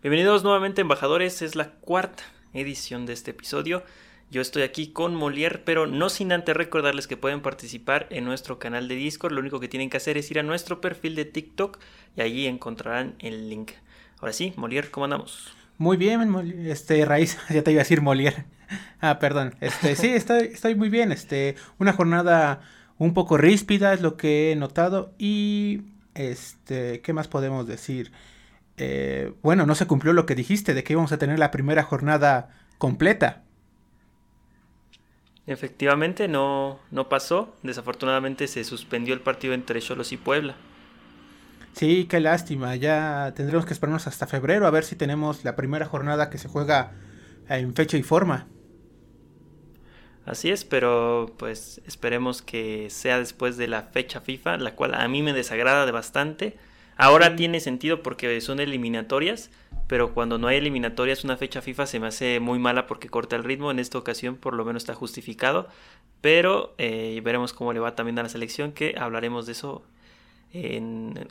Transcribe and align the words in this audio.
Bienvenidos 0.00 0.44
nuevamente 0.44 0.80
embajadores, 0.80 1.42
es 1.42 1.56
la 1.56 1.72
cuarta 1.72 2.22
edición 2.54 3.04
de 3.04 3.14
este 3.14 3.32
episodio. 3.32 3.82
Yo 4.30 4.40
estoy 4.40 4.62
aquí 4.62 4.92
con 4.92 5.16
Molière, 5.16 5.62
pero 5.64 5.88
no 5.88 6.08
sin 6.08 6.30
antes 6.30 6.56
recordarles 6.56 7.08
que 7.08 7.16
pueden 7.16 7.42
participar 7.42 8.06
en 8.10 8.24
nuestro 8.24 8.60
canal 8.60 8.86
de 8.86 8.94
Discord. 8.94 9.32
Lo 9.32 9.40
único 9.40 9.58
que 9.58 9.66
tienen 9.66 9.90
que 9.90 9.96
hacer 9.96 10.16
es 10.16 10.30
ir 10.30 10.38
a 10.38 10.44
nuestro 10.44 10.80
perfil 10.80 11.16
de 11.16 11.24
TikTok 11.24 11.80
y 12.16 12.20
allí 12.20 12.46
encontrarán 12.46 13.16
el 13.18 13.50
link. 13.50 13.72
Ahora 14.20 14.32
sí, 14.32 14.52
Molière, 14.56 14.88
¿cómo 14.88 15.06
andamos? 15.06 15.52
Muy 15.78 15.96
bien, 15.96 16.32
este 16.68 17.04
Raíz, 17.04 17.36
ya 17.50 17.64
te 17.64 17.72
iba 17.72 17.80
a 17.80 17.82
decir 17.84 18.00
Molière. 18.00 18.44
Ah, 19.00 19.18
perdón. 19.18 19.56
Este, 19.60 19.96
sí, 19.96 20.08
estoy, 20.08 20.50
estoy 20.52 20.76
muy 20.76 20.90
bien. 20.90 21.10
Este, 21.10 21.56
una 21.78 21.92
jornada 21.92 22.60
un 22.98 23.14
poco 23.14 23.36
ríspida 23.36 23.94
es 23.94 24.00
lo 24.00 24.16
que 24.16 24.52
he 24.52 24.56
notado 24.56 25.12
y 25.18 25.82
este, 26.14 27.00
¿qué 27.00 27.12
más 27.12 27.26
podemos 27.26 27.66
decir? 27.66 28.12
Eh, 28.78 29.34
bueno, 29.42 29.66
no 29.66 29.74
se 29.74 29.86
cumplió 29.86 30.12
lo 30.12 30.26
que 30.26 30.34
dijiste 30.34 30.74
de 30.74 30.84
que 30.84 30.92
íbamos 30.94 31.12
a 31.12 31.18
tener 31.18 31.38
la 31.38 31.50
primera 31.50 31.82
jornada 31.82 32.50
completa. 32.78 33.44
Efectivamente, 35.46 36.28
no, 36.28 36.78
no 36.90 37.08
pasó. 37.08 37.56
Desafortunadamente 37.62 38.46
se 38.46 38.64
suspendió 38.64 39.14
el 39.14 39.20
partido 39.20 39.54
entre 39.54 39.80
Cholos 39.80 40.12
y 40.12 40.16
Puebla. 40.16 40.56
Sí, 41.72 42.06
qué 42.06 42.20
lástima. 42.20 42.74
Ya 42.76 43.32
tendremos 43.36 43.64
que 43.66 43.72
esperarnos 43.72 44.06
hasta 44.06 44.26
febrero 44.26 44.66
a 44.66 44.70
ver 44.70 44.84
si 44.84 44.96
tenemos 44.96 45.44
la 45.44 45.56
primera 45.56 45.86
jornada 45.86 46.30
que 46.30 46.38
se 46.38 46.48
juega 46.48 46.92
en 47.48 47.74
fecha 47.74 47.96
y 47.96 48.02
forma. 48.02 48.48
Así 50.24 50.50
es, 50.50 50.64
pero 50.64 51.34
pues 51.38 51.80
esperemos 51.86 52.42
que 52.42 52.90
sea 52.90 53.18
después 53.18 53.56
de 53.56 53.66
la 53.66 53.82
fecha 53.82 54.20
FIFA, 54.20 54.58
la 54.58 54.74
cual 54.74 54.94
a 54.94 55.08
mí 55.08 55.22
me 55.22 55.32
desagrada 55.32 55.86
de 55.86 55.92
bastante. 55.92 56.58
Ahora 56.98 57.36
tiene 57.36 57.60
sentido 57.60 58.02
porque 58.02 58.40
son 58.40 58.60
eliminatorias, 58.60 59.50
pero 59.86 60.12
cuando 60.12 60.36
no 60.36 60.48
hay 60.48 60.58
eliminatorias 60.58 61.24
una 61.24 61.36
fecha 61.36 61.62
FIFA 61.62 61.86
se 61.86 62.00
me 62.00 62.08
hace 62.08 62.40
muy 62.40 62.58
mala 62.58 62.86
porque 62.86 63.08
corta 63.08 63.36
el 63.36 63.44
ritmo. 63.44 63.70
En 63.70 63.78
esta 63.78 63.96
ocasión 63.96 64.36
por 64.36 64.52
lo 64.52 64.64
menos 64.64 64.82
está 64.82 64.94
justificado, 64.94 65.68
pero 66.20 66.74
eh, 66.76 67.20
veremos 67.24 67.52
cómo 67.54 67.72
le 67.72 67.80
va 67.80 67.94
también 67.94 68.18
a 68.18 68.24
la 68.24 68.28
selección, 68.28 68.72
que 68.72 68.94
hablaremos 68.98 69.46
de 69.46 69.52
eso 69.52 69.84
en 70.52 71.28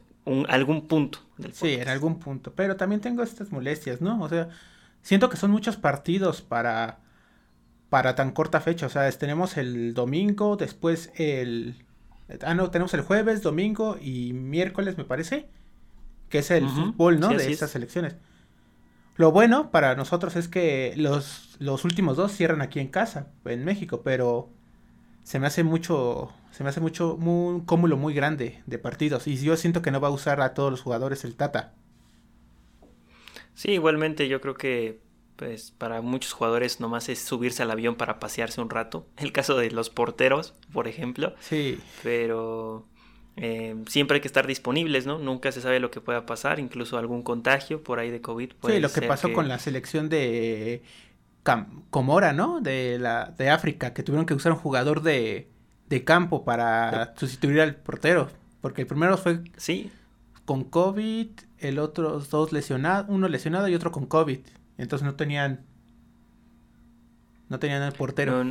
algún 0.48 0.88
punto 0.88 1.20
del 1.38 1.54
Sí, 1.54 1.74
en 1.74 1.88
algún 1.90 2.18
punto, 2.18 2.54
pero 2.54 2.76
también 2.76 3.02
tengo 3.02 3.22
estas 3.22 3.52
molestias, 3.52 4.02
¿no? 4.02 4.22
O 4.24 4.30
sea, 4.30 4.50
siento 5.02 5.30
que 5.30 5.38
son 5.38 5.52
muchos 5.52 5.78
partidos 5.78 6.42
para 6.42 7.00
para 7.90 8.16
tan 8.16 8.32
corta 8.32 8.62
fecha. 8.62 8.86
O 8.86 8.90
sea, 8.90 9.10
tenemos 9.12 9.58
el 9.58 9.94
domingo, 9.94 10.58
después 10.58 11.12
el... 11.16 11.76
Ah, 12.42 12.54
no, 12.54 12.70
tenemos 12.72 12.94
el 12.94 13.02
jueves, 13.02 13.42
domingo 13.42 13.98
y 14.02 14.34
miércoles, 14.34 14.98
me 14.98 15.06
parece. 15.06 15.48
Que 16.30 16.40
es 16.40 16.52
el 16.52 16.68
fútbol, 16.68 17.20
¿no? 17.20 17.30
de 17.30 17.52
estas 17.52 17.76
elecciones. 17.76 18.16
Lo 19.16 19.32
bueno 19.32 19.72
para 19.72 19.96
nosotros 19.96 20.36
es 20.36 20.48
que 20.48 20.94
los, 20.96 21.56
los 21.60 21.86
últimos 21.86 22.18
dos 22.18 22.32
cierran 22.32 22.62
aquí 22.62 22.80
en 22.80 22.88
casa, 22.88 23.32
en 23.46 23.66
México, 23.66 24.02
pero 24.04 24.50
se 25.24 25.40
me 25.40 25.48
hace 25.48 25.64
mucho, 25.64 26.32
se 26.52 26.64
me 26.64 26.70
hace 26.70 26.80
mucho, 26.80 27.16
un 27.16 27.62
cúmulo 27.66 27.98
muy 27.98 28.14
grande 28.14 28.62
de 28.66 28.78
partidos. 28.78 29.28
Y 29.28 29.38
yo 29.38 29.58
siento 29.58 29.82
que 29.82 29.92
no 29.92 30.00
va 30.00 30.10
a 30.10 30.12
usar 30.12 30.40
a 30.42 30.54
todos 30.54 30.70
los 30.72 30.82
jugadores 30.82 31.24
el 31.24 31.36
Tata. 31.36 31.74
Sí, 33.56 33.72
igualmente 33.72 34.28
yo 34.28 34.40
creo 34.40 34.54
que 34.54 35.02
pues 35.36 35.72
para 35.72 36.02
muchos 36.02 36.34
jugadores 36.34 36.80
nomás 36.80 37.10
es 37.10 37.20
subirse 37.20 37.64
al 37.64 37.72
avión 37.72 37.96
para 37.96 38.20
pasearse 38.20 38.62
un 38.62 38.70
rato. 38.70 39.08
El 39.18 39.32
caso 39.32 39.58
de 39.58 39.72
los 39.72 39.90
porteros, 39.90 40.54
por 40.74 40.88
ejemplo. 40.88 41.34
Sí. 41.40 41.80
Pero 42.04 42.86
eh, 43.38 43.76
siempre 43.88 44.16
hay 44.16 44.22
que 44.22 44.28
estar 44.28 44.48
disponibles, 44.48 45.06
¿no? 45.06 45.20
Nunca 45.20 45.52
se 45.52 45.62
sabe 45.62 45.80
lo 45.80 45.92
que 45.92 46.02
pueda 46.02 46.26
pasar, 46.26 46.60
incluso 46.60 46.98
algún 46.98 47.22
contagio 47.22 47.84
por 47.84 48.00
ahí 48.00 48.10
de 48.10 48.20
COVID. 48.20 48.52
sí, 48.68 48.80
lo 48.80 48.92
que 48.92 49.04
pasó 49.04 49.32
con 49.32 49.48
la 49.48 49.60
selección 49.60 50.10
de 50.10 50.82
Comora, 51.92 52.34
¿no? 52.34 52.60
De, 52.60 52.98
la, 53.00 53.34
de 53.38 53.50
África, 53.50 53.94
que 53.94 54.04
tuvieron 54.04 54.26
que 54.26 54.34
usar 54.34 54.52
un 54.52 54.58
jugador 54.58 55.02
de, 55.02 55.48
de 55.88 56.04
campo 56.04 56.44
para 56.44 57.14
sustituir 57.16 57.62
al 57.62 57.76
portero. 57.76 58.30
Porque 58.60 58.82
el 58.82 58.88
primero 58.88 59.18
fue 59.18 59.42
sí. 59.56 59.92
con 60.46 60.64
COVID, 60.64 61.30
el 61.60 61.80
otro 61.80 62.20
dos 62.20 62.52
lesionados, 62.52 63.06
uno 63.10 63.28
lesionado 63.28 63.68
y 63.68 63.76
otro 63.76 63.92
con 63.92 64.08
COVID. 64.08 64.40
Entonces 64.78 65.06
no 65.06 65.16
tenían. 65.16 65.62
No 67.50 67.60
tenían 67.60 67.84
el 67.84 67.94
portero. 67.94 68.44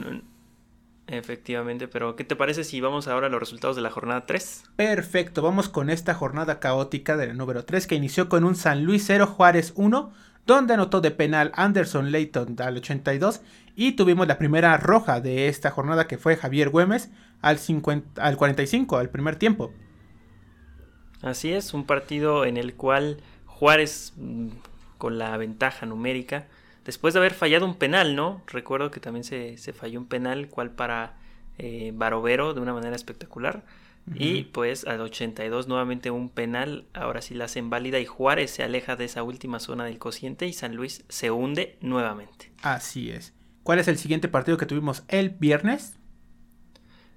Efectivamente, 1.06 1.89
pero 1.89 2.17
¿qué 2.17 2.25
te 2.25 2.37
parece 2.37 2.65
si 2.65 2.81
vamos 2.81 3.09
ahora 3.09 3.28
a 3.28 3.31
los 3.31 3.41
resultados 3.41 3.77
de 3.77 3.83
la 3.83 3.91
jornada 3.91 4.27
3? 4.27 4.65
Perfecto, 4.77 5.43
vamos 5.43 5.69
con 5.69 5.91
esta 5.91 6.15
jornada 6.15 6.59
caótica 6.61 7.17
del 7.17 7.37
número 7.37 7.65
3 7.65 7.87
que 7.87 7.94
inició 7.94 8.28
con 8.28 8.44
un 8.44 8.56
San 8.56 8.84
Luis 8.84 9.05
0 9.06 9.27
Juárez 9.27 9.72
1, 9.77 10.12
donde 10.47 10.75
anotó 10.75 11.00
de 11.00 11.11
penal 11.11 11.53
Anderson 11.55 12.12
Layton 12.12 12.56
al 12.61 12.77
82 12.77 13.43
y 13.75 13.93
tuvimos 13.93 14.27
la 14.27 14.39
primera 14.39 14.77
roja 14.78 15.21
de 15.21 15.49
esta 15.49 15.71
jornada 15.71 16.06
que 16.06 16.19
fue 16.19 16.37
Javier 16.37 16.71
Güemes 16.71 17.11
al, 17.43 17.59
50, 17.59 18.23
al 18.23 18.37
45, 18.37 18.97
al 18.97 19.11
primer 19.11 19.37
tiempo. 19.37 19.73
Así 21.23 21.53
es, 21.53 21.75
un 21.75 21.84
partido 21.84 22.44
en 22.44 22.56
el 22.56 22.75
cual 22.75 23.19
Juárez 23.47 24.12
mm, 24.17 24.49
con 24.99 25.19
la 25.19 25.37
ventaja 25.37 25.87
numérica, 25.87 26.47
después 26.87 27.13
de 27.13 27.21
haber 27.21 27.35
fallado 27.35 27.67
un 27.67 27.75
penal, 27.75 28.17
¿no? 28.17 28.43
Recuerdo 28.47 28.91
que 28.91 29.01
también 29.01 29.25
se, 29.25 29.57
falló 29.75 30.01
un 30.01 30.07
penal, 30.07 30.49
cual 30.49 30.71
para 30.71 31.17
eh, 31.59 31.93
Barovero 31.95 32.55
de 32.55 32.61
una 32.61 32.73
manera 32.73 32.97
espectacular. 32.97 33.65
Y 34.15 34.45
pues 34.45 34.87
al 34.87 35.01
82 35.01 35.67
nuevamente 35.67 36.13
un 36.13 36.29
penal, 36.29 36.85
ahora 36.95 37.21
sí 37.21 37.35
la 37.35 37.47
hacen 37.47 37.71
válida 37.71 37.99
y 37.99 38.07
Juárez 38.07 38.53
se 38.53 38.63
aleja 38.63 38.95
de 38.95 39.05
esa 39.05 39.25
última 39.25 39.59
zona 39.59 39.85
del 39.85 39.99
cociente 39.99 40.47
y 40.47 40.53
San 40.53 40.77
Luis 40.77 41.05
se 41.09 41.33
hunde 41.33 41.77
nuevamente. 41.81 42.53
Así 42.63 43.11
es. 43.11 43.35
¿Cuál 43.65 43.81
es 43.81 43.89
el 43.89 43.99
siguiente 43.99 44.29
partido 44.29 44.59
que 44.59 44.67
tuvimos 44.67 45.03
el 45.09 45.31
viernes? 45.31 45.97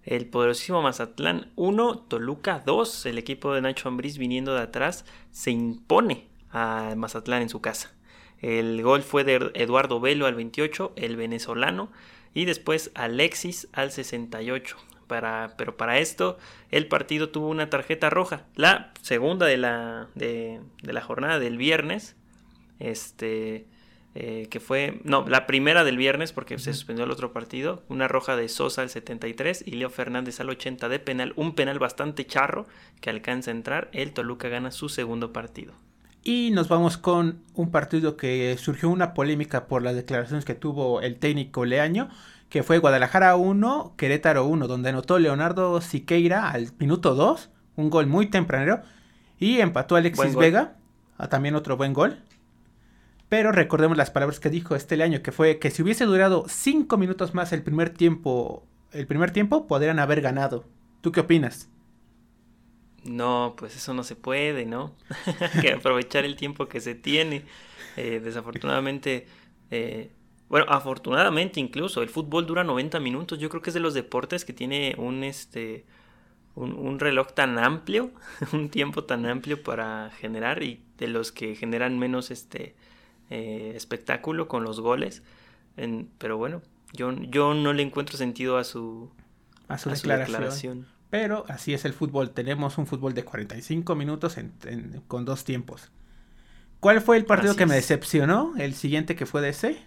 El 0.03 0.25
poderosísimo 0.25 0.81
Mazatlán 0.81 1.51
1, 1.57 1.99
Toluca 2.07 2.63
2. 2.65 3.05
El 3.05 3.19
equipo 3.19 3.53
de 3.53 3.61
Nacho 3.61 3.87
Ambriz 3.87 4.17
viniendo 4.17 4.55
de 4.55 4.61
atrás 4.61 5.05
se 5.29 5.51
impone 5.51 6.27
a 6.49 6.95
Mazatlán 6.97 7.43
en 7.43 7.49
su 7.49 7.61
casa. 7.61 7.93
El 8.41 8.81
gol 8.81 9.03
fue 9.03 9.23
de 9.23 9.51
Eduardo 9.53 9.99
Velo 9.99 10.25
al 10.25 10.35
28, 10.35 10.93
el 10.95 11.15
venezolano, 11.15 11.91
y 12.33 12.45
después 12.45 12.91
Alexis 12.95 13.67
al 13.73 13.91
68. 13.91 14.77
Para, 15.07 15.55
pero 15.57 15.75
para 15.75 15.97
esto 15.97 16.37
el 16.69 16.87
partido 16.87 17.29
tuvo 17.29 17.47
una 17.47 17.71
tarjeta 17.71 18.11
roja, 18.11 18.45
la 18.53 18.93
segunda 19.01 19.47
de 19.47 19.57
la, 19.57 20.07
de, 20.13 20.61
la 20.83 21.01
jornada 21.01 21.39
del 21.39 21.57
viernes, 21.57 22.15
este, 22.77 23.65
eh, 24.13 24.45
que 24.51 24.59
fue, 24.59 25.01
no, 25.03 25.27
la 25.27 25.47
primera 25.47 25.83
del 25.83 25.97
viernes 25.97 26.31
porque 26.31 26.59
se 26.59 26.75
suspendió 26.75 27.05
el 27.05 27.11
otro 27.11 27.33
partido, 27.33 27.81
una 27.89 28.07
roja 28.07 28.35
de 28.35 28.49
Sosa 28.49 28.83
al 28.83 28.91
73 28.91 29.63
y 29.65 29.71
Leo 29.71 29.89
Fernández 29.89 30.39
al 30.41 30.49
80 30.51 30.87
de 30.89 30.99
penal, 30.99 31.33
un 31.35 31.55
penal 31.55 31.79
bastante 31.79 32.27
charro 32.27 32.67
que 33.01 33.09
alcanza 33.09 33.49
a 33.49 33.55
entrar, 33.55 33.89
el 33.93 34.13
Toluca 34.13 34.47
gana 34.47 34.69
su 34.69 34.89
segundo 34.89 35.33
partido. 35.33 35.73
Y 36.31 36.51
nos 36.51 36.67
vamos 36.67 36.99
con 36.99 37.41
un 37.55 37.71
partido 37.71 38.15
que 38.15 38.55
surgió 38.59 38.89
una 38.89 39.15
polémica 39.15 39.65
por 39.65 39.81
las 39.81 39.95
declaraciones 39.95 40.45
que 40.45 40.53
tuvo 40.53 41.01
el 41.01 41.15
técnico 41.15 41.65
Leaño, 41.65 42.07
que 42.49 42.61
fue 42.61 42.77
Guadalajara 42.77 43.35
1, 43.35 43.95
Querétaro 43.97 44.45
1, 44.45 44.67
donde 44.67 44.89
anotó 44.89 45.17
Leonardo 45.17 45.81
Siqueira 45.81 46.51
al 46.51 46.69
minuto 46.77 47.15
2, 47.15 47.49
un 47.77 47.89
gol 47.89 48.05
muy 48.05 48.27
tempranero, 48.27 48.83
y 49.39 49.59
empató 49.59 49.95
Alexis 49.95 50.35
Vega, 50.35 50.75
también 51.31 51.55
otro 51.55 51.77
buen 51.77 51.93
gol. 51.93 52.19
Pero 53.27 53.51
recordemos 53.51 53.97
las 53.97 54.11
palabras 54.11 54.39
que 54.39 54.51
dijo 54.51 54.75
este 54.75 54.97
Leaño, 54.97 55.23
que 55.23 55.31
fue 55.31 55.57
que 55.57 55.71
si 55.71 55.81
hubiese 55.81 56.05
durado 56.05 56.45
5 56.47 56.95
minutos 56.97 57.33
más 57.33 57.53
el 57.53 57.63
primer 57.63 57.89
tiempo, 57.89 58.67
el 58.91 59.07
primer 59.07 59.31
tiempo 59.31 59.65
podrían 59.65 59.97
haber 59.97 60.21
ganado. 60.21 60.65
¿Tú 61.01 61.11
qué 61.11 61.21
opinas? 61.21 61.69
No, 63.03 63.55
pues 63.57 63.75
eso 63.75 63.93
no 63.93 64.03
se 64.03 64.15
puede, 64.15 64.65
¿no? 64.65 64.93
que 65.61 65.73
aprovechar 65.73 66.25
el 66.25 66.35
tiempo 66.35 66.67
que 66.67 66.81
se 66.81 66.95
tiene. 66.95 67.43
Eh, 67.97 68.19
desafortunadamente, 68.23 69.27
eh, 69.71 70.11
bueno, 70.49 70.65
afortunadamente 70.69 71.59
incluso, 71.59 72.01
el 72.01 72.09
fútbol 72.09 72.45
dura 72.45 72.63
90 72.63 72.99
minutos. 72.99 73.39
Yo 73.39 73.49
creo 73.49 73.61
que 73.61 73.69
es 73.69 73.73
de 73.73 73.79
los 73.79 73.93
deportes 73.93 74.45
que 74.45 74.53
tiene 74.53 74.95
un, 74.97 75.23
este, 75.23 75.85
un, 76.55 76.99
reloj 76.99 77.33
tan 77.33 77.57
amplio, 77.57 78.11
un 78.53 78.69
tiempo 78.69 79.03
tan 79.03 79.25
amplio 79.25 79.63
para 79.63 80.11
generar 80.17 80.63
y 80.63 80.83
de 80.97 81.07
los 81.07 81.31
que 81.31 81.55
generan 81.55 81.97
menos 81.99 82.31
este, 82.31 82.75
eh, 83.29 83.73
espectáculo 83.75 84.47
con 84.47 84.63
los 84.63 84.79
goles. 84.81 85.23
pero 86.17 86.37
bueno, 86.37 86.61
yo, 86.93 87.13
yo 87.13 87.53
no 87.53 87.73
le 87.73 87.83
encuentro 87.83 88.17
sentido 88.17 88.57
a 88.57 88.63
su, 88.63 89.09
a 89.67 89.77
su, 89.77 89.89
declaración. 89.89 90.87
Pero 91.09 91.45
así 91.47 91.73
es 91.73 91.85
el 91.85 91.93
fútbol. 91.93 92.31
Tenemos 92.31 92.77
un 92.77 92.85
fútbol 92.85 93.13
de 93.13 93.23
45 93.23 93.95
minutos 93.95 94.37
con 95.07 95.25
dos 95.25 95.43
tiempos. 95.43 95.91
¿Cuál 96.79 97.01
fue 97.01 97.17
el 97.17 97.25
partido 97.25 97.55
que 97.55 97.65
me 97.65 97.75
decepcionó? 97.75 98.53
El 98.57 98.73
siguiente 98.73 99.15
que 99.15 99.25
fue 99.25 99.41
de 99.41 99.49
ese. 99.49 99.81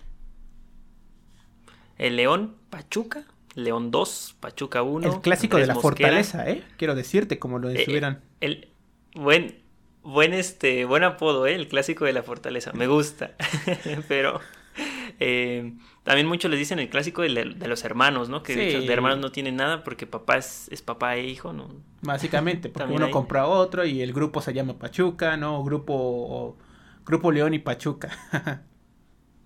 El 1.96 2.16
León 2.16 2.56
Pachuca. 2.70 3.24
León 3.54 3.90
2, 3.90 4.36
Pachuca 4.40 4.82
1. 4.82 5.12
El 5.12 5.20
clásico 5.20 5.58
de 5.58 5.66
la 5.66 5.74
fortaleza, 5.74 6.48
¿eh? 6.48 6.64
Quiero 6.78 6.94
decirte, 6.94 7.38
como 7.38 7.58
lo 7.58 7.68
eh, 7.68 7.80
estuvieran. 7.80 8.22
el, 8.40 8.68
buen, 9.14 9.58
buen 10.02 10.32
este, 10.32 10.86
buen 10.86 11.04
apodo, 11.04 11.46
¿eh? 11.46 11.54
el 11.54 11.68
clásico 11.68 12.06
de 12.06 12.14
la 12.14 12.22
fortaleza. 12.22 12.72
Me 12.72 12.86
gusta. 12.86 13.32
Pero 14.08 14.40
eh, 15.20 15.72
también 16.02 16.26
muchos 16.26 16.50
les 16.50 16.58
dicen 16.58 16.78
el 16.78 16.88
clásico 16.88 17.22
de, 17.22 17.28
los 17.44 17.84
hermanos, 17.84 18.28
¿no? 18.28 18.42
Que 18.42 18.54
de 18.54 18.92
hermanos 18.92 19.18
no 19.18 19.30
tienen 19.30 19.56
nada 19.56 19.84
porque 19.84 20.06
papá 20.06 20.36
es, 20.36 20.70
papá 20.84 21.16
e 21.16 21.26
hijo, 21.26 21.52
¿no? 21.52 21.68
Básicamente, 22.00 22.68
porque 22.68 22.92
uno 22.92 23.10
compra 23.10 23.46
otro 23.46 23.84
y 23.84 24.02
el 24.02 24.12
grupo 24.12 24.40
se 24.40 24.52
llama 24.52 24.78
Pachuca, 24.78 25.36
¿no? 25.36 25.62
Grupo, 25.62 26.56
grupo 27.06 27.32
León 27.32 27.54
y 27.54 27.58
Pachuca. 27.58 28.10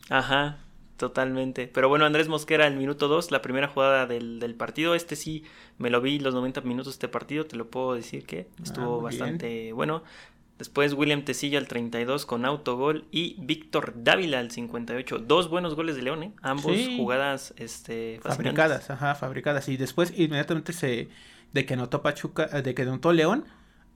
Ajá, 0.08 0.58
totalmente. 0.96 1.68
Pero 1.68 1.88
bueno, 1.88 2.04
Andrés 2.04 2.28
Mosquera, 2.28 2.66
el 2.66 2.76
minuto 2.76 3.08
2, 3.08 3.30
la 3.30 3.42
primera 3.42 3.68
jugada 3.68 4.06
del, 4.06 4.54
partido. 4.56 4.94
Este 4.94 5.16
sí, 5.16 5.44
me 5.78 5.90
lo 5.90 6.00
vi 6.00 6.18
los 6.18 6.34
90 6.34 6.62
minutos 6.62 6.86
de 6.86 6.92
este 6.92 7.08
partido, 7.08 7.46
te 7.46 7.56
lo 7.56 7.68
puedo 7.68 7.94
decir 7.94 8.24
que 8.24 8.48
estuvo 8.62 9.00
ah, 9.00 9.02
bastante 9.02 9.72
bueno. 9.72 10.02
Después 10.58 10.94
William 10.94 11.22
Tecilla 11.22 11.58
al 11.58 11.68
32 11.68 12.24
con 12.24 12.46
autogol 12.46 13.04
y 13.10 13.36
Víctor 13.38 13.92
Dávila 13.96 14.38
al 14.38 14.50
58. 14.50 15.18
Dos 15.18 15.50
buenos 15.50 15.74
goles 15.74 15.96
de 15.96 16.02
León, 16.02 16.22
¿eh? 16.22 16.32
Ambos 16.40 16.76
jugadas 16.96 17.52
este, 17.58 18.20
fabricadas, 18.22 18.88
ajá, 18.88 19.14
fabricadas. 19.14 19.68
Y 19.68 19.76
después 19.76 20.12
inmediatamente 20.16 20.72
se 20.72 21.08
de 21.52 21.66
que 21.66 21.74
anotó 21.74 22.02
Pachuca, 22.02 22.46
de 22.46 22.74
que 22.74 22.82
anotó 22.82 23.12
León, 23.12 23.44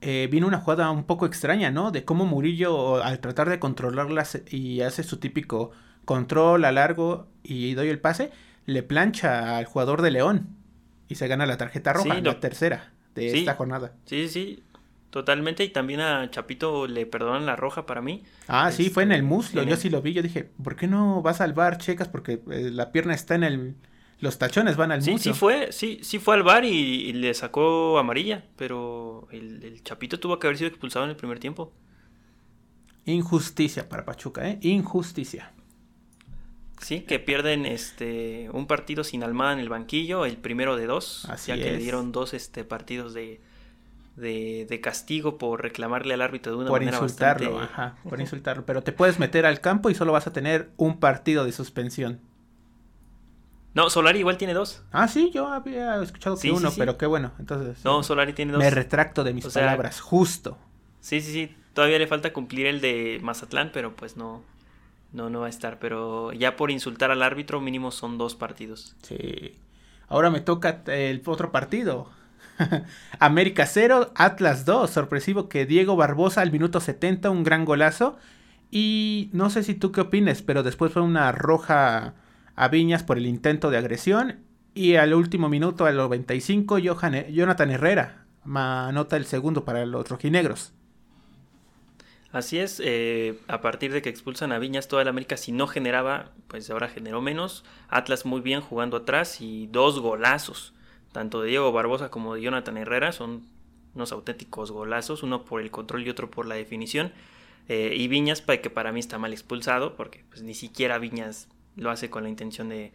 eh, 0.01 0.27
vino 0.31 0.47
una 0.47 0.59
jugada 0.59 0.89
un 0.91 1.03
poco 1.03 1.25
extraña, 1.25 1.71
¿no? 1.71 1.91
De 1.91 2.05
cómo 2.05 2.25
Murillo 2.25 3.03
al 3.03 3.19
tratar 3.19 3.49
de 3.49 3.59
controlarlas 3.59 4.41
y 4.49 4.81
hace 4.81 5.03
su 5.03 5.17
típico 5.17 5.71
control 6.05 6.65
a 6.65 6.71
largo 6.71 7.27
y 7.43 7.73
doy 7.73 7.89
el 7.89 7.99
pase, 7.99 8.31
le 8.65 8.83
plancha 8.83 9.57
al 9.57 9.65
jugador 9.65 10.01
de 10.01 10.11
León 10.11 10.47
y 11.07 11.15
se 11.15 11.27
gana 11.27 11.45
la 11.45 11.57
tarjeta 11.57 11.93
roja, 11.93 12.19
la 12.19 12.39
tercera 12.39 12.91
de 13.15 13.39
esta 13.39 13.55
jornada. 13.55 13.93
Sí, 14.05 14.27
sí, 14.27 14.63
Totalmente, 15.11 15.65
y 15.65 15.69
también 15.69 15.99
a 15.99 16.31
Chapito 16.31 16.87
le 16.87 17.05
perdonan 17.05 17.45
la 17.45 17.57
roja 17.57 17.85
para 17.85 18.01
mí. 18.01 18.23
Ah, 18.47 18.71
sí, 18.71 18.89
fue 18.89 19.03
en 19.03 19.11
el 19.11 19.17
este, 19.17 19.27
muslo, 19.27 19.63
yo 19.63 19.75
sí 19.75 19.89
lo 19.89 20.01
vi, 20.01 20.13
yo 20.13 20.21
dije, 20.21 20.49
¿por 20.63 20.77
qué 20.77 20.87
no 20.87 21.21
vas 21.21 21.41
al 21.41 21.51
bar, 21.51 21.77
checas? 21.79 22.07
Porque 22.07 22.41
eh, 22.49 22.71
la 22.71 22.93
pierna 22.93 23.13
está 23.13 23.35
en 23.35 23.43
el... 23.43 23.75
Los 24.21 24.37
tachones 24.37 24.77
van 24.77 24.93
al 24.93 25.01
sí, 25.01 25.11
muslo. 25.11 25.33
Sí, 25.33 25.37
fue, 25.37 25.73
sí, 25.73 25.99
sí 26.01 26.17
fue 26.17 26.35
al 26.35 26.43
bar 26.43 26.63
y, 26.63 27.11
le 27.11 27.33
sacó 27.33 27.99
amarilla, 27.99 28.45
pero 28.55 29.27
el, 29.31 29.81
Chapito 29.83 30.17
tuvo 30.17 30.39
que 30.39 30.47
haber 30.47 30.57
sido 30.57 30.69
expulsado 30.69 31.03
en 31.03 31.11
el 31.11 31.17
primer 31.17 31.39
tiempo. 31.39 31.73
Injusticia 33.03 33.89
para 33.89 34.05
Pachuca, 34.05 34.47
¿eh? 34.47 34.59
Injusticia. 34.61 35.51
Sí, 36.79 37.01
que 37.01 37.19
pierden 37.19 37.65
este 37.65 38.49
un 38.53 38.65
partido 38.65 39.03
sin 39.03 39.23
Almada 39.23 39.53
en 39.53 39.59
el 39.59 39.67
banquillo, 39.67 40.25
el 40.25 40.37
primero 40.37 40.77
de 40.77 40.85
dos, 40.85 41.25
Así 41.25 41.49
ya 41.49 41.55
que 41.57 41.71
le 41.71 41.77
dieron 41.77 42.13
dos 42.13 42.33
este 42.33 42.63
partidos 42.63 43.13
de 43.13 43.41
de, 44.15 44.79
castigo 44.81 45.37
por 45.37 45.61
reclamarle 45.61 46.13
al 46.13 46.21
árbitro 46.21 46.51
de 46.51 46.57
una 46.59 46.67
por 46.67 46.83
insultarlo, 46.83 47.59
ajá, 47.59 47.95
por 48.09 48.19
insultarlo. 48.19 48.65
Pero 48.65 48.83
te 48.83 48.91
puedes 48.91 49.19
meter 49.19 49.45
al 49.45 49.61
campo 49.61 49.89
y 49.89 49.95
solo 49.95 50.11
vas 50.11 50.27
a 50.27 50.33
tener 50.33 50.69
un 50.77 50.99
partido 50.99 51.45
de 51.45 51.51
suspensión. 51.51 52.19
No, 53.73 53.89
Solari 53.89 54.19
igual 54.19 54.37
tiene 54.37 54.53
dos. 54.53 54.83
Ah, 54.91 55.07
sí, 55.07 55.31
yo 55.33 55.47
había 55.47 56.01
escuchado 56.01 56.37
que 56.37 56.51
uno, 56.51 56.71
pero 56.77 56.97
qué 56.97 57.05
bueno. 57.05 57.31
Entonces. 57.39 57.83
No, 57.85 58.03
Solari 58.03 58.33
tiene 58.33 58.51
dos. 58.51 58.61
Me 58.61 58.69
retracto 58.69 59.23
de 59.23 59.33
mis 59.33 59.47
palabras, 59.47 60.01
justo. 60.01 60.57
Sí, 60.99 61.21
sí, 61.21 61.31
sí. 61.31 61.55
Todavía 61.73 61.97
le 61.97 62.07
falta 62.07 62.33
cumplir 62.33 62.67
el 62.67 62.81
de 62.81 63.19
Mazatlán, 63.21 63.71
pero 63.73 63.95
pues 63.95 64.17
no. 64.17 64.43
No, 65.13 65.29
no 65.29 65.41
va 65.41 65.47
a 65.47 65.49
estar. 65.49 65.79
Pero 65.79 66.33
ya 66.33 66.57
por 66.57 66.69
insultar 66.69 67.11
al 67.11 67.23
árbitro, 67.23 67.61
mínimo 67.61 67.91
son 67.91 68.17
dos 68.17 68.35
partidos. 68.35 68.95
Sí. 69.03 69.57
Ahora 70.09 70.29
me 70.29 70.41
toca 70.41 70.83
el 70.87 71.21
otro 71.25 71.53
partido. 71.53 72.09
América 73.19 73.65
0, 73.65 74.11
Atlas 74.15 74.65
2. 74.65 74.89
Sorpresivo 74.89 75.49
que 75.49 75.65
Diego 75.65 75.95
Barbosa 75.95 76.41
al 76.41 76.51
minuto 76.51 76.79
70, 76.79 77.29
un 77.29 77.43
gran 77.43 77.65
golazo. 77.65 78.17
Y 78.69 79.29
no 79.33 79.49
sé 79.49 79.63
si 79.63 79.75
tú 79.75 79.91
qué 79.91 80.01
opines, 80.01 80.41
pero 80.41 80.63
después 80.63 80.93
fue 80.93 81.01
una 81.01 81.31
roja 81.31 82.13
a 82.55 82.67
Viñas 82.69 83.03
por 83.03 83.17
el 83.17 83.25
intento 83.25 83.69
de 83.69 83.77
agresión. 83.77 84.39
Y 84.73 84.95
al 84.95 85.13
último 85.13 85.49
minuto, 85.49 85.85
al 85.85 85.97
95, 85.97 86.77
Jonathan 86.77 87.71
Herrera 87.71 88.25
anota 88.45 89.17
el 89.17 89.25
segundo 89.25 89.65
para 89.65 89.85
los 89.85 90.07
rojinegros. 90.07 90.73
Así 92.31 92.59
es, 92.59 92.81
eh, 92.81 93.37
a 93.49 93.59
partir 93.59 93.91
de 93.91 94.01
que 94.01 94.07
expulsan 94.07 94.53
a 94.53 94.59
Viñas, 94.59 94.87
toda 94.87 95.03
la 95.03 95.09
América 95.09 95.35
si 95.35 95.51
no 95.51 95.67
generaba, 95.67 96.31
pues 96.47 96.69
ahora 96.69 96.87
generó 96.87 97.21
menos. 97.21 97.65
Atlas 97.89 98.25
muy 98.25 98.39
bien 98.39 98.61
jugando 98.61 98.95
atrás 98.95 99.41
y 99.41 99.67
dos 99.67 99.99
golazos 99.99 100.73
tanto 101.11 101.41
de 101.41 101.49
Diego 101.49 101.71
Barbosa 101.71 102.09
como 102.09 102.35
de 102.35 102.41
Jonathan 102.41 102.77
Herrera 102.77 103.11
son 103.11 103.43
unos 103.95 104.11
auténticos 104.11 104.71
golazos, 104.71 105.23
uno 105.23 105.43
por 105.43 105.61
el 105.61 105.71
control 105.71 106.05
y 106.05 106.09
otro 106.09 106.31
por 106.31 106.45
la 106.45 106.55
definición. 106.55 107.11
Eh, 107.67 107.93
y 107.95 108.07
Viñas, 108.07 108.41
que 108.41 108.69
para 108.69 108.91
mí 108.91 108.99
está 108.99 109.17
mal 109.17 109.33
expulsado, 109.33 109.95
porque 109.95 110.23
pues, 110.29 110.41
ni 110.41 110.53
siquiera 110.53 110.97
Viñas 110.97 111.47
lo 111.75 111.89
hace 111.89 112.09
con 112.09 112.23
la 112.23 112.29
intención 112.29 112.69
de, 112.69 112.91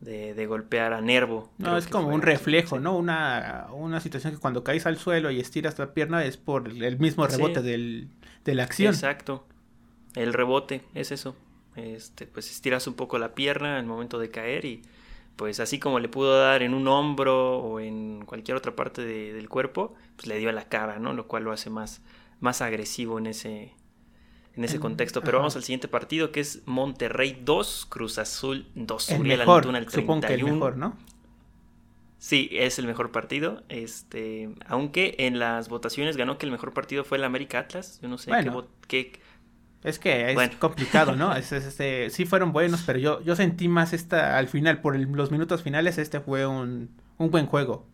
de, 0.00 0.46
golpear 0.46 0.92
a 0.92 1.00
Nervo. 1.00 1.50
No, 1.58 1.76
es 1.76 1.86
como 1.86 2.08
un 2.08 2.22
reflejo, 2.22 2.80
¿no? 2.80 2.96
Una, 2.96 3.68
una 3.72 4.00
situación 4.00 4.34
que 4.34 4.40
cuando 4.40 4.64
caes 4.64 4.86
al 4.86 4.98
suelo 4.98 5.30
y 5.30 5.40
estiras 5.40 5.78
la 5.78 5.94
pierna 5.94 6.24
es 6.24 6.36
por 6.36 6.68
el 6.68 6.98
mismo 6.98 7.26
rebote 7.26 7.62
del, 7.62 8.08
de 8.44 8.54
la 8.54 8.64
acción. 8.64 8.94
Exacto. 8.94 9.46
El 10.14 10.32
rebote 10.32 10.82
es 10.94 11.12
eso. 11.12 11.36
Este, 11.76 12.26
pues 12.26 12.50
estiras 12.50 12.86
un 12.86 12.94
poco 12.94 13.18
la 13.18 13.34
pierna 13.34 13.78
al 13.78 13.86
momento 13.86 14.18
de 14.18 14.30
caer 14.30 14.64
y 14.64 14.82
pues 15.36 15.60
así 15.60 15.78
como 15.78 16.00
le 16.00 16.08
pudo 16.08 16.38
dar 16.38 16.62
en 16.62 16.74
un 16.74 16.88
hombro 16.88 17.58
o 17.58 17.78
en 17.78 18.24
cualquier 18.24 18.56
otra 18.56 18.74
parte 18.74 19.02
del 19.04 19.48
cuerpo, 19.48 19.94
pues 20.16 20.26
le 20.26 20.38
dio 20.38 20.48
a 20.48 20.52
la 20.52 20.68
cara, 20.68 20.98
¿no? 20.98 21.12
Lo 21.12 21.28
cual 21.28 21.44
lo 21.44 21.52
hace 21.52 21.70
más, 21.70 22.02
más 22.40 22.62
agresivo 22.62 23.18
en 23.18 23.26
ese, 23.26 23.74
en 24.56 24.64
ese 24.64 24.80
contexto. 24.80 25.20
Pero 25.22 25.38
vamos 25.38 25.54
al 25.54 25.62
siguiente 25.62 25.88
partido 25.88 26.32
que 26.32 26.40
es 26.40 26.62
Monterrey 26.64 27.38
2, 27.44 27.86
Cruz 27.90 28.18
Azul 28.18 28.66
2. 28.74 29.10
El 29.10 29.20
mejor, 29.20 29.64
supongo 29.90 30.26
que 30.26 30.34
el 30.34 30.44
mejor, 30.44 30.76
¿no? 30.78 30.96
Sí, 32.18 32.48
es 32.52 32.78
el 32.78 32.86
mejor 32.86 33.12
partido. 33.12 33.62
Este, 33.68 34.48
aunque 34.66 35.14
en 35.18 35.38
las 35.38 35.68
votaciones 35.68 36.16
ganó 36.16 36.38
que 36.38 36.46
el 36.46 36.52
mejor 36.52 36.72
partido 36.72 37.04
fue 37.04 37.18
el 37.18 37.24
América 37.24 37.58
Atlas. 37.58 38.00
Yo 38.00 38.08
no 38.08 38.16
sé 38.16 38.32
qué, 38.32 38.50
qué, 38.88 39.20
es 39.86 40.00
que 40.00 40.32
es 40.32 40.56
complicado, 40.56 41.14
¿no? 41.14 41.32
Es, 41.36 41.52
este, 41.52 42.10
sí 42.10 42.26
fueron 42.26 42.52
buenos, 42.52 42.82
pero 42.84 42.98
yo, 42.98 43.22
yo 43.22 43.36
sentí 43.36 43.68
más 43.68 43.92
esta, 43.92 44.36
al 44.36 44.48
final, 44.48 44.80
por 44.80 44.98
los 44.98 45.30
minutos 45.30 45.62
finales, 45.62 45.96
este 45.98 46.18
fue 46.20 46.44
un, 46.44 46.90
buen 47.18 47.46
juego. 47.46 47.86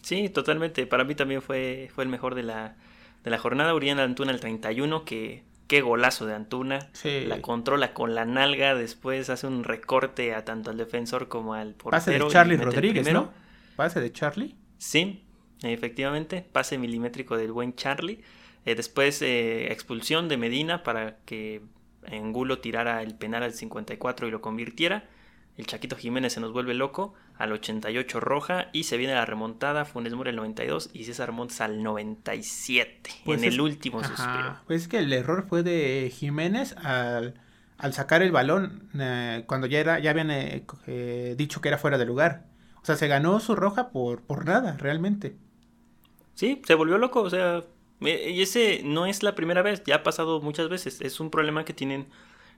Sí, 0.00 0.28
totalmente. 0.28 0.86
Para 0.86 1.02
mí 1.02 1.16
también 1.16 1.42
fue, 1.42 1.90
fue 1.92 2.04
el 2.04 2.10
mejor 2.10 2.36
de 2.36 2.44
la, 2.44 2.76
de 3.24 3.30
la 3.30 3.38
jornada. 3.38 3.74
Urián 3.74 3.98
Antuna 3.98 4.30
el 4.30 4.38
31, 4.38 5.04
que 5.04 5.42
qué 5.66 5.80
golazo 5.80 6.24
de 6.24 6.34
Antuna. 6.34 6.90
La 7.02 7.42
controla 7.42 7.92
con 7.92 8.14
la 8.14 8.24
nalga, 8.24 8.76
después 8.76 9.30
hace 9.30 9.48
un 9.48 9.64
recorte 9.64 10.34
a 10.34 10.44
tanto 10.44 10.70
al 10.70 10.76
defensor 10.76 11.26
como 11.26 11.54
al 11.54 11.74
portero. 11.74 11.90
Pase 11.90 12.12
de 12.12 12.28
Charlie 12.28 12.56
Rodríguez, 12.58 13.12
¿no? 13.12 13.32
Pase 13.74 14.00
de 14.00 14.12
Charlie. 14.12 14.54
Sí, 14.78 15.24
efectivamente, 15.62 16.46
pase 16.52 16.78
milimétrico 16.78 17.36
del 17.36 17.50
buen 17.50 17.74
Charlie. 17.74 18.22
Eh, 18.64 18.74
después 18.74 19.20
eh, 19.22 19.72
expulsión 19.72 20.28
de 20.28 20.36
Medina 20.36 20.82
para 20.82 21.18
que 21.24 21.62
Angulo 22.10 22.58
tirara 22.58 23.02
el 23.02 23.14
penal 23.14 23.42
al 23.42 23.52
54 23.52 24.28
y 24.28 24.30
lo 24.30 24.40
convirtiera. 24.40 25.04
El 25.56 25.66
Chaquito 25.66 25.96
Jiménez 25.96 26.32
se 26.32 26.40
nos 26.40 26.52
vuelve 26.52 26.74
loco 26.74 27.14
al 27.38 27.52
88 27.52 28.18
roja 28.18 28.70
y 28.72 28.84
se 28.84 28.96
viene 28.96 29.14
la 29.14 29.24
remontada. 29.24 29.84
Funes 29.84 30.14
Mura 30.14 30.30
el 30.30 30.36
92 30.36 30.90
y 30.92 31.04
César 31.04 31.30
Montes 31.30 31.60
al 31.60 31.82
97 31.82 33.10
pues 33.24 33.40
en 33.40 33.52
el 33.52 33.60
último 33.60 34.02
suspiro. 34.02 34.56
Pues 34.66 34.82
es 34.82 34.88
que 34.88 34.98
el 34.98 35.12
error 35.12 35.46
fue 35.48 35.62
de 35.62 36.12
Jiménez 36.12 36.74
al, 36.78 37.34
sacar 37.92 38.22
el 38.22 38.32
balón 38.32 38.88
eh, 38.98 39.44
cuando 39.46 39.68
ya, 39.68 39.78
era, 39.78 39.98
ya 40.00 40.10
habían 40.10 40.30
dicho 41.36 41.60
que 41.60 41.68
era 41.68 41.78
fuera 41.78 41.98
de 41.98 42.06
lugar. 42.06 42.46
O 42.82 42.86
sea, 42.86 42.96
se 42.96 43.08
ganó 43.08 43.38
su 43.40 43.54
roja 43.54 43.90
por, 43.90 44.22
por 44.22 44.44
nada, 44.44 44.76
realmente. 44.76 45.36
Sí, 46.34 46.60
se 46.66 46.74
volvió 46.74 46.98
loco. 46.98 47.22
O 47.22 47.30
sea, 47.30 47.62
y 48.00 48.42
ese 48.42 48.82
no 48.84 49.06
es 49.06 49.22
la 49.22 49.34
primera 49.34 49.62
vez, 49.62 49.82
ya 49.84 49.96
ha 49.96 50.02
pasado 50.02 50.40
muchas 50.40 50.68
veces. 50.68 51.00
Es 51.00 51.20
un 51.20 51.30
problema 51.30 51.64
que 51.64 51.72
tienen 51.72 52.06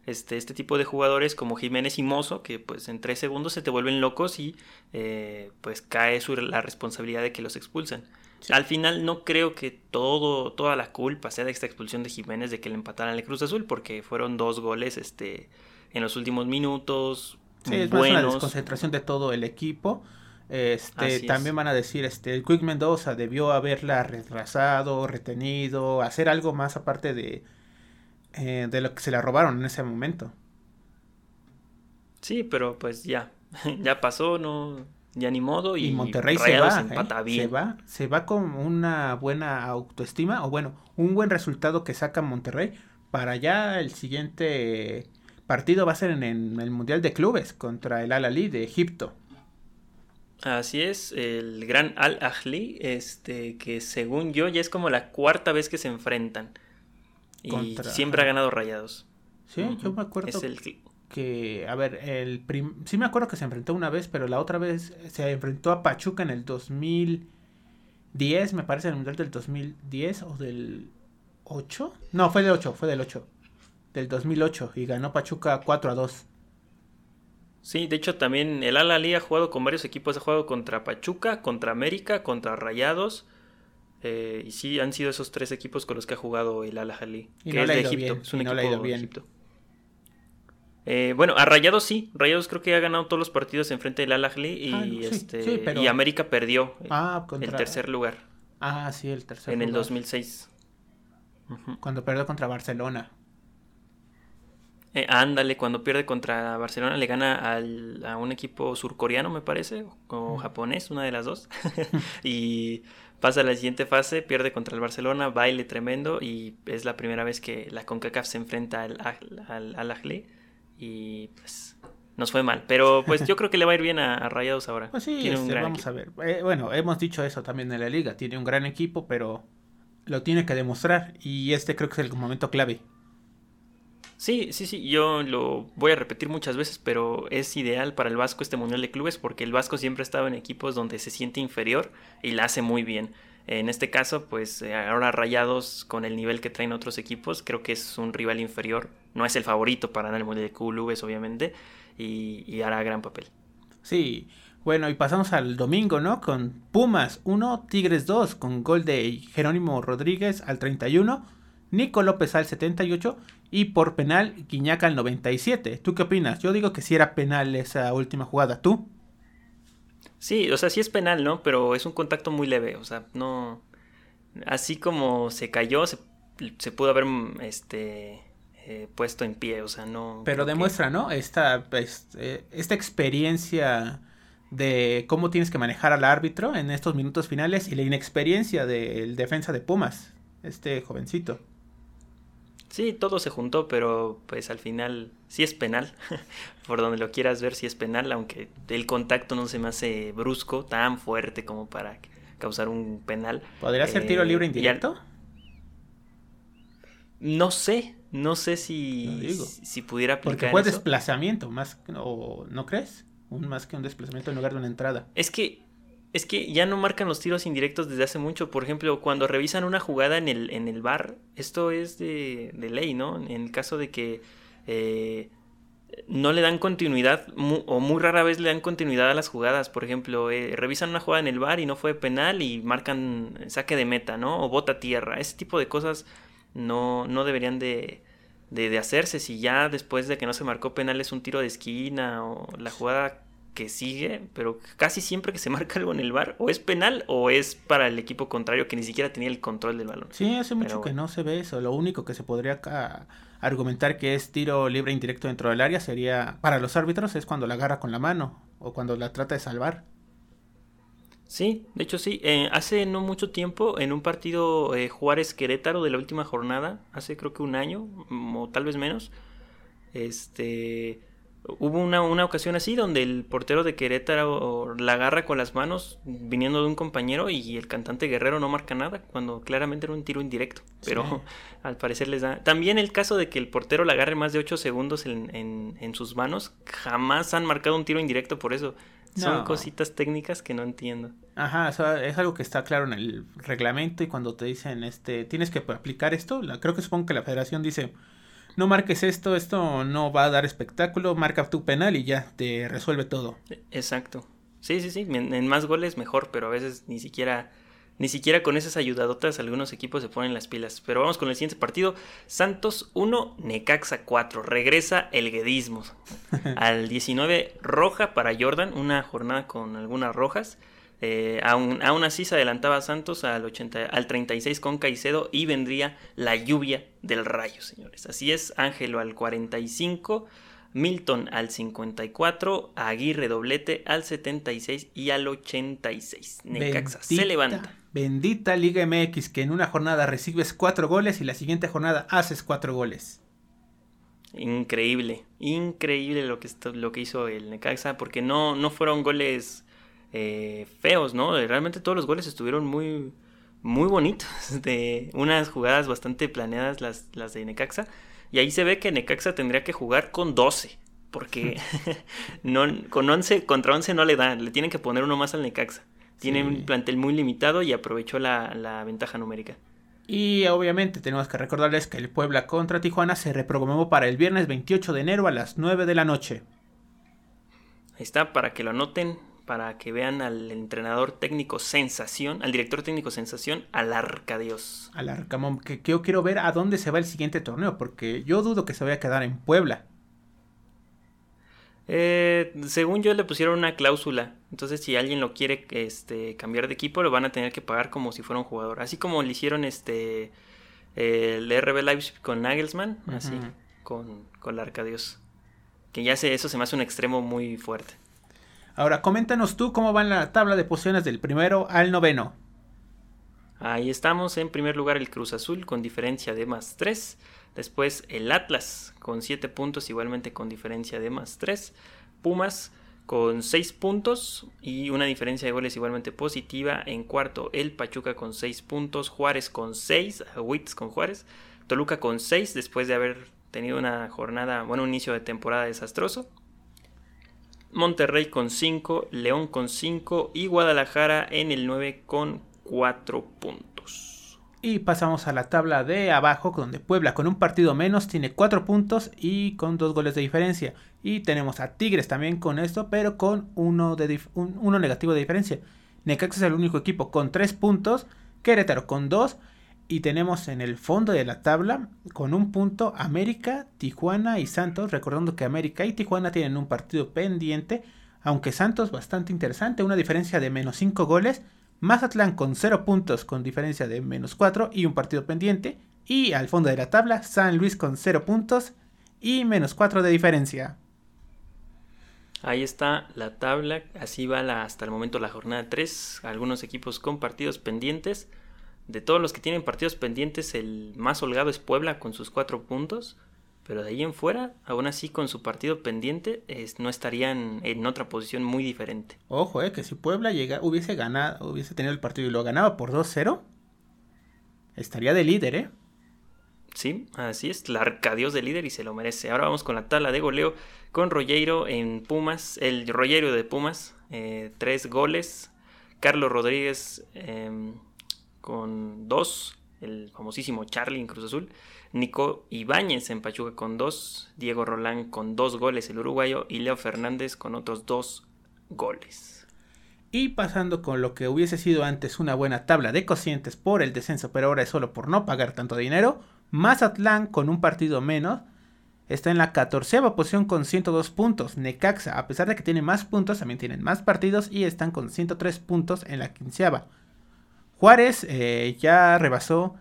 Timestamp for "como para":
201.47-201.99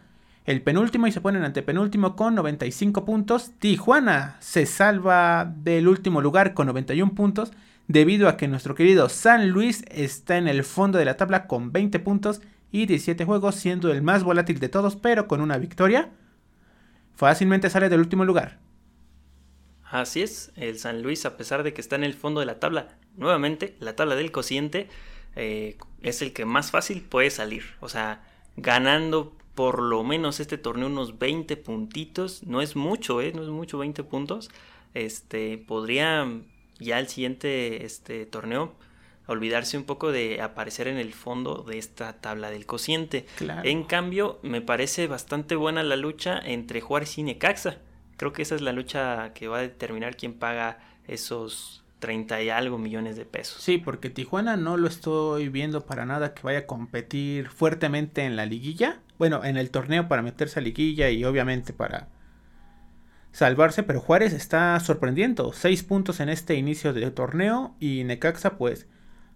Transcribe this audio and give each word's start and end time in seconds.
el 0.45 0.61
penúltimo 0.61 1.07
y 1.07 1.11
se 1.11 1.21
pone 1.21 1.39
en 1.39 1.45
antepenúltimo 1.45 2.15
con 2.15 2.35
95 2.35 3.05
puntos. 3.05 3.51
Tijuana 3.59 4.37
se 4.39 4.65
salva 4.65 5.51
del 5.57 5.87
último 5.87 6.21
lugar 6.21 6.53
con 6.53 6.67
91 6.67 7.13
puntos 7.15 7.51
debido 7.87 8.27
a 8.27 8.37
que 8.37 8.47
nuestro 8.47 8.75
querido 8.75 9.09
San 9.09 9.49
Luis 9.49 9.83
está 9.89 10.37
en 10.37 10.47
el 10.47 10.63
fondo 10.63 10.97
de 10.97 11.05
la 11.05 11.17
tabla 11.17 11.47
con 11.47 11.71
20 11.71 11.99
puntos 11.99 12.41
y 12.71 12.85
17 12.85 13.25
juegos 13.25 13.55
siendo 13.55 13.91
el 13.91 14.01
más 14.01 14.23
volátil 14.23 14.59
de 14.59 14.69
todos 14.69 14.95
pero 14.95 15.27
con 15.27 15.41
una 15.41 15.57
victoria. 15.57 16.11
Fácilmente 17.15 17.69
sale 17.69 17.89
del 17.89 18.01
último 18.01 18.25
lugar. 18.25 18.59
Así 19.83 20.21
es, 20.21 20.51
el 20.55 20.77
San 20.77 21.01
Luis 21.01 21.25
a 21.25 21.37
pesar 21.37 21.63
de 21.63 21.73
que 21.73 21.79
está 21.79 21.95
en 21.95 22.03
el 22.03 22.15
fondo 22.15 22.41
de 22.41 22.47
la 22.47 22.59
tabla, 22.59 22.89
nuevamente 23.15 23.75
la 23.79 23.95
tabla 23.95 24.15
del 24.15 24.31
cociente 24.31 24.89
eh, 25.35 25.77
es 26.01 26.21
el 26.21 26.33
que 26.33 26.45
más 26.45 26.71
fácil 26.71 27.01
puede 27.01 27.29
salir. 27.29 27.63
O 27.79 27.89
sea, 27.89 28.23
ganando 28.57 29.35
por 29.55 29.81
lo 29.81 30.03
menos 30.03 30.39
este 30.39 30.57
torneo 30.57 30.87
unos 30.87 31.17
20 31.17 31.57
puntitos. 31.57 32.43
No 32.43 32.61
es 32.61 32.75
mucho, 32.75 33.21
¿eh? 33.21 33.31
No 33.33 33.41
es 33.41 33.49
mucho 33.49 33.77
20 33.77 34.03
puntos. 34.03 34.51
Este, 34.93 35.57
podría 35.57 36.27
ya 36.79 36.99
el 36.99 37.07
siguiente 37.07 37.85
este, 37.85 38.25
torneo 38.25 38.75
olvidarse 39.27 39.77
un 39.77 39.85
poco 39.85 40.11
de 40.11 40.41
aparecer 40.41 40.87
en 40.87 40.97
el 40.97 41.13
fondo 41.13 41.63
de 41.67 41.77
esta 41.77 42.21
tabla 42.21 42.51
del 42.51 42.65
cociente. 42.65 43.25
En 43.63 43.83
cambio, 43.83 44.39
me 44.43 44.61
parece 44.61 45.07
bastante 45.07 45.55
buena 45.55 45.83
la 45.83 45.95
lucha 45.95 46.39
entre 46.39 46.81
Juárez 46.81 47.17
y 47.17 47.23
Necaxa. 47.23 47.79
Creo 48.17 48.33
que 48.33 48.43
esa 48.43 48.55
es 48.55 48.61
la 48.61 48.71
lucha 48.71 49.33
que 49.33 49.47
va 49.47 49.59
a 49.59 49.61
determinar 49.61 50.15
quién 50.15 50.33
paga 50.33 50.79
esos 51.07 51.83
30 51.99 52.41
y 52.43 52.49
algo 52.49 52.77
millones 52.77 53.15
de 53.15 53.25
pesos. 53.25 53.61
Sí, 53.61 53.77
porque 53.77 54.09
Tijuana 54.09 54.57
no 54.57 54.77
lo 54.77 54.87
estoy 54.87 55.49
viendo 55.49 55.85
para 55.85 56.05
nada 56.05 56.33
que 56.33 56.43
vaya 56.43 56.59
a 56.59 56.65
competir 56.65 57.49
fuertemente 57.49 58.23
en 58.23 58.35
la 58.35 58.45
liguilla. 58.45 58.99
Bueno, 59.17 59.43
en 59.43 59.57
el 59.57 59.71
torneo 59.71 60.07
para 60.07 60.21
meterse 60.21 60.59
a 60.59 60.61
liguilla 60.61 61.09
y 61.09 61.23
obviamente 61.23 61.73
para 61.73 62.09
salvarse, 63.31 63.83
pero 63.83 64.01
Juárez 64.01 64.33
está 64.33 64.79
sorprendiendo. 64.79 65.51
Seis 65.53 65.83
puntos 65.83 66.19
en 66.19 66.29
este 66.29 66.55
inicio 66.55 66.93
de 66.93 67.09
torneo 67.11 67.75
y 67.79 68.03
Necaxa 68.03 68.57
pues 68.57 68.87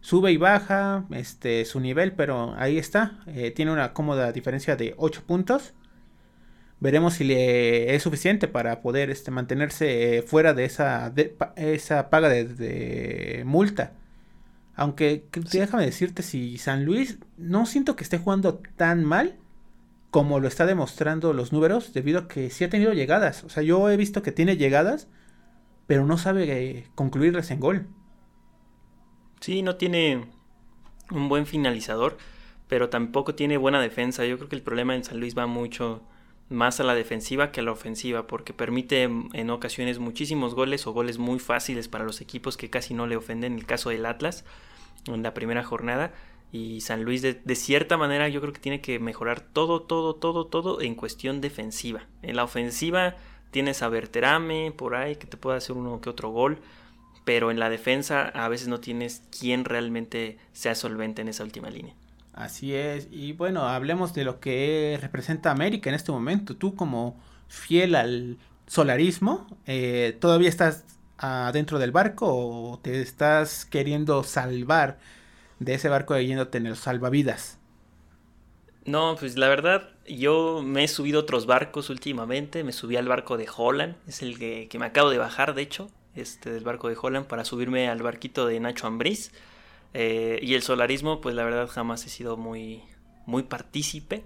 sube 0.01 0.31
y 0.31 0.37
baja 0.37 1.05
este, 1.11 1.65
su 1.65 1.79
nivel, 1.79 2.13
pero 2.13 2.53
ahí 2.57 2.77
está. 2.77 3.19
Eh, 3.27 3.51
tiene 3.51 3.71
una 3.71 3.93
cómoda 3.93 4.31
diferencia 4.31 4.75
de 4.75 4.93
8 4.97 5.23
puntos. 5.25 5.73
Veremos 6.79 7.15
si 7.15 7.23
le 7.23 7.95
es 7.95 8.03
suficiente 8.03 8.47
para 8.47 8.81
poder 8.81 9.09
este, 9.09 9.31
mantenerse 9.31 10.23
fuera 10.25 10.53
de 10.53 10.65
esa, 10.65 11.13
esa 11.55 12.09
paga 12.09 12.29
de, 12.29 13.43
multa. 13.45 13.93
Aunque 14.75 15.25
déjame 15.51 15.85
decirte, 15.85 16.23
si 16.23 16.57
San 16.57 16.85
Luis 16.85 17.19
no 17.37 17.65
siento 17.65 17.95
que 17.95 18.03
esté 18.03 18.17
jugando 18.17 18.61
tan 18.77 19.03
mal 19.03 19.37
como 20.09 20.39
lo 20.39 20.47
está 20.47 20.65
demostrando 20.65 21.33
los 21.33 21.51
números, 21.51 21.93
debido 21.93 22.19
a 22.19 22.27
que 22.27 22.49
sí 22.49 22.63
ha 22.63 22.69
tenido 22.69 22.93
llegadas. 22.93 23.43
O 23.43 23.49
sea, 23.49 23.61
yo 23.61 23.89
he 23.89 23.97
visto 23.97 24.23
que 24.23 24.31
tiene 24.31 24.57
llegadas, 24.57 25.07
pero 25.85 26.05
no 26.05 26.17
sabe 26.17 26.85
concluirlas 26.95 27.51
en 27.51 27.59
gol. 27.59 27.87
Sí, 29.41 29.61
no 29.61 29.75
tiene 29.75 30.25
un 31.11 31.29
buen 31.29 31.45
finalizador, 31.45 32.17
pero 32.67 32.89
tampoco 32.89 33.35
tiene 33.35 33.57
buena 33.57 33.81
defensa. 33.81 34.25
Yo 34.25 34.37
creo 34.37 34.49
que 34.49 34.55
el 34.55 34.63
problema 34.63 34.95
en 34.95 35.03
San 35.03 35.19
Luis 35.19 35.37
va 35.37 35.45
mucho 35.45 36.03
más 36.49 36.79
a 36.79 36.83
la 36.83 36.95
defensiva 36.95 37.51
que 37.51 37.59
a 37.59 37.63
la 37.63 37.71
ofensiva, 37.71 38.27
porque 38.27 38.53
permite 38.53 39.03
en 39.03 39.49
ocasiones 39.49 39.99
muchísimos 39.99 40.55
goles 40.55 40.87
o 40.87 40.93
goles 40.93 41.17
muy 41.17 41.39
fáciles 41.39 41.87
para 41.87 42.05
los 42.05 42.21
equipos 42.21 42.57
que 42.57 42.69
casi 42.69 42.93
no 42.93 43.07
le 43.07 43.17
ofenden. 43.17 43.55
El 43.55 43.65
caso 43.65 43.89
del 43.89 44.05
Atlas 44.05 44.45
en 45.05 45.23
la 45.23 45.33
primera 45.33 45.63
jornada. 45.63 46.11
Y 46.51 46.81
San 46.81 47.03
Luis 47.03 47.21
de, 47.21 47.55
cierta 47.55 47.95
manera 47.95 48.27
yo 48.27 48.41
creo 48.41 48.53
que 48.53 48.59
tiene 48.59 48.81
que 48.81 48.97
mejorar 48.99 49.41
todo, 49.41 49.83
todo, 49.83 50.15
todo, 50.15 50.47
todo 50.47 50.81
en 50.81 50.95
cuestión 50.95 51.41
defensiva. 51.41 52.07
En 52.23 52.35
la 52.35 52.43
ofensiva 52.43 53.15
tienes 53.51 53.83
a 53.83 53.89
Berterame 53.89 54.73
por 54.75 54.95
ahí 54.95 55.15
que 55.15 55.27
te 55.27 55.37
puede 55.37 55.57
hacer 55.57 55.75
uno 55.75 56.01
que 56.01 56.09
otro 56.09 56.29
gol 56.29 56.59
pero 57.29 57.51
en 57.51 57.59
la 57.59 57.69
defensa 57.69 58.23
a 58.29 58.49
veces 58.49 58.69
no 58.69 58.79
tienes 58.79 59.21
quien 59.37 59.63
realmente 59.63 60.39
sea 60.51 60.73
solvente 60.73 61.21
en 61.21 61.27
esa 61.27 61.43
última 61.43 61.69
línea. 61.69 61.93
Así 62.33 62.73
es, 62.73 63.07
y 63.11 63.33
bueno, 63.33 63.67
hablemos 63.67 64.13
de 64.13 64.23
lo 64.23 64.39
que 64.39 64.97
representa 65.01 65.51
América 65.51 65.89
en 65.89 65.95
este 65.95 66.11
momento. 66.11 66.55
Tú 66.55 66.75
como 66.75 67.19
fiel 67.47 67.95
al 67.95 68.37
solarismo, 68.67 69.47
eh, 69.65 70.17
¿todavía 70.19 70.49
estás 70.49 70.85
adentro 71.17 71.79
del 71.79 71.91
barco 71.91 72.27
o 72.27 72.79
te 72.79 73.01
estás 73.01 73.65
queriendo 73.65 74.23
salvar 74.23 74.99
de 75.59 75.73
ese 75.73 75.89
barco 75.89 76.17
yéndote 76.17 76.59
en 76.59 76.69
los 76.69 76.79
salvavidas? 76.79 77.57
No, 78.85 79.17
pues 79.19 79.37
la 79.37 79.49
verdad, 79.49 79.89
yo 80.07 80.61
me 80.63 80.85
he 80.85 80.87
subido 80.87 81.19
otros 81.19 81.45
barcos 81.45 81.89
últimamente. 81.89 82.63
Me 82.63 82.71
subí 82.71 82.95
al 82.95 83.07
barco 83.07 83.37
de 83.37 83.47
Holland, 83.53 83.95
es 84.07 84.21
el 84.21 84.39
que 84.39 84.69
me 84.79 84.85
acabo 84.85 85.09
de 85.09 85.17
bajar, 85.17 85.53
de 85.55 85.63
hecho 85.63 85.89
este, 86.15 86.51
del 86.51 86.63
barco 86.63 86.89
de 86.89 86.97
Holland 87.01 87.27
para 87.27 87.45
subirme 87.45 87.87
al 87.89 88.01
barquito 88.01 88.45
de 88.47 88.59
Nacho 88.59 88.87
Ambriz. 88.87 89.31
Eh, 89.93 90.39
y 90.41 90.53
el 90.53 90.61
solarismo, 90.61 91.21
pues 91.21 91.35
la 91.35 91.43
verdad 91.43 91.67
jamás 91.67 92.05
he 92.05 92.09
sido 92.09 92.37
muy, 92.37 92.83
muy 93.25 93.43
partícipe. 93.43 94.23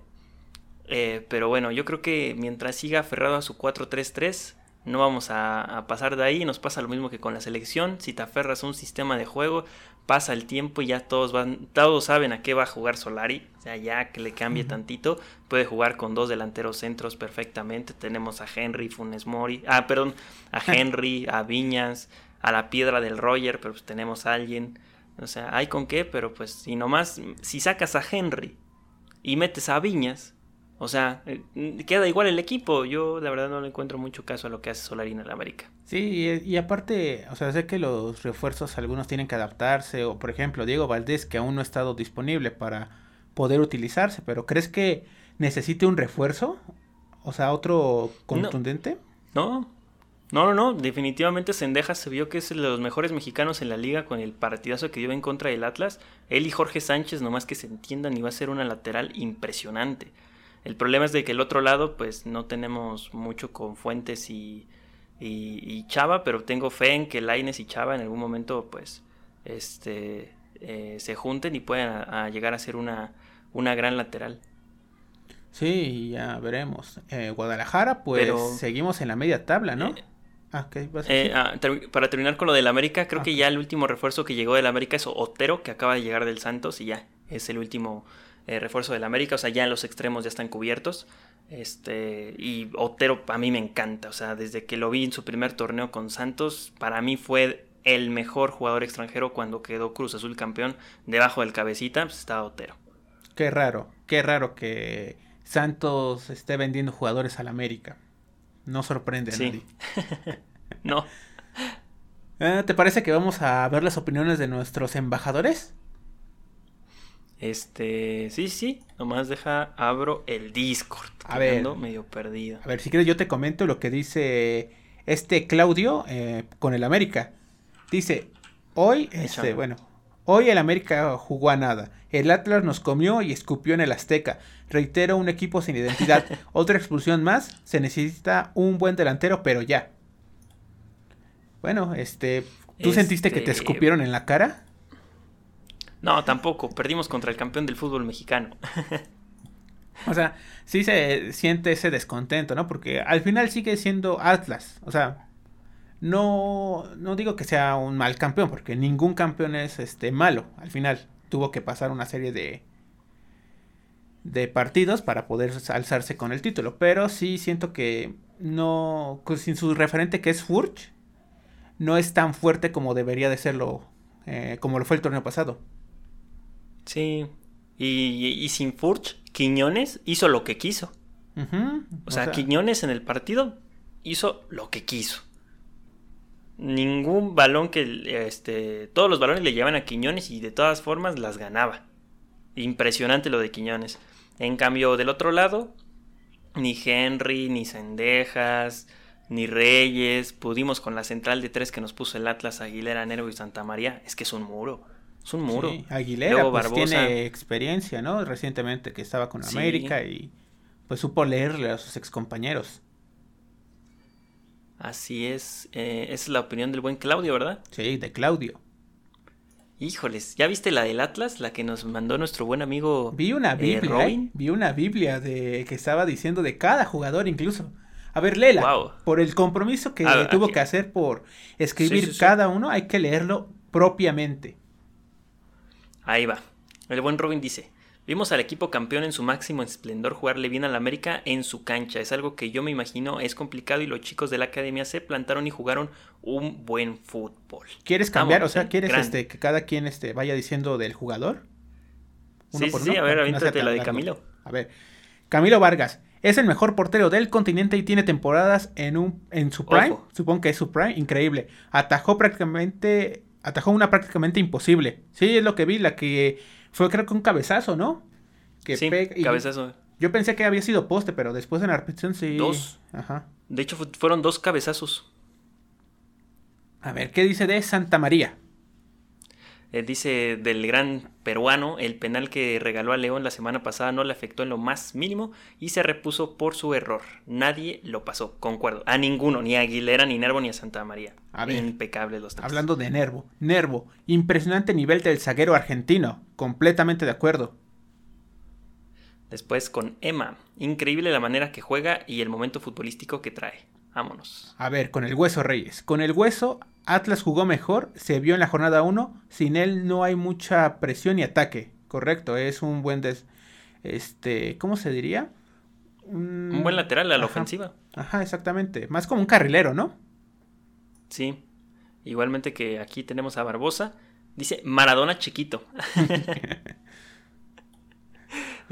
Eh, 0.86 1.26
pero 1.30 1.47
bueno, 1.47 1.71
yo 1.71 1.86
creo 1.86 2.02
que 2.02 2.36
mientras 2.38 2.76
siga 2.76 2.99
aferrado 2.99 3.36
a 3.36 3.41
su 3.41 3.58
4-3-3, 3.58 4.56
no 4.86 4.99
vamos 4.99 5.30
a, 5.30 5.86
pasar 5.88 6.15
de 6.15 6.23
ahí. 6.23 6.45
Nos 6.45 6.60
pasa 6.60 6.82
lo 6.82 6.88
mismo 6.88 7.10
que 7.10 7.19
con 7.19 7.34
la 7.34 7.41
selección. 7.41 7.97
Si 7.99 8.13
te 8.13 8.21
aferras 8.21 8.63
a 8.63 8.67
un 8.67 8.73
sistema 8.73 9.17
de 9.17 9.26
juego, 9.26 9.65
pasa 10.06 10.34
el 10.34 10.45
tiempo 10.45 10.82
y 10.82 10.88
ya 10.88 10.99
todos 11.02 11.32
van, 11.32 11.67
todos 11.71 12.06
saben 12.06 12.34
a 12.34 12.41
qué 12.41 12.54
va 12.54 12.63
a 12.63 12.67
jugar 12.67 12.97
Solari. 12.97 13.47
O 13.60 13.62
sea, 13.62 13.78
ya 13.78 14.12
que 14.12 14.19
le 14.19 14.34
cambie 14.34 14.65
tantito, 14.65 15.19
puede 15.47 15.65
jugar 15.65 15.95
con 15.95 16.15
dos 16.15 16.28
delanteros 16.28 16.78
centros 16.78 17.15
perfectamente. 17.15 17.93
Tenemos 17.93 18.41
a 18.41 18.45
Henry, 18.54 18.89
Funes 18.89 19.26
Mori, 19.26 19.63
ah, 19.67 19.88
perdón, 19.88 20.15
a 20.52 20.62
Henry, 20.73 21.28
a 21.30 21.43
Viñas, 21.43 22.10
a 22.41 22.52
la 22.52 22.69
piedra 22.69 22.99
del 22.99 23.17
Roger, 23.17 23.60
pero 23.62 23.73
pues 23.73 23.84
tenemos 23.84 24.26
a 24.26 24.34
alguien. 24.34 24.80
O 25.19 25.28
sea, 25.28 25.56
hay 25.56 25.67
con 25.67 25.88
qué, 25.88 26.06
pero 26.06 26.34
pues 26.34 26.52
si 26.52 26.76
nomás, 26.76 27.21
si 27.41 27.60
sacas 27.60 27.95
a 27.95 28.04
Henry 28.10 28.58
y 29.21 29.36
metes 29.36 29.69
a 29.69 29.80
Viñas, 29.80 30.34
o 30.80 30.88
sea, 30.88 31.21
eh, 31.26 31.43
queda 31.86 32.08
igual 32.08 32.28
el 32.28 32.39
equipo. 32.39 32.84
Yo 32.84 33.19
la 33.21 33.30
verdad 33.30 33.49
no 33.49 33.62
le 33.62 33.67
encuentro 33.67 33.97
mucho 33.97 34.26
caso 34.26 34.47
a 34.47 34.49
lo 34.49 34.62
que 34.62 34.69
hace 34.69 34.82
Solarín 34.84 35.19
en 35.19 35.28
la 35.28 35.34
América. 35.34 35.69
Sí, 35.86 36.41
y, 36.43 36.58
aparte, 36.58 37.26
o 37.32 37.36
sea, 37.36 37.52
sé 37.52 37.65
que 37.65 37.80
los 37.80 38.23
refuerzos 38.23 38.78
algunos 38.78 39.08
tienen 39.08 39.28
que 39.28 39.36
adaptarse. 39.36 40.04
O 40.04 40.19
por 40.19 40.30
ejemplo, 40.30 40.65
Diego 40.65 40.88
Valdés, 40.88 41.26
que 41.26 41.38
aún 41.38 41.56
no 41.56 41.62
ha 41.62 41.63
estado 41.63 41.93
disponible 41.93 42.52
para 42.52 42.89
poder 43.34 43.62
utilizarse. 43.62 44.21
Pero 44.26 44.45
¿crees 44.45 44.67
que 44.67 45.06
necesite 45.38 45.86
un 45.86 45.95
refuerzo? 45.95 46.58
O 47.23 47.32
sea, 47.32 47.54
otro 47.54 48.12
contundente. 48.26 48.97
No, 49.34 49.62
no, 49.62 49.71
no, 50.41 50.54
no. 50.54 50.74
Definitivamente 50.74 51.54
Sendejas 51.54 52.00
se 52.00 52.10
vio 52.10 52.28
que 52.28 52.39
es 52.39 52.50
de 52.50 52.56
los 52.56 52.80
mejores 52.80 53.12
mexicanos 53.12 53.62
en 53.62 53.69
la 53.69 53.78
liga 53.78 54.06
con 54.06 54.19
el 54.19 54.32
partidazo 54.32 54.89
que 54.89 55.00
dio 55.00 55.12
en 55.12 55.22
contra 55.22 55.52
del 55.52 55.63
Atlas. 55.63 56.00
Él 56.30 56.48
y 56.48 56.52
Jorge 56.52 56.82
Sánchez, 56.82 57.22
nomás 57.22 57.46
que 57.46 57.56
se 57.56 57.67
entiendan, 57.67 58.17
iba 58.17 58.30
a 58.30 58.32
ser 58.32 58.50
una 58.50 58.63
lateral 58.63 59.12
impresionante. 59.15 60.12
El 60.63 60.76
problema 60.76 61.06
es 61.06 61.12
de 61.12 61.24
que 61.24 61.34
el 61.34 61.39
otro 61.39 61.62
lado, 61.62 61.98
pues 61.98 62.26
no 62.26 62.46
tenemos 62.46 63.13
mucho 63.13 63.52
con 63.52 63.76
Fuentes 63.76 64.30
y, 64.30 64.65
y, 65.19 65.86
Chava, 65.88 66.24
pero 66.24 66.43
tengo 66.43 66.69
fe 66.69 66.93
en 66.93 67.08
que 67.08 67.22
Laines 67.22 67.60
y 67.60 67.65
Chava 67.65 67.96
en 67.96 68.02
algún 68.02 68.19
momento, 68.19 68.69
pues, 68.72 69.04
este, 69.46 70.34
eh, 70.62 70.98
se 71.00 71.15
junten 71.15 71.56
y 71.56 71.60
puedan 71.60 72.32
llegar 72.32 72.54
a 72.54 72.60
ser 72.60 72.76
una, 72.76 73.12
una 73.52 73.76
gran 73.76 73.98
lateral. 73.98 74.39
Sí, 75.52 76.10
ya 76.10 76.39
veremos. 76.39 77.00
Eh, 77.10 77.30
Guadalajara, 77.30 78.04
pues 78.04 78.32
seguimos 78.58 79.02
en 79.02 79.10
la 79.10 79.15
media 79.15 79.46
tabla, 79.46 79.76
¿no? 79.76 79.89
Eh, 79.89 80.04
ah, 80.54 80.68
ah 81.36 81.54
para 81.92 82.10
terminar 82.10 82.38
con 82.38 82.48
lo 82.48 82.54
del 82.54 82.68
América, 82.68 83.08
creo 83.08 83.24
que 83.24 83.32
ah. 83.32 83.38
ya 83.38 83.48
el 83.48 83.58
último 83.58 83.88
refuerzo 83.88 84.24
que 84.24 84.36
llegó 84.36 84.56
del 84.56 84.68
América 84.68 84.96
es 84.96 85.08
Otero, 85.08 85.63
que 85.63 85.72
acaba 85.72 85.96
de 85.96 86.02
llegar 86.02 86.26
del 86.26 86.39
Santos 86.39 86.80
y 86.80 86.86
ya 86.86 87.08
es 87.30 87.50
el 87.50 87.58
último 87.58 88.06
eh, 88.46 88.60
refuerzo 88.60 88.94
del 88.94 89.04
América, 89.04 89.36
o 89.36 89.38
sea, 89.38 89.50
ya 89.50 89.63
en 89.63 89.70
los 89.70 89.84
extremos 89.84 90.24
ya 90.24 90.28
están 90.28 90.48
cubiertos. 90.48 91.08
Este, 91.50 92.34
y 92.38 92.70
Otero 92.76 93.24
a 93.28 93.38
mí 93.38 93.52
me 93.52 93.60
encanta, 93.60 94.10
o 94.10 94.13
sea, 94.13 94.36
desde 94.36 94.66
que 94.66 94.78
lo 94.78 94.89
vi 94.89 95.04
en 95.04 95.12
su 95.12 95.24
primer 95.24 95.54
torneo 95.54 95.92
con 95.92 96.10
Santos, 96.10 96.74
para 96.80 97.02
mí 97.02 97.18
fue 97.18 97.66
el 97.84 98.10
mejor 98.10 98.52
jugador 98.52 98.84
extranjero 98.84 99.34
cuando 99.34 99.62
quedó 99.62 99.94
Cruz 99.94 100.16
Azul 100.16 100.36
campeón 100.36 100.76
debajo 101.06 101.42
del 101.42 101.54
cabecita, 101.54 102.04
pues 102.04 102.20
estaba 102.20 102.44
Otero. 102.44 102.76
Qué 103.36 103.50
raro, 103.50 103.89
qué 104.08 104.22
raro 104.22 104.56
que 104.56 105.18
Santos 105.44 106.30
esté 106.30 106.58
vendiendo 106.58 106.92
jugadores 106.92 107.39
al 107.39 107.48
América. 107.48 107.98
No 108.65 108.84
sorprende 108.84 109.34
a 109.34 109.38
nadie. 109.38 109.63
no. 110.84 111.06
Eh, 112.39 112.63
¿Te 112.65 112.73
parece 112.73 113.04
que 113.04 113.12
vamos 113.12 113.41
a 113.41 113.67
ver 113.69 113.84
las 113.84 113.97
opiniones 113.97 114.39
de 114.39 114.47
nuestros 114.47 114.95
embajadores? 114.95 115.73
Este, 117.39 118.30
sí, 118.30 118.47
sí, 118.47 118.82
nomás 118.97 119.28
deja, 119.28 119.73
abro 119.76 120.23
el 120.28 120.54
Discord. 120.54 121.12
A 121.26 121.38
ver, 121.38 121.63
medio 121.76 122.06
perdido. 122.06 122.60
A 122.63 122.67
ver, 122.67 122.80
si 122.80 122.89
quieres 122.89 123.06
yo 123.06 123.17
te 123.17 123.28
comento 123.28 123.67
lo 123.67 123.80
que 123.80 123.89
dice 123.89 124.71
este 125.06 125.45
Claudio 125.45 126.06
eh, 126.08 126.45
con 126.60 126.73
el 126.73 126.86
América. 126.86 127.34
Dice, 127.91 128.30
hoy, 128.76 129.10
este, 129.12 129.54
bueno, 129.54 129.76
hoy 130.26 130.50
el 130.50 130.58
América 130.58 131.18
jugó 131.18 131.50
a 131.50 131.58
nada. 131.58 131.92
El 132.10 132.30
Atlas 132.32 132.64
nos 132.64 132.80
comió 132.80 133.22
y 133.22 133.32
escupió 133.32 133.74
en 133.74 133.82
el 133.82 133.92
Azteca. 133.92 134.40
Reitero, 134.70 135.18
un 135.18 135.30
equipo 135.30 135.62
sin 135.62 135.76
identidad. 135.76 136.26
Otra 136.52 136.78
expulsión 136.78 137.24
más. 137.24 137.62
Se 137.64 137.80
necesita 137.80 138.52
un 138.54 138.78
buen 138.78 138.96
delantero, 138.96 139.44
pero 139.44 139.62
ya. 139.62 139.90
Bueno, 141.62 141.96
este, 141.96 142.46
¿tú 142.80 142.92
sentiste 142.94 143.32
que 143.32 143.42
te 143.42 143.52
este, 143.52 143.64
escupieron 143.64 144.02
en 144.02 144.12
la 144.12 144.26
cara? 144.26 144.64
No, 146.02 146.24
tampoco. 146.26 146.70
Perdimos 146.70 147.08
contra 147.08 147.32
el 147.32 147.38
campeón 147.38 147.66
del 147.66 147.78
fútbol 147.78 148.04
mexicano. 148.04 148.58
o 150.08 150.14
sea, 150.14 150.36
sí 150.66 150.84
se 150.84 151.32
siente 151.32 151.72
ese 151.72 151.90
descontento, 151.90 152.54
¿no? 152.54 152.68
Porque 152.68 153.00
al 153.00 153.22
final 153.22 153.50
sigue 153.50 153.78
siendo 153.78 154.20
Atlas. 154.20 154.80
O 154.84 154.92
sea, 154.92 155.30
no, 156.04 156.84
no 156.98 157.16
digo 157.16 157.38
que 157.38 157.46
sea 157.46 157.78
un 157.78 157.96
mal 157.96 158.18
campeón, 158.18 158.50
porque 158.50 158.76
ningún 158.76 159.13
campeón 159.13 159.56
es 159.56 159.80
este 159.80 160.12
malo. 160.12 160.44
Al 160.58 160.70
final 160.70 161.08
tuvo 161.30 161.50
que 161.50 161.62
pasar 161.62 161.92
una 161.92 162.06
serie 162.06 162.34
de, 162.34 162.62
de 164.26 164.50
partidos 164.50 165.02
para 165.02 165.28
poder 165.28 165.54
alzarse 165.70 166.18
con 166.18 166.34
el 166.34 166.42
título. 166.42 166.78
Pero 166.78 167.08
sí 167.08 167.38
siento 167.38 167.72
que 167.72 168.16
no, 168.38 169.24
sin 169.38 169.56
su 169.56 169.74
referente 169.76 170.20
que 170.20 170.30
es 170.30 170.44
Furch, 170.44 170.92
no 171.80 171.96
es 171.96 172.13
tan 172.13 172.34
fuerte 172.34 172.74
como 172.74 172.96
debería 172.96 173.30
de 173.30 173.38
serlo, 173.38 173.88
eh, 174.26 174.58
como 174.60 174.80
lo 174.80 174.84
fue 174.84 174.98
el 174.98 175.02
torneo 175.02 175.24
pasado. 175.24 175.62
Sí. 176.84 177.28
Y, 177.78 178.46
sin 178.50 178.74
Furch, 178.74 179.24
Quiñones 179.32 180.02
hizo 180.04 180.28
lo 180.28 180.44
que 180.44 180.58
quiso. 180.58 180.92
o, 182.06 182.12
sea, 182.12 182.30
Quiñones 182.32 182.84
en 182.84 182.89
el 182.89 183.04
partido 183.04 183.58
hizo 184.04 184.44
lo 184.50 184.70
que 184.70 184.84
quiso. 184.84 185.24
Ningún 186.58 187.36
balón 187.36 187.70
que. 187.70 188.26
Este, 188.26 188.88
todos 188.88 189.10
los 189.10 189.20
balones 189.20 189.44
le 189.44 189.54
llevan 189.54 189.76
a 189.76 189.86
Quiñones 189.86 190.32
y 190.32 190.39
de 190.39 190.52
todas 190.52 190.82
formas 190.82 191.20
las 191.20 191.38
ganaba. 191.38 191.86
Impresionante 192.56 193.30
lo 193.30 193.39
de 193.39 193.52
Quiñones. 193.52 194.00
En 194.39 194.58
cambio, 194.58 194.98
del 194.98 195.10
otro 195.10 195.32
lado, 195.32 195.74
ni 196.56 196.80
Henry, 196.86 197.50
ni 197.50 197.66
Sendejas, 197.66 198.88
ni 199.30 199.48
Reyes. 199.48 200.34
Pudimos 200.34 200.80
con 200.80 200.96
la 200.96 201.04
central 201.04 201.42
de 201.42 201.50
tres 201.50 201.72
que 201.72 201.82
nos 201.82 201.94
puso 201.94 202.18
el 202.18 202.28
Atlas, 202.28 202.62
Aguilera, 202.62 203.06
Nervo 203.06 203.30
y 203.30 203.34
Santa 203.34 203.63
María. 203.63 204.02
Es 204.06 204.16
que 204.16 204.24
es 204.24 204.34
un 204.34 204.44
muro. 204.44 204.84
Es 205.24 205.34
un 205.34 205.42
muro. 205.42 205.72
Aguilera 205.89 206.50
pues, 206.52 206.72
tiene 206.74 207.26
experiencia, 207.26 208.02
¿no? 208.02 208.24
Recientemente 208.26 208.94
que 208.94 209.02
estaba 209.02 209.30
con 209.30 209.44
América 209.44 210.04
y 210.04 210.32
pues 210.88 211.00
supo 211.00 211.26
leerle 211.26 211.72
a 211.72 211.78
sus 211.78 211.98
excompañeros. 211.98 212.83
Así 214.84 215.28
es, 215.28 215.69
eh, 215.72 216.08
esa 216.10 216.13
es 216.26 216.28
la 216.28 216.41
opinión 216.41 216.74
del 216.74 216.82
buen 216.82 216.98
Claudio, 216.98 217.32
¿verdad? 217.32 217.63
Sí, 217.72 217.96
de 217.96 218.12
Claudio. 218.12 218.60
Híjoles, 219.80 220.36
¿ya 220.36 220.46
viste 220.48 220.72
la 220.72 220.84
del 220.84 221.00
Atlas? 221.00 221.39
La 221.39 221.54
que 221.54 221.63
nos 221.63 221.86
mandó 221.86 222.17
nuestro 222.17 222.46
buen 222.46 222.62
amigo. 222.62 223.13
Vi 223.13 223.32
una 223.32 223.54
eh, 223.54 223.56
Biblia. 223.56 224.08
¿eh? 224.10 224.30
vi 224.34 224.50
una 224.50 224.74
Biblia 224.74 225.22
de 225.22 225.63
que 225.69 225.76
estaba 225.76 226.06
diciendo 226.06 226.41
de 226.43 226.58
cada 226.58 226.84
jugador 226.84 227.30
incluso. 227.30 227.72
A 228.13 228.19
ver, 228.19 228.36
léela. 228.38 228.62
Wow. 228.62 228.91
Por 229.06 229.22
el 229.22 229.34
compromiso 229.36 229.96
que 229.96 230.04
ver, 230.04 230.30
tuvo 230.30 230.46
aquí. 230.46 230.56
que 230.56 230.60
hacer 230.60 230.91
por 230.91 231.24
escribir 231.58 232.02
Sí, 232.02 232.08
sí, 232.08 232.13
sí. 232.13 232.19
cada 232.19 232.50
uno, 232.50 232.69
hay 232.69 232.88
que 232.88 233.00
leerlo 233.00 233.54
propiamente. 233.72 234.58
Ahí 236.04 236.26
va. 236.26 236.39
El 236.89 237.00
buen 237.00 237.17
Robin 237.17 237.39
dice: 237.39 237.72
Vimos 238.06 238.34
al 238.34 238.42
equipo 238.42 238.70
campeón 238.70 239.06
en 239.06 239.13
su 239.13 239.24
máximo 239.24 239.63
esplendor 239.63 240.13
jugarle 240.13 240.50
bien 240.50 240.66
al 240.66 240.76
América 240.76 241.22
en 241.24 241.46
su 241.46 241.63
cancha. 241.63 242.02
Es 242.02 242.12
algo 242.12 242.36
que 242.36 242.52
yo 242.52 242.62
me 242.62 242.70
imagino 242.70 243.22
es 243.22 243.34
complicado 243.34 243.82
y 243.82 243.88
los 243.88 244.02
chicos 244.02 244.30
de 244.30 244.38
la 244.38 244.46
academia 244.46 244.84
se 244.84 245.00
plantaron 245.00 245.48
y 245.48 245.52
jugaron 245.52 245.89
un 246.22 246.66
buen 246.66 246.98
fútbol. 246.98 247.68
¿Quieres 247.86 248.12
cambiar? 248.12 248.42
Vámonos, 248.42 248.52
o 248.52 248.54
sea. 248.54 248.68
¿quieres 248.68 248.94
este, 248.94 249.28
que 249.28 249.39
cada 249.39 249.62
quien 249.62 249.88
este, 249.88 250.12
vaya 250.12 250.34
diciendo 250.34 250.78
del 250.78 250.94
jugador? 250.94 251.44
Sí, 252.50 252.68
por 252.68 252.82
sí, 252.82 252.92
sí, 252.92 252.98
a 252.98 253.04
ver, 253.04 253.18
tan 253.32 253.66
la 253.66 253.72
de. 253.72 253.82
Camilo. 253.82 254.22
A 254.44 254.52
ver, 254.52 254.70
Camilo 255.30 255.62
Vargas 255.62 256.02
es 256.22 256.38
el 256.38 256.46
mejor 256.46 256.76
portero 256.76 257.10
del 257.10 257.30
continente 257.30 257.78
y 257.78 257.84
tiene 257.84 258.04
temporadas 258.04 258.72
en 258.76 258.98
un 258.98 259.26
en 259.32 259.52
su 259.54 259.66
prime, 259.66 259.92
Ojo. 259.92 260.08
supongo 260.13 260.42
que 260.42 260.50
es 260.50 260.58
su 260.58 260.72
prime, 260.72 260.94
increíble. 260.98 261.48
Atajó 261.72 262.18
prácticamente 262.18 263.24
atajó 263.44 263.72
una 263.72 263.89
prácticamente 263.89 264.39
imposible. 264.39 265.04
Sí, 265.12 265.38
es 265.38 265.44
lo 265.44 265.56
que 265.56 265.66
vi, 265.66 265.80
la 265.80 265.96
que 265.96 266.39
fue 266.74 266.90
creo 266.90 267.06
que 267.06 267.14
un 267.14 267.22
cabezazo, 267.22 267.78
¿no? 267.78 268.04
Que 268.66 268.76
sí, 268.76 268.90
pega- 268.90 269.14
y 269.18 269.24
cabezazo. 269.24 269.74
Yo 270.00 270.12
pensé 270.12 270.36
que 270.36 270.44
había 270.44 270.62
sido 270.62 270.88
poste, 270.90 271.14
pero 271.14 271.32
después 271.32 271.62
en 271.62 271.70
la 271.70 271.78
repetición 271.78 272.14
sí. 272.14 272.36
Dos. 272.36 272.80
Ajá. 272.92 273.28
De 273.48 273.62
hecho, 273.62 273.78
fu- 273.78 273.88
fueron 273.98 274.22
dos 274.22 274.40
cabezazos. 274.40 275.10
A 276.82 276.92
ver, 276.92 277.12
¿qué 277.12 277.24
dice 277.24 277.48
de 277.48 277.62
Santa 277.62 277.98
María? 277.98 278.36
Eh, 279.74 279.82
dice 279.82 280.38
del 280.40 280.68
gran 280.68 281.10
peruano, 281.24 281.80
el 281.80 281.96
penal 281.96 282.30
que 282.30 282.60
regaló 282.62 282.94
a 282.94 282.98
León 282.98 283.24
la 283.24 283.32
semana 283.32 283.64
pasada 283.64 283.92
no 283.92 284.04
le 284.04 284.14
afectó 284.14 284.44
en 284.44 284.50
lo 284.50 284.60
más 284.60 284.94
mínimo 284.94 285.32
y 285.60 285.70
se 285.70 285.82
repuso 285.82 286.38
por 286.38 286.54
su 286.54 286.76
error. 286.76 287.02
Nadie 287.26 287.82
lo 287.84 288.06
pasó, 288.06 288.38
concuerdo. 288.40 288.84
A 288.86 289.00
ninguno, 289.00 289.42
ni 289.42 289.56
a 289.56 289.62
Aguilera, 289.62 290.06
ni 290.06 290.20
Nervo, 290.20 290.42
ni 290.42 290.50
a 290.50 290.54
Santa 290.54 290.86
María. 290.86 291.16
A 291.32 291.46
ver, 291.46 291.58
Impecables 291.58 292.22
los 292.22 292.36
tres. 292.36 292.46
Hablando 292.46 292.76
de 292.76 292.92
Nervo. 292.92 293.26
Nervo, 293.40 293.88
impresionante 294.06 294.76
nivel 294.76 295.02
del 295.02 295.20
zaguero 295.20 295.56
argentino. 295.56 296.22
Completamente 296.36 297.06
de 297.06 297.12
acuerdo. 297.12 297.56
Después 299.32 299.72
con 299.72 299.98
Emma. 300.02 300.38
Increíble 300.60 301.12
la 301.12 301.20
manera 301.20 301.52
que 301.52 301.62
juega 301.62 302.02
y 302.06 302.22
el 302.22 302.30
momento 302.30 302.60
futbolístico 302.60 303.24
que 303.24 303.32
trae. 303.32 303.66
Vámonos. 303.96 304.54
A 304.60 304.70
ver, 304.70 304.92
con 304.92 305.04
el 305.04 305.16
Hueso 305.16 305.42
Reyes. 305.42 305.82
Con 305.82 306.02
el 306.02 306.12
Hueso, 306.12 306.60
Atlas 306.86 307.22
jugó 307.22 307.46
mejor, 307.46 307.91
se 307.96 308.19
vio 308.19 308.34
en 308.34 308.39
la 308.39 308.48
jornada 308.48 308.82
1. 308.82 309.22
Sin 309.30 309.56
él 309.56 309.88
no 309.88 310.04
hay 310.04 310.15
mucha 310.15 310.80
presión 310.80 311.19
y 311.19 311.24
ataque. 311.24 311.72
Correcto, 311.88 312.38
es 312.38 312.62
un 312.62 312.82
buen 312.82 313.02
des... 313.02 313.26
Este, 313.84 314.58
¿cómo 314.58 314.78
se 314.78 314.91
diría? 314.91 315.30
Un 316.06 316.62
buen 316.63 316.76
lateral 316.76 317.12
a 317.12 317.17
la 317.17 317.24
Ajá. 317.26 317.32
ofensiva. 317.32 317.74
Ajá, 317.96 318.22
exactamente. 318.22 318.88
Más 318.88 319.08
como 319.08 319.22
un 319.22 319.28
carrilero, 319.28 319.74
¿no? 319.74 319.93
Sí. 321.10 321.46
Igualmente 322.04 322.54
que 322.54 322.80
aquí 322.80 323.04
tenemos 323.04 323.38
a 323.38 323.43
Barbosa. 323.43 323.93
Dice 324.36 324.62
Maradona 324.65 325.19
chiquito. 325.19 325.63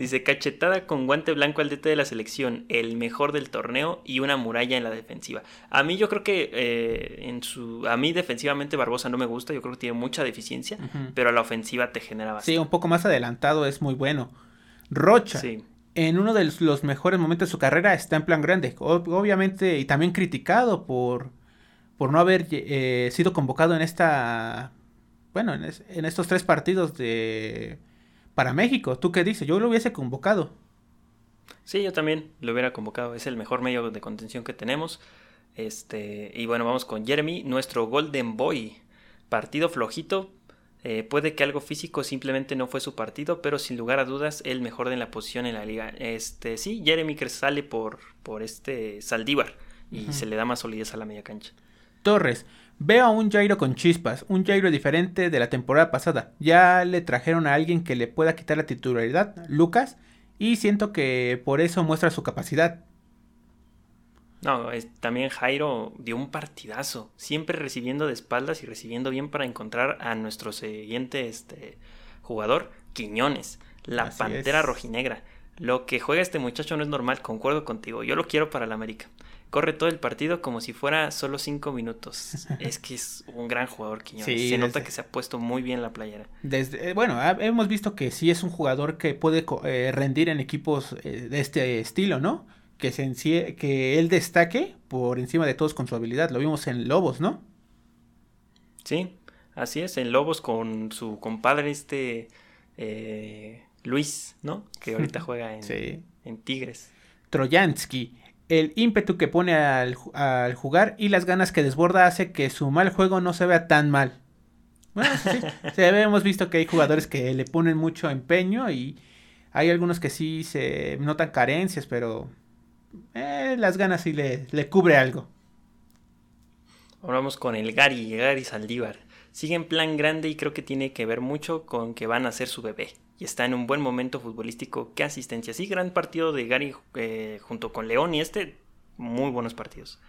Dice 0.01 0.23
cachetada 0.23 0.85
con 0.87 1.05
guante 1.07 1.31
blanco 1.33 1.61
al 1.61 1.69
DT 1.69 1.89
de 1.89 1.95
la 1.95 2.05
selección, 2.05 2.65
el 2.69 2.97
mejor 2.97 3.31
del 3.31 3.49
torneo 3.49 4.01
y 4.03 4.19
una 4.19 4.35
muralla 4.37 4.75
en 4.77 4.83
la 4.83 4.89
defensiva. 4.89 5.43
A 5.69 5.83
mí 5.83 5.97
yo 5.97 6.09
creo 6.09 6.23
que 6.23 6.49
eh, 6.53 7.29
en 7.29 7.43
su 7.43 7.87
a 7.87 7.97
mí 7.97 8.11
defensivamente 8.11 8.77
Barbosa 8.77 9.09
no 9.09 9.17
me 9.17 9.25
gusta, 9.25 9.53
yo 9.53 9.61
creo 9.61 9.73
que 9.75 9.79
tiene 9.79 9.97
mucha 9.97 10.23
deficiencia, 10.23 10.77
pero 11.13 11.29
a 11.29 11.31
la 11.31 11.41
ofensiva 11.41 11.91
te 11.91 11.99
genera 11.99 12.31
Sí, 12.31 12.35
bastante. 12.35 12.59
un 12.59 12.67
poco 12.69 12.87
más 12.87 13.05
adelantado 13.05 13.65
es 13.65 13.81
muy 13.81 13.93
bueno. 13.93 14.31
Rocha, 14.89 15.39
Sí. 15.39 15.63
en 15.95 16.17
uno 16.19 16.33
de 16.33 16.45
los- 16.45 16.83
mejores 16.83 17.19
momentos 17.19 17.47
de 17.49 17.51
su 17.51 17.59
carrera 17.59 17.93
está 17.93 18.15
en 18.15 18.23
plan 18.25 18.41
grande. 18.41 18.75
Ob- 18.77 19.07
obviamente, 19.13 19.77
y 19.77 19.85
también 19.85 20.11
criticado 20.13 20.85
por, 20.85 21.29
por 21.97 22.11
no 22.11 22.19
haber 22.19 22.47
eh, 22.51 23.09
sido 23.11 23.33
convocado 23.33 23.75
en 23.75 23.81
esta. 23.81 24.71
Bueno, 25.33 25.53
en, 25.53 25.63
es- 25.63 25.83
en 25.89 26.05
estos 26.05 26.27
tres 26.27 26.43
partidos 26.43 26.97
de. 26.97 27.77
Para 28.35 28.53
México. 28.53 28.97
¿Tú 28.97 29.11
qué 29.11 29.23
dices? 29.23 29.47
Yo 29.47 29.59
lo 29.59 29.69
hubiese 29.69 29.91
convocado. 29.91 30.51
Sí, 31.63 31.83
yo 31.83 31.93
también 31.93 32.31
lo 32.41 32.53
hubiera 32.53 32.73
convocado. 32.73 33.13
Es 33.15 33.27
el 33.27 33.37
mejor 33.37 33.61
medio 33.61 33.91
de 33.91 34.01
contención 34.01 34.43
que 34.43 34.53
tenemos. 34.53 34.99
Este, 35.55 36.31
y 36.33 36.45
bueno, 36.45 36.65
vamos 36.65 36.85
con 36.85 37.05
Jeremy, 37.05 37.43
nuestro 37.43 37.87
Golden 37.87 38.37
Boy. 38.37 38.77
Partido 39.29 39.69
flojito. 39.69 40.31
eh, 40.83 41.03
puede 41.03 41.35
que 41.35 41.43
algo 41.43 41.59
físico 41.61 42.03
simplemente 42.03 42.55
no 42.55 42.65
fue 42.67 42.79
su 42.81 42.95
partido, 42.95 43.41
pero 43.41 43.59
sin 43.59 43.77
lugar 43.77 43.99
a 43.99 44.05
dudas, 44.05 44.41
el 44.45 44.61
mejor 44.61 44.89
de 44.89 44.97
la 44.97 45.11
posición 45.11 45.45
en 45.45 45.53
la 45.55 45.65
liga. 45.65 45.89
Este, 45.89 46.57
sí, 46.57 46.81
Jeremy 46.83 47.15
que 47.15 47.29
sale 47.29 47.61
por, 47.63 47.99
por 48.23 48.41
este 48.41 49.01
Saldívar 49.01 49.57
y 49.91 50.11
se 50.13 50.25
le 50.25 50.35
da 50.35 50.45
más 50.45 50.59
solidez 50.59 50.93
a 50.93 50.97
la 50.97 51.05
media 51.05 51.23
cancha. 51.23 51.51
Torres. 52.01 52.45
Veo 52.83 53.05
a 53.05 53.09
un 53.11 53.29
Jairo 53.31 53.57
con 53.57 53.75
chispas, 53.75 54.25
un 54.27 54.43
Jairo 54.43 54.71
diferente 54.71 55.29
de 55.29 55.39
la 55.39 55.49
temporada 55.49 55.91
pasada. 55.91 56.33
Ya 56.39 56.83
le 56.83 57.01
trajeron 57.01 57.45
a 57.47 57.53
alguien 57.53 57.83
que 57.83 57.95
le 57.95 58.07
pueda 58.07 58.35
quitar 58.35 58.57
la 58.57 58.65
titularidad, 58.65 59.35
Lucas, 59.47 59.97
y 60.39 60.55
siento 60.55 60.91
que 60.91 61.41
por 61.45 61.61
eso 61.61 61.83
muestra 61.83 62.09
su 62.09 62.23
capacidad. 62.23 62.85
No, 64.41 64.71
es- 64.71 64.87
también 64.99 65.29
Jairo 65.29 65.93
dio 65.99 66.15
un 66.15 66.31
partidazo, 66.31 67.11
siempre 67.15 67.57
recibiendo 67.59 68.07
de 68.07 68.13
espaldas 68.13 68.63
y 68.63 68.65
recibiendo 68.65 69.11
bien 69.11 69.29
para 69.29 69.45
encontrar 69.45 69.97
a 70.01 70.15
nuestro 70.15 70.51
siguiente 70.51 71.27
este, 71.27 71.77
jugador, 72.23 72.71
Quiñones, 72.93 73.59
la 73.85 74.09
Así 74.09 74.17
pantera 74.17 74.61
es. 74.61 74.63
rojinegra. 74.63 75.23
Lo 75.57 75.85
que 75.85 75.99
juega 75.99 76.23
este 76.23 76.39
muchacho 76.39 76.75
no 76.75 76.81
es 76.83 76.89
normal, 76.89 77.21
concuerdo 77.21 77.65
contigo, 77.65 78.03
yo 78.03 78.15
lo 78.15 78.27
quiero 78.27 78.49
para 78.49 78.65
el 78.65 78.71
América. 78.71 79.07
Corre 79.51 79.73
todo 79.73 79.89
el 79.89 79.99
partido 79.99 80.41
como 80.41 80.61
si 80.61 80.73
fuera 80.73 81.11
solo 81.11 81.37
cinco 81.37 81.71
minutos. 81.73 82.47
es 82.59 82.79
que 82.79 82.95
es 82.95 83.23
un 83.35 83.47
gran 83.47 83.67
jugador 83.67 84.01
Quiñones. 84.03 84.25
Sí, 84.25 84.49
se 84.49 84.57
nota 84.57 84.79
desde- 84.79 84.83
que 84.85 84.91
se 84.91 85.01
ha 85.01 85.07
puesto 85.07 85.37
muy 85.39 85.61
bien 85.61 85.81
la 85.83 85.93
playera. 85.93 86.27
Desde, 86.41 86.89
eh, 86.89 86.93
bueno, 86.93 87.19
hemos 87.39 87.67
visto 87.67 87.93
que 87.93 88.09
sí 88.11 88.31
es 88.31 88.41
un 88.43 88.49
jugador 88.49 88.97
que 88.97 89.13
puede 89.13 89.45
eh, 89.65 89.91
rendir 89.93 90.29
en 90.29 90.39
equipos 90.39 90.95
eh, 91.03 91.27
de 91.29 91.39
este 91.39 91.79
estilo, 91.79 92.19
¿no? 92.19 92.47
Que, 92.77 92.91
se 92.91 93.05
encie- 93.05 93.55
que 93.55 93.99
él 93.99 94.09
destaque 94.09 94.75
por 94.87 95.19
encima 95.19 95.45
de 95.45 95.53
todos 95.53 95.73
con 95.75 95.85
su 95.87 95.95
habilidad. 95.95 96.31
Lo 96.31 96.39
vimos 96.39 96.65
en 96.67 96.87
Lobos, 96.87 97.19
¿no? 97.21 97.43
Sí, 98.83 99.17
así 99.53 99.81
es, 99.81 99.97
en 99.97 100.11
Lobos 100.11 100.41
con 100.41 100.91
su 100.91 101.19
compadre 101.19 101.69
este 101.71 102.29
eh, 102.77 103.63
Luis, 103.83 104.35
¿no? 104.43 104.65
Que 104.79 104.93
ahorita 104.93 105.19
juega 105.21 105.53
en, 105.55 105.63
Sí. 105.63 106.01
en 106.25 106.37
Tigres. 106.37 106.89
Trojansky. 107.29 108.17
El 108.51 108.73
ímpetu 108.75 109.17
que 109.17 109.27
pone 109.27 109.55
al, 109.55 109.95
ju- 109.95 110.11
al 110.15 110.55
jugar 110.55 110.95
y 110.97 111.09
las 111.09 111.25
ganas 111.25 111.51
que 111.51 111.63
desborda 111.63 112.05
hace 112.07 112.31
que 112.31 112.49
su 112.49 112.71
mal 112.71 112.89
juego 112.91 113.21
no 113.21 113.33
se 113.33 113.45
vea 113.47 113.67
tan 113.67 113.89
mal. 113.91 114.21
Bueno, 114.93 115.17
sí, 115.17 115.45
sí, 115.71 115.83
hemos 115.83 116.23
visto 116.23 116.49
que 116.49 116.59
hay 116.59 116.65
jugadores 116.67 117.07
que 117.07 117.33
le 117.33 117.45
ponen 117.45 117.77
mucho 117.77 118.09
empeño 118.09 118.69
y 118.71 118.99
hay 119.53 119.69
algunos 119.69 119.99
que 119.99 120.09
sí 120.09 120.43
se 120.43 120.97
notan 121.01 121.31
carencias, 121.31 121.87
pero 121.87 122.29
eh, 123.15 123.55
las 123.59 123.77
ganas 123.77 124.01
sí 124.01 124.13
le, 124.13 124.47
le 124.51 124.69
cubre 124.69 124.97
algo. 124.97 125.27
Ahora 127.01 127.17
vamos 127.17 127.37
con 127.37 127.55
el 127.55 127.73
Gary, 127.73 128.15
Gary 128.15 128.43
Saldívar. 128.43 128.97
Sigue 129.31 129.55
en 129.55 129.65
plan 129.67 129.97
grande 129.97 130.29
y 130.29 130.35
creo 130.35 130.53
que 130.53 130.61
tiene 130.61 130.93
que 130.93 131.05
ver 131.05 131.21
mucho 131.21 131.65
con 131.65 131.93
que 131.93 132.07
van 132.07 132.25
a 132.25 132.31
ser 132.31 132.47
su 132.47 132.61
bebé. 132.61 132.93
Y 133.21 133.25
está 133.25 133.45
en 133.45 133.53
un 133.53 133.67
buen 133.67 133.81
momento 133.81 134.19
futbolístico. 134.19 134.93
¿Qué 134.95 135.03
asistencia? 135.03 135.53
Sí, 135.53 135.67
gran 135.67 135.91
partido 135.91 136.33
de 136.33 136.47
Gary 136.47 136.73
eh, 136.95 137.37
junto 137.43 137.71
con 137.71 137.87
León 137.87 138.15
y 138.15 138.19
este, 138.19 138.57
muy 138.97 139.29
buenos 139.29 139.53
partidos. 139.53 139.99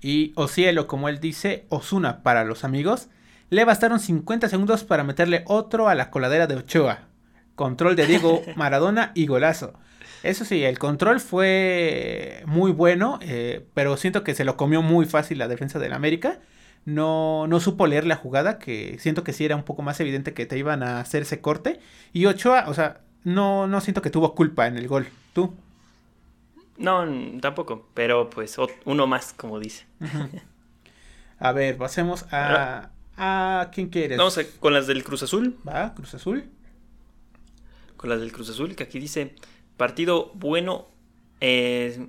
Y 0.00 0.32
Ocielo, 0.34 0.86
como 0.86 1.10
él 1.10 1.20
dice, 1.20 1.66
Osuna 1.68 2.22
para 2.22 2.44
los 2.44 2.64
amigos, 2.64 3.10
le 3.50 3.66
bastaron 3.66 4.00
50 4.00 4.48
segundos 4.48 4.82
para 4.82 5.04
meterle 5.04 5.44
otro 5.46 5.90
a 5.90 5.94
la 5.94 6.10
coladera 6.10 6.46
de 6.46 6.56
Ochoa. 6.56 7.00
Control 7.54 7.96
de 7.96 8.06
Diego 8.06 8.42
Maradona 8.56 9.12
y 9.14 9.26
golazo. 9.26 9.74
Eso 10.22 10.46
sí, 10.46 10.64
el 10.64 10.78
control 10.78 11.20
fue 11.20 12.44
muy 12.46 12.72
bueno, 12.72 13.18
eh, 13.20 13.66
pero 13.74 13.98
siento 13.98 14.24
que 14.24 14.34
se 14.34 14.46
lo 14.46 14.56
comió 14.56 14.80
muy 14.80 15.04
fácil 15.04 15.36
la 15.36 15.48
defensa 15.48 15.78
del 15.78 15.92
América. 15.92 16.40
No, 16.84 17.46
no 17.46 17.60
supo 17.60 17.86
leer 17.86 18.06
la 18.06 18.16
jugada, 18.16 18.58
que 18.58 18.98
siento 18.98 19.22
que 19.22 19.32
sí 19.32 19.44
era 19.44 19.54
un 19.56 19.62
poco 19.62 19.82
más 19.82 20.00
evidente 20.00 20.34
que 20.34 20.46
te 20.46 20.58
iban 20.58 20.82
a 20.82 21.00
hacer 21.00 21.22
ese 21.22 21.40
corte. 21.40 21.80
Y 22.12 22.26
Ochoa, 22.26 22.64
o 22.68 22.74
sea, 22.74 23.00
no, 23.24 23.66
no 23.68 23.80
siento 23.80 24.02
que 24.02 24.10
tuvo 24.10 24.34
culpa 24.34 24.66
en 24.66 24.76
el 24.76 24.88
gol. 24.88 25.06
¿Tú? 25.32 25.54
No, 26.78 27.06
tampoco, 27.40 27.86
pero 27.94 28.28
pues 28.30 28.56
uno 28.84 29.06
más, 29.06 29.32
como 29.32 29.60
dice. 29.60 29.86
A 31.38 31.52
ver, 31.52 31.76
pasemos 31.76 32.24
a... 32.32 32.90
¿A 33.16 33.70
quién 33.72 33.88
quieres? 33.88 34.18
Vamos 34.18 34.38
a- 34.38 34.44
con 34.58 34.72
las 34.72 34.86
del 34.86 35.04
Cruz 35.04 35.22
Azul. 35.22 35.56
Va, 35.68 35.94
Cruz 35.94 36.14
Azul. 36.14 36.44
Con 37.96 38.10
las 38.10 38.20
del 38.20 38.32
Cruz 38.32 38.50
Azul, 38.50 38.74
que 38.74 38.82
aquí 38.84 38.98
dice 38.98 39.34
partido 39.76 40.32
bueno 40.34 40.88
Eh, 41.40 42.08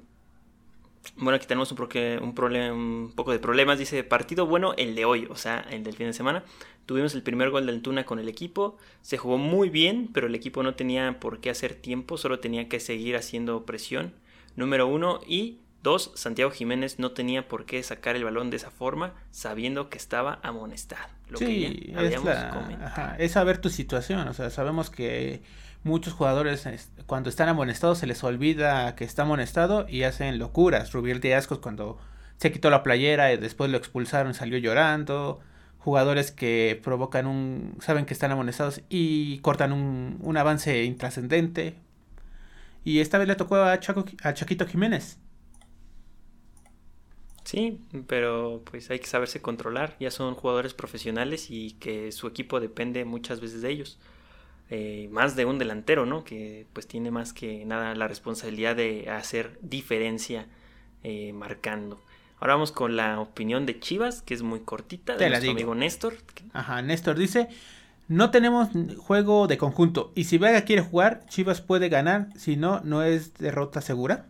bueno, 1.18 1.36
aquí 1.36 1.46
tenemos 1.46 1.72
un, 1.72 1.80
un, 1.80 3.14
poco 3.16 3.32
de 3.32 3.40
problemas. 3.40 3.78
Dice, 3.78 4.04
partido 4.04 4.46
bueno 4.46 4.74
el 4.78 4.96
de 4.96 5.06
hoy, 5.06 5.28
o 5.30 5.36
sea, 5.36 5.66
el 5.70 5.84
del 5.84 5.96
fin 5.96 6.08
de 6.08 6.14
semana. 6.14 6.44
Tuvimos 6.86 7.14
el 7.16 7.24
primer 7.24 7.50
gol 7.50 7.66
del 7.66 7.82
Tuna 7.82 8.06
con 8.06 8.20
el 8.20 8.28
equipo. 8.28 8.78
Se 9.02 9.18
jugó 9.18 9.38
muy 9.38 9.70
bien, 9.70 10.10
pero 10.14 10.28
el 10.28 10.36
equipo 10.36 10.64
no 10.64 10.76
tenía 10.76 11.20
por 11.20 11.40
qué 11.40 11.50
hacer 11.50 11.76
tiempo, 11.76 12.18
solo 12.18 12.40
tenía 12.40 12.68
que 12.68 12.80
seguir 12.80 13.16
haciendo 13.16 13.66
presión. 13.66 14.14
Número 14.56 14.88
uno. 14.88 15.20
Y 15.28 15.60
dos, 15.82 16.12
Santiago 16.16 16.52
Jiménez 16.52 17.00
no 17.00 17.12
tenía 17.12 17.48
por 17.48 17.66
qué 17.66 17.84
sacar 17.84 18.16
el 18.16 18.24
balón 18.24 18.50
de 18.50 18.58
esa 18.58 18.72
forma, 18.72 19.14
sabiendo 19.32 19.90
que 19.90 19.98
estaba 19.98 20.40
amonestado. 20.44 21.10
Lo 21.30 21.38
sí, 21.38 21.46
que 21.46 22.06
es, 22.08 22.24
la, 22.24 23.16
es 23.18 23.32
saber 23.32 23.60
tu 23.60 23.70
situación. 23.70 24.28
O 24.28 24.34
sea, 24.34 24.50
sabemos 24.50 24.90
que 24.90 25.42
muchos 25.84 26.14
jugadores 26.14 26.68
cuando 27.06 27.30
están 27.30 27.50
amonestados 27.50 27.98
se 27.98 28.08
les 28.08 28.24
olvida 28.24 28.96
que 28.96 29.04
está 29.04 29.24
amonestado 29.24 29.86
y 29.88 30.04
hacen 30.04 30.40
locuras. 30.40 30.92
Rubiel 30.94 31.20
de 31.20 31.36
Ascos 31.36 31.60
cuando 31.60 31.98
se 32.38 32.52
quitó 32.52 32.70
la 32.70 32.84
playera 32.84 33.34
y 33.34 33.38
después 33.38 33.70
lo 33.70 33.78
expulsaron 33.78 34.34
salió 34.34 34.58
llorando. 34.58 35.40
Jugadores 35.78 36.32
que 36.32 36.80
provocan 36.84 37.28
un... 37.28 37.78
saben 37.82 38.06
que 38.06 38.14
están 38.14 38.32
amonestados 38.32 38.82
y 38.90 39.40
cortan 39.40 39.74
un, 39.74 40.18
un 40.22 40.38
avance 40.38 40.84
intrascendente. 40.86 41.76
Y 42.86 43.00
esta 43.00 43.18
vez 43.18 43.28
le 43.28 43.36
tocó 43.36 43.56
a, 43.56 43.80
Chaco, 43.80 44.06
a 44.24 44.34
Chaquito 44.34 44.66
Jiménez. 44.66 45.18
Sí, 47.44 47.82
pero 48.08 48.62
pues 48.64 48.90
hay 48.90 49.00
que 49.00 49.08
saberse 49.08 49.42
controlar. 49.42 49.98
Ya 50.00 50.12
son 50.12 50.36
jugadores 50.36 50.74
profesionales 50.74 51.48
y 51.50 51.72
que 51.74 52.12
su 52.12 52.28
equipo 52.28 52.60
depende 52.60 53.04
muchas 53.06 53.42
veces 53.42 53.62
de 53.62 53.70
ellos. 53.70 54.00
Eh, 54.76 55.08
más 55.12 55.36
de 55.36 55.46
un 55.46 55.60
delantero, 55.60 56.08
¿no? 56.08 56.24
Que 56.24 56.66
pues 56.74 56.88
tiene 56.88 57.12
más 57.12 57.32
que 57.32 57.64
nada 57.64 57.94
la 57.94 58.08
responsabilidad 58.08 58.76
de 58.76 59.08
hacer 59.08 59.60
diferencia 59.62 60.48
eh, 61.04 61.32
marcando. 61.32 62.02
Ahora 62.40 62.56
vamos 62.56 62.72
con 62.72 62.96
la 62.96 63.20
opinión 63.20 63.68
de 63.68 63.80
Chivas, 63.80 64.24
que 64.24 64.34
es 64.34 64.42
muy 64.42 64.62
cortita, 64.62 65.16
de 65.16 65.30
nuestro 65.30 65.52
amigo 65.52 65.76
Néstor. 65.76 66.16
Ajá, 66.54 66.82
Néstor 66.82 67.20
dice, 67.20 67.50
no 68.08 68.32
tenemos 68.32 68.70
juego 68.98 69.46
de 69.46 69.60
conjunto 69.60 70.12
y 70.16 70.24
si 70.24 70.40
Vega 70.40 70.62
quiere 70.62 70.82
jugar, 70.82 71.24
Chivas 71.28 71.62
puede 71.62 71.88
ganar, 71.88 72.30
si 72.36 72.56
no, 72.56 72.82
no 72.84 73.04
es 73.04 73.36
derrota 73.36 73.80
segura. 73.80 74.26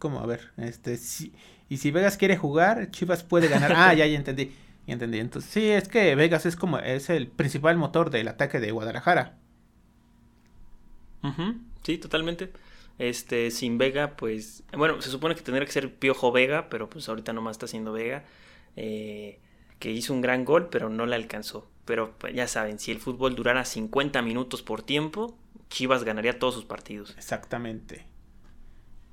¿Cómo? 0.00 0.18
A 0.18 0.26
ver, 0.26 0.50
este, 0.56 0.96
si, 0.96 1.32
y 1.68 1.76
si 1.76 1.92
Vegas 1.92 2.16
quiere 2.16 2.36
jugar, 2.36 2.90
Chivas 2.90 3.22
puede 3.22 3.46
ganar. 3.46 3.72
Ah, 3.76 3.94
ya, 3.94 4.06
ya 4.06 4.16
entendí. 4.16 4.52
Y 4.86 4.92
entendí. 4.92 5.18
Entonces, 5.18 5.50
sí, 5.50 5.68
es 5.68 5.88
que 5.88 6.14
Vegas 6.14 6.46
es 6.46 6.56
como, 6.56 6.78
es 6.78 7.10
el 7.10 7.28
principal 7.28 7.76
motor 7.76 8.10
del 8.10 8.28
ataque 8.28 8.60
de 8.60 8.70
Guadalajara. 8.70 9.38
Sí, 11.82 11.98
totalmente. 11.98 12.52
Este, 12.98 13.50
sin 13.50 13.78
Vega, 13.78 14.16
pues, 14.16 14.62
bueno, 14.72 15.02
se 15.02 15.10
supone 15.10 15.34
que 15.34 15.42
tendría 15.42 15.66
que 15.66 15.72
ser 15.72 15.94
Piojo 15.94 16.30
Vega, 16.32 16.68
pero 16.68 16.88
pues 16.88 17.08
ahorita 17.08 17.32
nomás 17.32 17.56
está 17.56 17.66
haciendo 17.66 17.92
Vega. 17.92 18.24
Eh, 18.76 19.40
que 19.78 19.90
hizo 19.90 20.14
un 20.14 20.20
gran 20.20 20.44
gol, 20.44 20.68
pero 20.70 20.88
no 20.88 21.04
le 21.04 21.16
alcanzó. 21.16 21.68
Pero 21.84 22.14
pues, 22.18 22.34
ya 22.34 22.46
saben, 22.46 22.78
si 22.78 22.92
el 22.92 22.98
fútbol 22.98 23.34
durara 23.34 23.64
50 23.64 24.22
minutos 24.22 24.62
por 24.62 24.82
tiempo, 24.82 25.36
Chivas 25.68 26.04
ganaría 26.04 26.38
todos 26.38 26.54
sus 26.54 26.64
partidos. 26.64 27.14
Exactamente. 27.16 28.06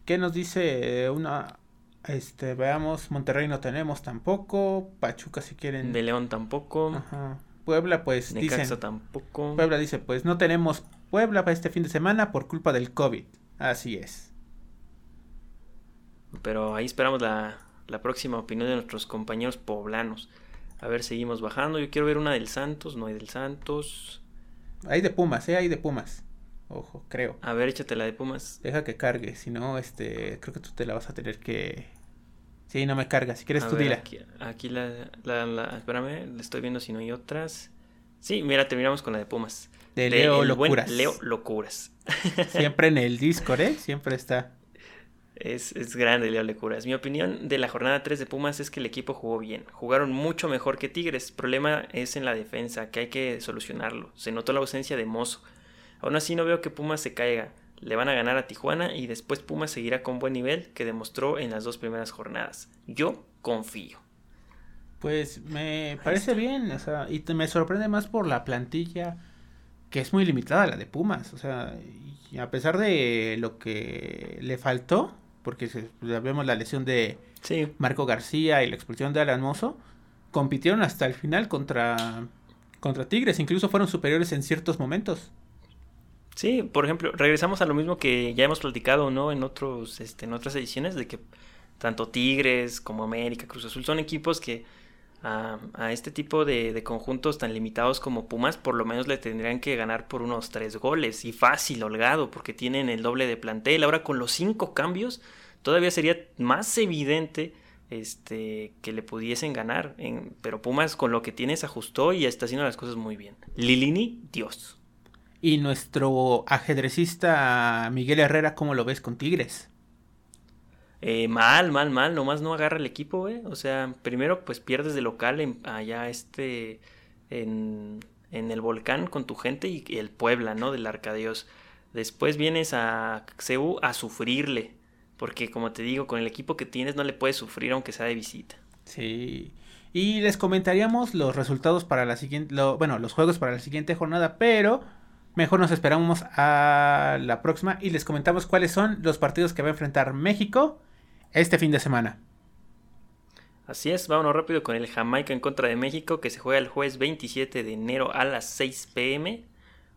¿Qué 0.05 0.17
nos 0.17 0.33
dice 0.33 1.09
una 1.09 1.57
este, 2.05 2.53
veamos, 2.53 3.11
Monterrey 3.11 3.47
no 3.47 3.59
tenemos 3.59 4.01
tampoco, 4.01 4.91
Pachuca 4.99 5.41
si 5.41 5.55
quieren. 5.55 5.93
De 5.93 6.03
León 6.03 6.29
tampoco. 6.29 7.03
Puebla 7.65 8.03
pues 8.03 8.33
Necaxa 8.33 8.79
tampoco. 8.79 9.55
Puebla 9.55 9.77
dice, 9.77 9.99
pues 9.99 10.25
no 10.25 10.37
tenemos 10.37 10.83
Puebla 11.09 11.43
para 11.43 11.53
este 11.53 11.69
fin 11.69 11.83
de 11.83 11.89
semana 11.89 12.31
por 12.31 12.47
culpa 12.47 12.73
del 12.73 12.93
COVID. 12.93 13.25
Así 13.57 13.95
es. 13.95 14.33
Pero 16.41 16.75
ahí 16.75 16.85
esperamos 16.85 17.21
la, 17.21 17.59
la 17.87 18.01
próxima 18.01 18.37
opinión 18.37 18.67
de 18.67 18.75
nuestros 18.75 19.05
compañeros 19.05 19.57
poblanos. 19.57 20.29
A 20.81 20.87
ver, 20.87 21.03
seguimos 21.03 21.39
bajando. 21.39 21.79
Yo 21.79 21.89
quiero 21.89 22.07
ver 22.07 22.17
una 22.17 22.31
del 22.31 22.47
Santos, 22.47 22.97
no 22.97 23.05
hay 23.05 23.13
del 23.13 23.29
Santos. 23.29 24.21
Hay 24.87 25.01
de 25.01 25.09
Pumas, 25.09 25.47
eh, 25.47 25.55
hay 25.55 25.69
de 25.69 25.77
Pumas. 25.77 26.22
Ojo, 26.75 27.05
creo. 27.07 27.37
A 27.41 27.53
ver, 27.53 27.69
échate 27.69 27.95
la 27.95 28.05
de 28.05 28.13
Pumas. 28.13 28.59
Deja 28.63 28.83
que 28.83 28.97
cargue, 28.97 29.35
si 29.35 29.51
no, 29.51 29.77
este, 29.77 30.39
creo 30.39 30.53
que 30.55 30.59
tú 30.59 30.71
te 30.73 30.85
la 30.87 30.95
vas 30.95 31.07
a 31.09 31.13
tener 31.13 31.39
que... 31.39 31.85
Sí, 32.67 32.87
no 32.87 32.95
me 32.95 33.07
carga, 33.07 33.35
si 33.35 33.45
quieres 33.45 33.67
tú 33.67 33.75
dila. 33.75 34.01
Aquí, 34.39 34.69
la, 34.69 35.07
la, 35.23 35.77
espérame, 35.77 36.35
le 36.35 36.41
estoy 36.41 36.61
viendo 36.61 36.79
si 36.79 36.91
no 36.91 36.97
hay 36.99 37.11
otras. 37.11 37.69
Sí, 38.19 38.41
mira, 38.41 38.67
terminamos 38.67 39.03
con 39.03 39.13
la 39.13 39.19
de 39.19 39.27
Pumas. 39.27 39.69
De, 39.95 40.09
Leo 40.09 40.43
Locuras. 40.43 40.89
Leo 40.89 41.13
Locuras. 41.21 41.91
Siempre 42.49 42.87
en 42.87 42.97
el 42.97 43.19
Discord, 43.19 43.61
¿eh? 43.61 43.75
Siempre 43.75 44.15
está. 44.15 44.53
Es, 45.35 45.73
es, 45.73 45.95
grande 45.95 46.31
Leo 46.31 46.41
Locuras. 46.41 46.87
Mi 46.87 46.95
opinión 46.95 47.47
de 47.47 47.59
la 47.59 47.67
jornada 47.67 48.01
3 48.01 48.17
de 48.17 48.25
Pumas 48.25 48.59
es 48.59 48.71
que 48.71 48.79
el 48.79 48.87
equipo 48.87 49.13
jugó 49.13 49.37
bien. 49.37 49.65
Jugaron 49.71 50.11
mucho 50.11 50.49
mejor 50.49 50.79
que 50.79 50.89
Tigres. 50.89 51.29
El 51.29 51.35
problema 51.35 51.87
es 51.91 52.15
en 52.15 52.25
la 52.25 52.33
defensa, 52.33 52.89
que 52.89 53.01
hay 53.01 53.07
que 53.07 53.39
solucionarlo. 53.41 54.11
Se 54.15 54.31
notó 54.31 54.51
la 54.53 54.61
ausencia 54.61 54.97
de 54.97 55.05
Mozo. 55.05 55.43
Aún 56.03 56.15
así 56.17 56.35
no 56.35 56.45
veo 56.45 56.61
que 56.61 56.69
Pumas 56.69 57.01
se 57.01 57.13
caiga. 57.13 57.49
Le 57.79 57.95
van 57.95 58.09
a 58.09 58.13
ganar 58.13 58.37
a 58.37 58.45
Tijuana 58.45 58.93
y 58.95 59.07
después 59.07 59.39
Pumas 59.39 59.71
seguirá 59.71 60.03
con 60.03 60.19
buen 60.19 60.33
nivel 60.33 60.67
que 60.73 60.85
demostró 60.85 61.39
en 61.39 61.51
las 61.51 61.63
dos 61.63 61.77
primeras 61.77 62.11
jornadas. 62.11 62.69
Yo 62.87 63.25
confío. 63.41 63.99
Pues 64.99 65.41
me 65.41 65.97
parece 66.03 66.33
bien, 66.33 66.71
o 66.71 66.79
sea, 66.79 67.07
y 67.09 67.23
me 67.33 67.47
sorprende 67.47 67.87
más 67.87 68.07
por 68.07 68.27
la 68.27 68.43
plantilla 68.43 69.17
que 69.89 69.99
es 70.01 70.11
muy 70.11 70.25
limitada 70.25 70.65
la 70.65 70.75
de 70.75 70.85
Pumas, 70.85 71.33
o 71.33 71.37
sea, 71.37 71.77
y 72.31 72.39
a 72.39 72.49
pesar 72.49 72.77
de 72.77 73.35
lo 73.39 73.59
que 73.59 74.39
le 74.41 74.57
faltó, 74.57 75.13
porque 75.43 75.69
vemos 76.01 76.45
la 76.45 76.55
lesión 76.55 76.83
de 76.83 77.19
Marco 77.77 78.05
García 78.05 78.63
y 78.63 78.69
la 78.69 78.75
expulsión 78.75 79.13
de 79.13 79.21
Alan 79.21 79.39
Mozo, 79.39 79.77
compitieron 80.31 80.81
hasta 80.81 81.05
el 81.05 81.13
final 81.13 81.47
contra 81.47 82.27
contra 82.79 83.07
Tigres, 83.07 83.39
incluso 83.39 83.69
fueron 83.69 83.87
superiores 83.87 84.33
en 84.33 84.43
ciertos 84.43 84.79
momentos. 84.79 85.31
Sí, 86.35 86.63
por 86.63 86.85
ejemplo, 86.85 87.11
regresamos 87.11 87.61
a 87.61 87.65
lo 87.65 87.73
mismo 87.73 87.97
que 87.97 88.33
ya 88.33 88.45
hemos 88.45 88.59
platicado, 88.59 89.11
¿no? 89.11 89.31
En 89.31 89.43
otros, 89.43 89.99
este, 90.01 90.25
en 90.25 90.33
otras 90.33 90.55
ediciones, 90.55 90.95
de 90.95 91.07
que 91.07 91.19
tanto 91.77 92.09
Tigres 92.09 92.81
como 92.81 93.03
América, 93.03 93.47
Cruz 93.47 93.65
Azul 93.65 93.85
son 93.85 93.99
equipos 93.99 94.39
que 94.39 94.65
a, 95.23 95.91
este 95.91 96.11
tipo 96.11 96.43
de, 96.43 96.83
conjuntos 96.83 97.37
tan 97.37 97.53
limitados 97.53 97.99
como 97.99 98.27
Pumas, 98.27 98.57
por 98.57 98.75
lo 98.75 98.83
menos 98.85 99.07
le 99.07 99.17
tendrían 99.17 99.59
que 99.59 99.75
ganar 99.75 100.07
por 100.07 100.21
unos 100.21 100.49
tres 100.49 100.75
goles. 100.77 101.23
Y 101.25 101.31
fácil, 101.31 101.81
holgado, 101.83 102.29
porque 102.29 102.53
tienen 102.53 102.89
el 102.89 103.01
doble 103.01 103.25
de 103.25 103.37
plantel. 103.37 103.83
Ahora 103.83 104.03
con 104.03 104.19
los 104.19 104.31
cinco 104.31 104.73
cambios, 104.73 105.21
todavía 105.61 105.91
sería 105.91 106.17
más 106.37 106.77
evidente 106.77 107.53
este, 107.89 108.73
que 108.81 108.91
le 108.91 109.01
pudiesen 109.01 109.53
ganar. 109.53 109.95
En, 109.97 110.35
pero 110.41 110.61
Pumas 110.61 110.95
con 110.97 111.11
lo 111.11 111.21
que 111.21 111.31
tiene 111.31 111.55
se 111.55 111.67
ajustó 111.67 112.11
y 112.11 112.25
está 112.25 112.45
haciendo 112.45 112.65
las 112.65 112.77
cosas 112.77 112.97
muy 112.97 113.15
bien. 113.15 113.35
Lilini, 113.55 114.21
Dios. 114.31 114.77
Y 115.43 115.57
nuestro 115.57 116.45
ajedrecista 116.47 117.89
Miguel 117.91 118.21
Herrera, 118.21 118.55
¿cómo 118.55 118.75
lo 118.75 118.85
ves 118.85 119.01
con 119.01 119.17
Tigres? 119.17 119.69
Eh, 121.01 121.27
mal, 121.27 121.69
mal, 121.69 121.89
mal, 121.89 122.15
nomás 122.15 122.41
no 122.41 122.53
agarra 122.53 122.77
el 122.77 122.85
equipo, 122.85 123.27
¿eh? 123.27 123.41
O 123.43 123.57
sea, 123.57 123.93
primero 124.03 124.45
pues 124.45 124.61
pierdes 124.61 124.95
de 124.95 125.01
local 125.01 125.41
en, 125.41 125.59
allá 125.65 126.07
este, 126.07 126.79
en, 127.29 127.99
en, 128.31 128.51
el 128.51 128.61
volcán 128.61 129.07
con 129.07 129.25
tu 129.25 129.35
gente 129.35 129.67
y 129.67 129.83
el 129.97 130.09
Puebla, 130.11 130.55
¿no? 130.55 130.71
Del 130.71 130.87
Arcadeos. 130.87 131.45
Después 131.91 132.37
vienes 132.37 132.73
a 132.73 133.25
CEU 133.37 133.79
a 133.81 133.91
sufrirle, 133.93 134.71
porque 135.17 135.51
como 135.51 135.73
te 135.73 135.83
digo, 135.83 136.07
con 136.07 136.19
el 136.19 136.27
equipo 136.27 136.55
que 136.55 136.65
tienes 136.65 136.95
no 136.95 137.03
le 137.03 137.11
puedes 137.11 137.35
sufrir 137.35 137.73
aunque 137.73 137.91
sea 137.91 138.05
de 138.05 138.15
visita. 138.15 138.55
Sí. 138.85 139.51
Y 139.91 140.21
les 140.21 140.37
comentaríamos 140.37 141.13
los 141.13 141.35
resultados 141.35 141.83
para 141.83 142.05
la 142.05 142.15
siguiente, 142.15 142.55
bueno, 142.77 142.97
los 142.97 143.11
juegos 143.11 143.39
para 143.39 143.51
la 143.51 143.59
siguiente 143.59 143.93
jornada, 143.93 144.37
pero 144.37 144.83
Mejor 145.35 145.59
nos 145.59 145.71
esperamos 145.71 146.23
a 146.35 147.17
la 147.19 147.41
próxima 147.41 147.79
y 147.81 147.89
les 147.89 148.05
comentamos 148.05 148.45
cuáles 148.45 148.71
son 148.71 148.99
los 149.01 149.17
partidos 149.17 149.53
que 149.53 149.63
va 149.63 149.69
a 149.69 149.71
enfrentar 149.71 150.13
México 150.13 150.79
este 151.31 151.57
fin 151.57 151.71
de 151.71 151.79
semana. 151.79 152.19
Así 153.65 153.89
es, 153.89 154.07
vámonos 154.07 154.35
rápido 154.35 154.61
con 154.61 154.75
el 154.75 154.87
Jamaica 154.87 155.33
en 155.33 155.39
contra 155.39 155.69
de 155.69 155.75
México 155.75 156.21
que 156.21 156.29
se 156.29 156.37
juega 156.37 156.59
el 156.59 156.67
jueves 156.67 156.99
27 156.99 157.63
de 157.63 157.73
enero 157.73 158.13
a 158.13 158.25
las 158.25 158.47
6 158.49 158.91
pm, 158.93 159.43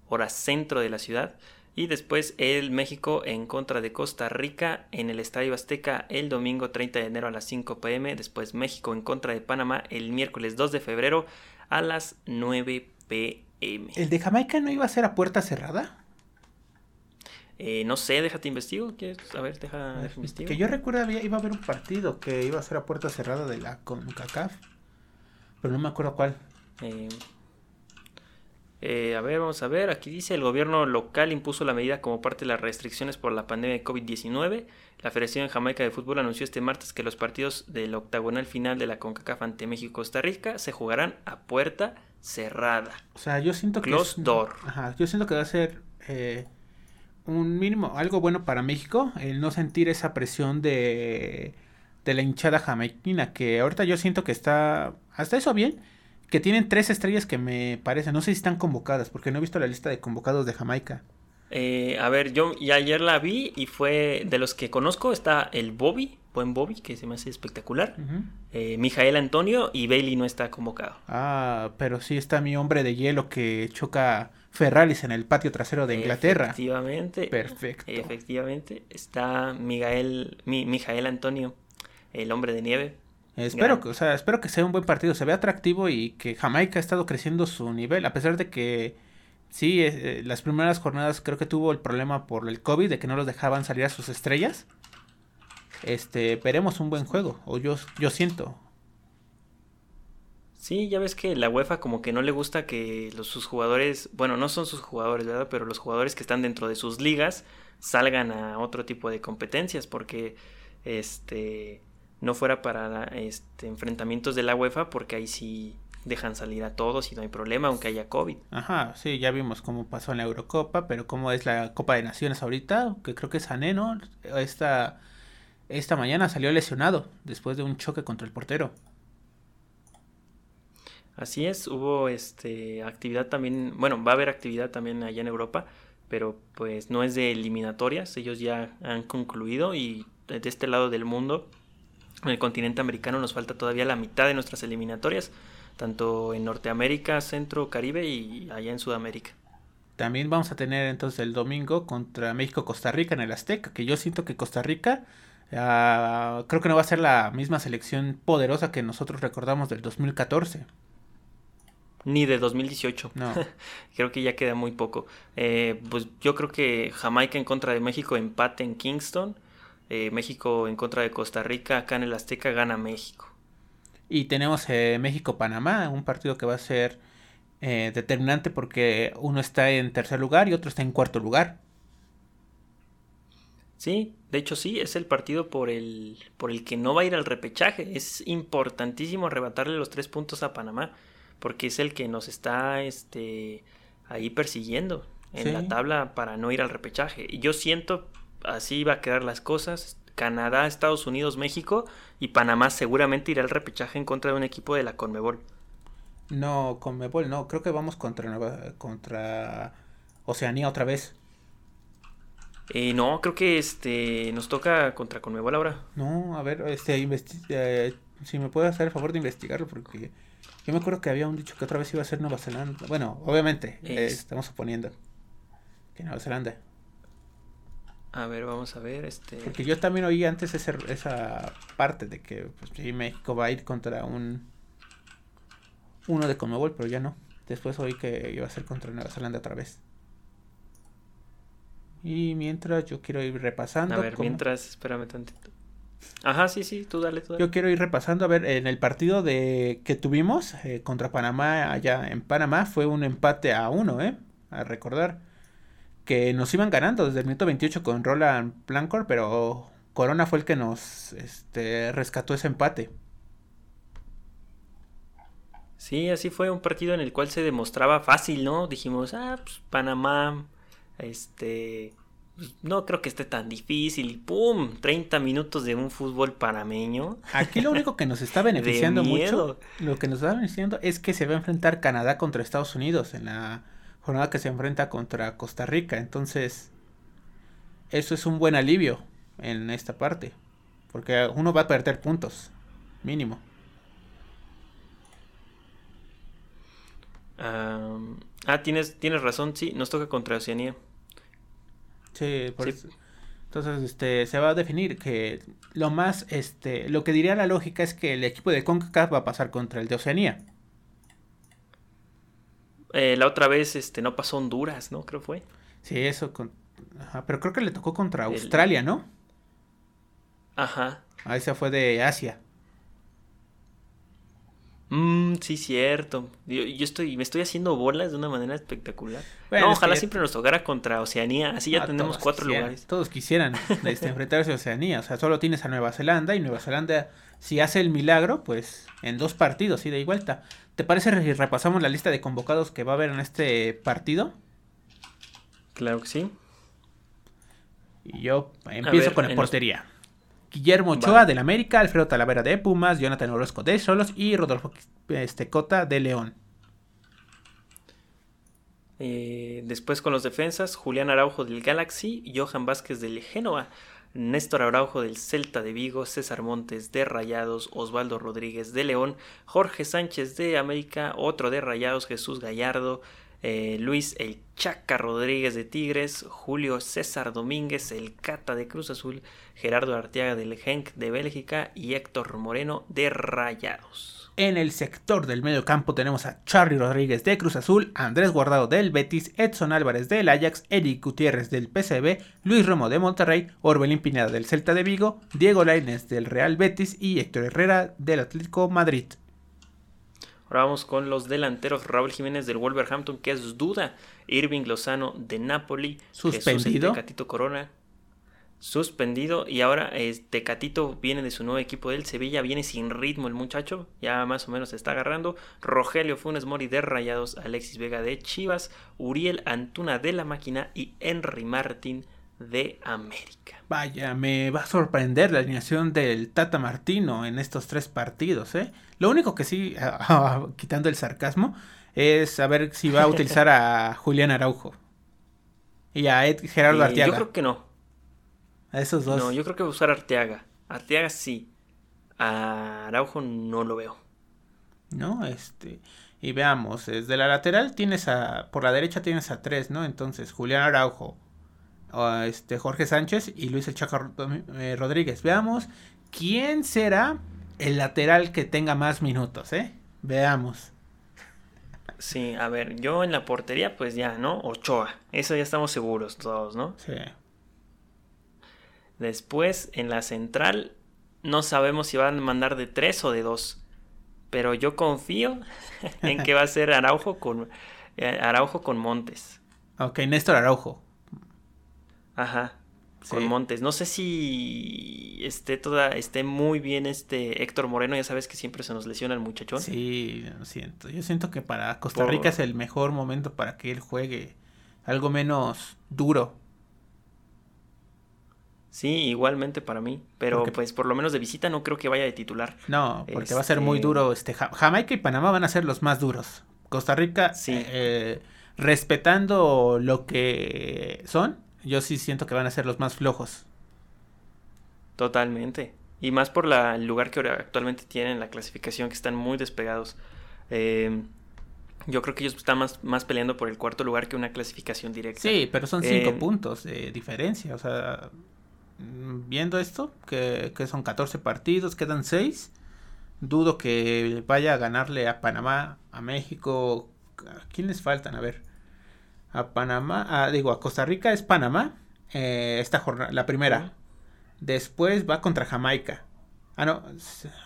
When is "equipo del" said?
411.59-412.07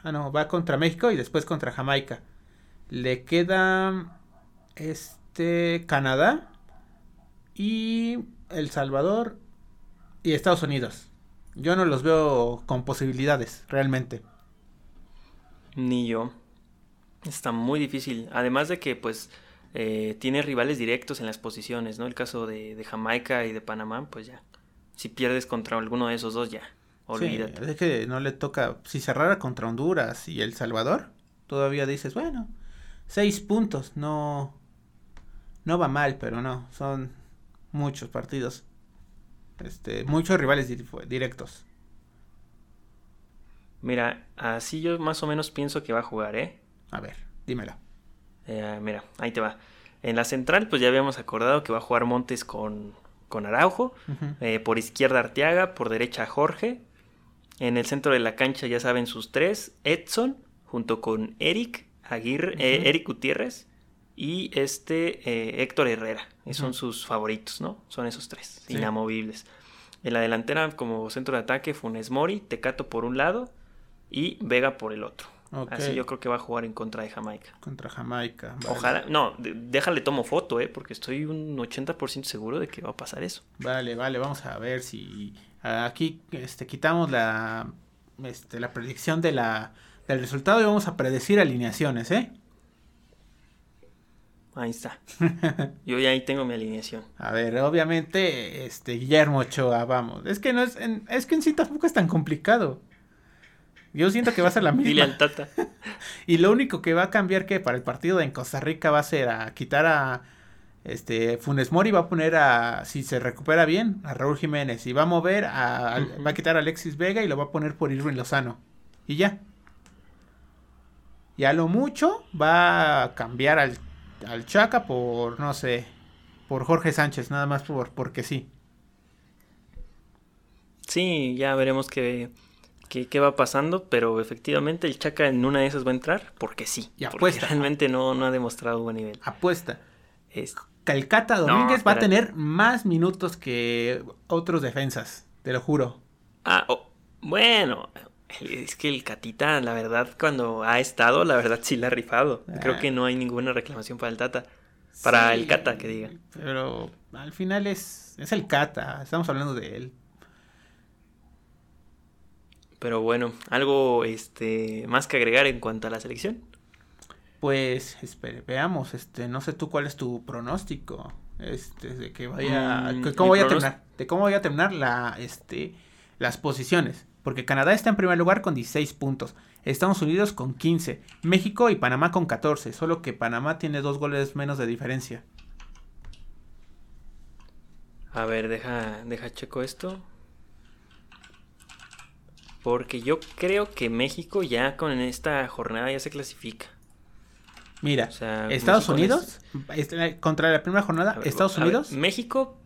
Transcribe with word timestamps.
ah, 0.05 0.12
no, 0.12 0.31
va 0.31 0.47
contra 0.49 0.76
México 0.76 1.11
y 1.11 1.16
después 1.16 1.45
contra 1.45 1.72
Jamaica. 1.72 2.20
Le 2.89 3.24
queda 3.24 4.18
este 4.76 5.85
Canadá 5.87 6.49
y 7.55 8.18
El 8.51 8.70
Salvador 8.70 9.39
y 10.22 10.33
Estados 10.33 10.62
Unidos. 10.62 11.11
Yo 11.55 11.76
no 11.76 11.85
los 11.85 12.03
veo 12.03 12.62
con 12.66 12.85
posibilidades, 12.85 13.64
realmente. 13.68 14.22
Ni 15.74 16.07
yo. 16.07 16.33
Está 17.24 17.53
muy 17.53 17.81
difícil. 17.81 18.28
Además 18.33 18.68
de 18.68 18.78
que, 18.78 18.97
pues, 18.97 19.31
eh, 19.73 20.16
tiene 20.18 20.43
rivales 20.43 20.79
directos 20.79 21.21
en 21.21 21.27
las 21.27 21.39
posiciones, 21.39 21.99
¿no? 21.99 22.07
El 22.07 22.14
caso 22.14 22.47
de, 22.47 22.83
Jamaica 22.85 23.47
y 23.47 23.53
de 23.53 23.61
Panamá, 23.61 24.09
pues 24.11 24.27
ya. 24.27 24.43
Si 24.97 25.09
pierdes 25.09 25.47
contra 25.47 25.79
alguno 25.79 26.09
de 26.09 26.14
esos 26.14 26.35
dos, 26.35 26.51
ya. 26.51 26.62
Olvídate. 27.07 27.64
Sí, 27.64 27.71
es 27.71 27.77
que 27.77 28.07
no 28.07 28.21
le 28.21 28.33
toca. 28.33 28.79
Si 28.85 29.01
cerrara 29.01 29.39
contra 29.39 29.68
Honduras 29.68 30.29
y 30.29 30.43
El 30.43 30.55
Salvador, 30.55 31.11
todavía 31.47 31.87
dices, 31.87 32.14
bueno, 32.14 32.49
seis 33.07 33.41
puntos, 33.41 33.93
no. 33.97 34.55
No 35.64 35.79
va 35.79 35.89
mal, 35.89 36.16
pero 36.16 36.41
no. 36.43 36.66
Son 36.73 37.12
muchos 37.73 38.09
partidos. 38.09 38.64
Este, 39.64 40.05
muchos 40.05 40.39
rivales 40.41 40.68
directos. 41.09 41.64
Mira, 43.83 44.27
así 44.37 44.81
yo 44.81 44.99
más 44.99 45.23
o 45.23 45.27
menos 45.27 45.51
pienso 45.51 45.83
que 45.83 45.93
va 45.93 46.01
a 46.01 46.05
jugar, 46.05 46.37
¿eh? 46.37 46.61
A 46.91 47.01
ver, 47.01 47.16
dímelo. 47.47 47.75
Eh, 48.51 48.80
mira, 48.82 49.05
ahí 49.18 49.30
te 49.30 49.40
va. 49.40 49.59
En 50.03 50.16
la 50.16 50.24
central, 50.24 50.68
pues 50.68 50.82
ya 50.82 50.88
habíamos 50.88 51.18
acordado 51.18 51.62
que 51.62 51.72
va 51.72 51.78
a 51.78 51.82
jugar 51.82 52.05
Montes 52.05 52.44
con, 52.44 52.94
con 53.28 53.46
Araujo. 53.46 53.94
Eh, 54.40 54.59
por 54.59 54.78
izquierda 54.78 55.20
Arteaga, 55.20 55.74
por 55.74 55.88
derecha 55.88 56.26
Jorge. 56.26 56.80
En 57.61 57.76
el 57.76 57.86
centro 57.86 58.12
de 58.12 58.18
la 58.18 58.34
cancha 58.34 58.66
ya 58.66 58.80
saben 58.80 59.07
sus 59.07 59.30
tres. 59.30 59.72
Edson, 59.84 60.36
junto 60.64 61.01
con 61.01 61.36
Eric 61.38 61.86
Aguirre, 62.03 62.55
eh, 62.59 62.88
Eric 62.88 63.07
Gutiérrez 63.07 63.68
y 64.16 64.51
este 64.59 65.62
Héctor 65.62 65.86
Herrera. 65.86 66.28
son 66.51 66.74
sus 66.74 67.07
favoritos, 67.07 67.61
¿no? 67.61 67.78
Son 67.88 68.07
esos 68.07 68.28
tres, 68.28 68.64
inamovibles. 68.68 69.46
En 70.03 70.14
la 70.14 70.20
delantera, 70.20 70.68
como 70.72 71.09
centro 71.11 71.36
de 71.36 71.42
ataque, 71.42 71.72
Funes 71.74 72.11
Mori, 72.11 72.40
Tecato 72.40 72.88
por 72.88 73.05
un 73.05 73.16
lado 73.16 73.51
y 74.11 74.38
Vega 74.40 74.76
por 74.76 74.92
el 74.92 75.05
otro. 75.05 75.28
Así 75.70 75.94
yo 75.94 76.07
creo 76.07 76.20
que 76.20 76.28
va 76.28 76.36
a 76.36 76.38
jugar 76.38 76.64
en 76.64 76.72
contra 76.72 77.03
de 77.03 77.11
Jamaica. 77.11 77.51
Contra 77.59 77.90
Jamaica. 77.90 78.57
Ojalá, 78.68 79.05
no, 79.09 79.34
déjale 79.38 80.01
tomo 80.01 80.22
foto, 80.22 80.61
¿eh? 80.61 80.68
Porque 80.68 80.92
estoy 80.92 81.24
un 81.24 81.57
80% 81.59 82.22
seguro 82.24 82.61
de 82.61 82.68
que 82.68 82.82
va 82.82 82.90
a 82.90 82.96
pasar 82.96 83.24
eso. 83.24 83.42
Vale, 83.59 83.96
vale, 83.96 84.18
vamos 84.18 84.46
a 84.46 84.59
ver 84.59 84.80
si 84.80 85.34
aquí 85.62 86.20
este, 86.30 86.66
quitamos 86.66 87.11
la, 87.11 87.72
este, 88.22 88.61
la 88.61 88.72
predicción 88.72 89.20
de 89.20 89.32
la, 89.32 89.72
del 90.07 90.20
resultado 90.20 90.61
y 90.61 90.64
vamos 90.64 90.86
a 90.86 90.96
predecir 90.96 91.40
alineaciones, 91.40 92.12
¿eh? 92.12 92.30
Ahí 94.55 94.70
está. 94.70 94.98
Yo 95.86 95.98
ya 95.98 96.11
ahí 96.11 96.24
tengo 96.24 96.44
mi 96.44 96.55
alineación. 96.55 97.03
A 97.18 97.32
ver, 97.32 97.59
obviamente, 97.59 98.66
este, 98.66 98.92
Guillermo 98.92 99.38
Ochoa, 99.38 99.84
vamos. 99.84 100.26
Es 100.26 100.38
que 100.38 100.53
no 100.53 100.62
es, 100.62 100.76
es 101.09 101.26
que 101.26 101.34
en 101.34 101.42
sí 101.42 101.55
tampoco 101.55 101.86
es 101.86 101.92
tan 101.92 102.09
complicado. 102.09 102.80
Yo 103.93 104.11
siento 104.11 104.32
que 104.32 104.43
va 104.43 104.49
a 104.49 104.53
ser 104.53 104.62
la 104.62 104.72
misma. 104.72 104.88
Dile 104.88 105.03
al 105.03 105.18
Tata. 105.18 105.49
y 106.26 106.38
lo 106.38 106.53
único 106.53 106.80
que 106.80 106.95
va 106.95 107.05
a 107.05 107.11
cambiar 107.11 107.47
que 107.47 107.61
para 107.61 107.76
el 107.76 107.82
partido 107.82 108.20
en 108.20 108.30
Costa 108.30 108.61
Rica 108.61 108.91
va 108.91 109.01
a 109.01 109.05
ser 109.05 109.28
a 109.28 109.53
quitar 109.55 109.86
a 109.86 110.22
este 110.84 111.36
Funes 111.36 111.72
Mori 111.72 111.91
va 111.91 112.01
a 112.01 112.09
poner 112.09 112.36
a 112.36 112.84
si 112.86 113.03
se 113.03 113.18
recupera 113.18 113.66
bien 113.66 114.01
a 114.05 114.14
Raúl 114.14 114.38
Jiménez 114.38 114.86
y 114.86 114.93
va 114.93 115.03
a 115.03 115.07
mover 115.07 115.45
a, 115.45 115.99
va 116.24 116.30
a 116.30 116.34
quitar 116.34 116.57
a 116.57 116.61
Alexis 116.61 116.97
Vega 116.97 117.22
y 117.22 117.28
lo 117.28 117.36
va 117.36 117.45
a 117.45 117.51
poner 117.51 117.74
por 117.74 117.93
Irwin 117.93 118.16
Lozano 118.16 118.59
y 119.07 119.16
ya. 119.16 119.38
Y 121.36 121.45
a 121.45 121.53
lo 121.53 121.68
mucho 121.68 122.24
va 122.41 123.03
a 123.03 123.14
cambiar 123.14 123.59
al, 123.59 123.78
al 124.26 124.47
Chaca 124.47 124.84
por 124.84 125.38
no 125.41 125.53
sé, 125.53 125.86
por 126.49 126.64
Jorge 126.64 126.93
Sánchez, 126.93 127.30
nada 127.30 127.47
más 127.47 127.62
por 127.64 127.91
porque 127.91 128.22
sí. 128.22 128.49
Sí, 130.86 131.36
ya 131.36 131.55
veremos 131.55 131.88
qué 132.91 133.07
qué, 133.07 133.20
va 133.20 133.36
pasando, 133.36 133.84
pero 133.88 134.20
efectivamente 134.20 134.86
el 134.86 134.99
Chaca 134.99 135.28
en 135.28 135.45
una 135.47 135.61
de 135.61 135.66
esas 135.66 135.86
va 135.86 135.93
a 135.93 135.95
entrar 135.95 136.34
porque 136.36 136.66
sí. 136.66 136.91
Y 136.99 137.05
apuesta. 137.05 137.47
realmente 137.47 137.88
no, 137.88 138.14
no 138.14 138.26
ha 138.26 138.30
demostrado 138.30 138.82
buen 138.82 138.97
nivel. 138.97 139.18
Apuesta. 139.22 139.80
Es... 140.28 140.55
Calcata 140.84 141.38
Domínguez 141.38 141.86
va 141.86 141.93
a 141.93 141.99
tener 141.99 142.34
más 142.34 142.84
minutos 142.84 143.36
que 143.36 144.03
otros 144.26 144.61
defensas, 144.61 145.26
te 145.43 145.53
lo 145.53 145.61
juro. 145.61 146.01
Ah, 146.45 146.66
bueno, 147.20 147.91
es 148.41 148.76
que 148.76 148.88
el 148.88 149.05
Catita, 149.05 149.61
la 149.61 149.74
verdad, 149.74 150.09
cuando 150.18 150.62
ha 150.62 150.80
estado, 150.80 151.24
la 151.24 151.36
verdad 151.36 151.61
sí 151.62 151.76
la 151.76 151.88
ha 151.88 151.91
rifado. 151.91 152.45
Creo 152.61 152.78
que 152.78 152.91
no 152.91 153.05
hay 153.05 153.14
ninguna 153.14 153.53
reclamación 153.53 153.99
para 153.99 154.11
el 154.11 154.16
Tata. 154.16 154.45
Para 155.03 155.34
el 155.34 155.47
Cata, 155.47 155.78
que 155.78 155.88
diga. 155.88 156.11
Pero 156.32 156.91
al 157.12 157.32
final 157.32 157.66
es, 157.66 158.14
es 158.18 158.32
el 158.32 158.47
Cata, 158.47 159.01
estamos 159.03 159.28
hablando 159.28 159.55
de 159.55 159.76
él. 159.76 159.93
Pero 162.81 163.03
bueno, 163.03 163.33
algo 163.51 164.05
este 164.05 164.87
más 164.89 165.07
que 165.07 165.18
agregar 165.18 165.47
en 165.47 165.61
cuanto 165.61 165.87
a 165.87 165.91
la 165.91 166.01
selección. 166.01 166.41
Pues 167.39 167.97
espere, 168.03 168.43
veamos, 168.47 168.95
este, 168.95 169.28
no 169.28 169.41
sé 169.41 169.53
tú 169.53 169.70
cuál 169.70 169.87
es 169.87 169.97
tu 169.97 170.24
pronóstico, 170.26 171.12
este, 171.39 171.95
de 171.95 172.12
que 172.12 172.26
vaya, 172.26 172.93
mm, 172.93 173.14
cómo 173.14 173.28
voy 173.28 173.39
a 173.39 173.49
terminar, 173.49 173.83
de 173.97 174.07
cómo 174.07 174.22
voy 174.22 174.35
a 174.35 174.43
terminar 174.43 174.74
la, 174.74 175.16
este, 175.18 175.74
las 176.18 176.37
posiciones, 176.37 177.07
porque 177.22 177.47
Canadá 177.47 177.72
está 177.72 177.89
en 177.89 177.97
primer 177.97 178.18
lugar 178.18 178.43
con 178.43 178.55
16 178.55 178.93
puntos, 178.93 179.35
Estados 179.64 180.03
Unidos 180.03 180.35
con 180.35 180.53
15, 180.53 181.03
México 181.22 181.70
y 181.70 181.76
Panamá 181.76 182.11
con 182.11 182.26
14, 182.26 182.74
solo 182.74 183.01
que 183.01 183.14
Panamá 183.14 183.59
tiene 183.59 183.81
dos 183.81 183.97
goles 183.97 184.37
menos 184.37 184.59
de 184.59 184.66
diferencia. 184.66 185.22
A 188.12 188.26
ver, 188.26 188.49
deja, 188.49 189.03
deja 189.07 189.31
checo 189.31 189.62
esto. 189.62 190.03
Porque 192.63 193.01
yo 193.01 193.21
creo 193.37 193.71
que 193.71 193.89
México 193.89 194.43
ya 194.43 194.77
con 194.77 194.93
esta 195.01 195.47
jornada 195.49 195.91
ya 195.91 196.01
se 196.01 196.11
clasifica. 196.11 196.67
Mira, 197.83 198.11
Estados 198.51 198.89
Unidos, 198.89 199.41
contra 200.21 200.51
la 200.51 200.63
primera 200.63 200.83
jornada, 200.83 201.19
Estados 201.25 201.57
Unidos. 201.57 201.93
México, 201.93 202.59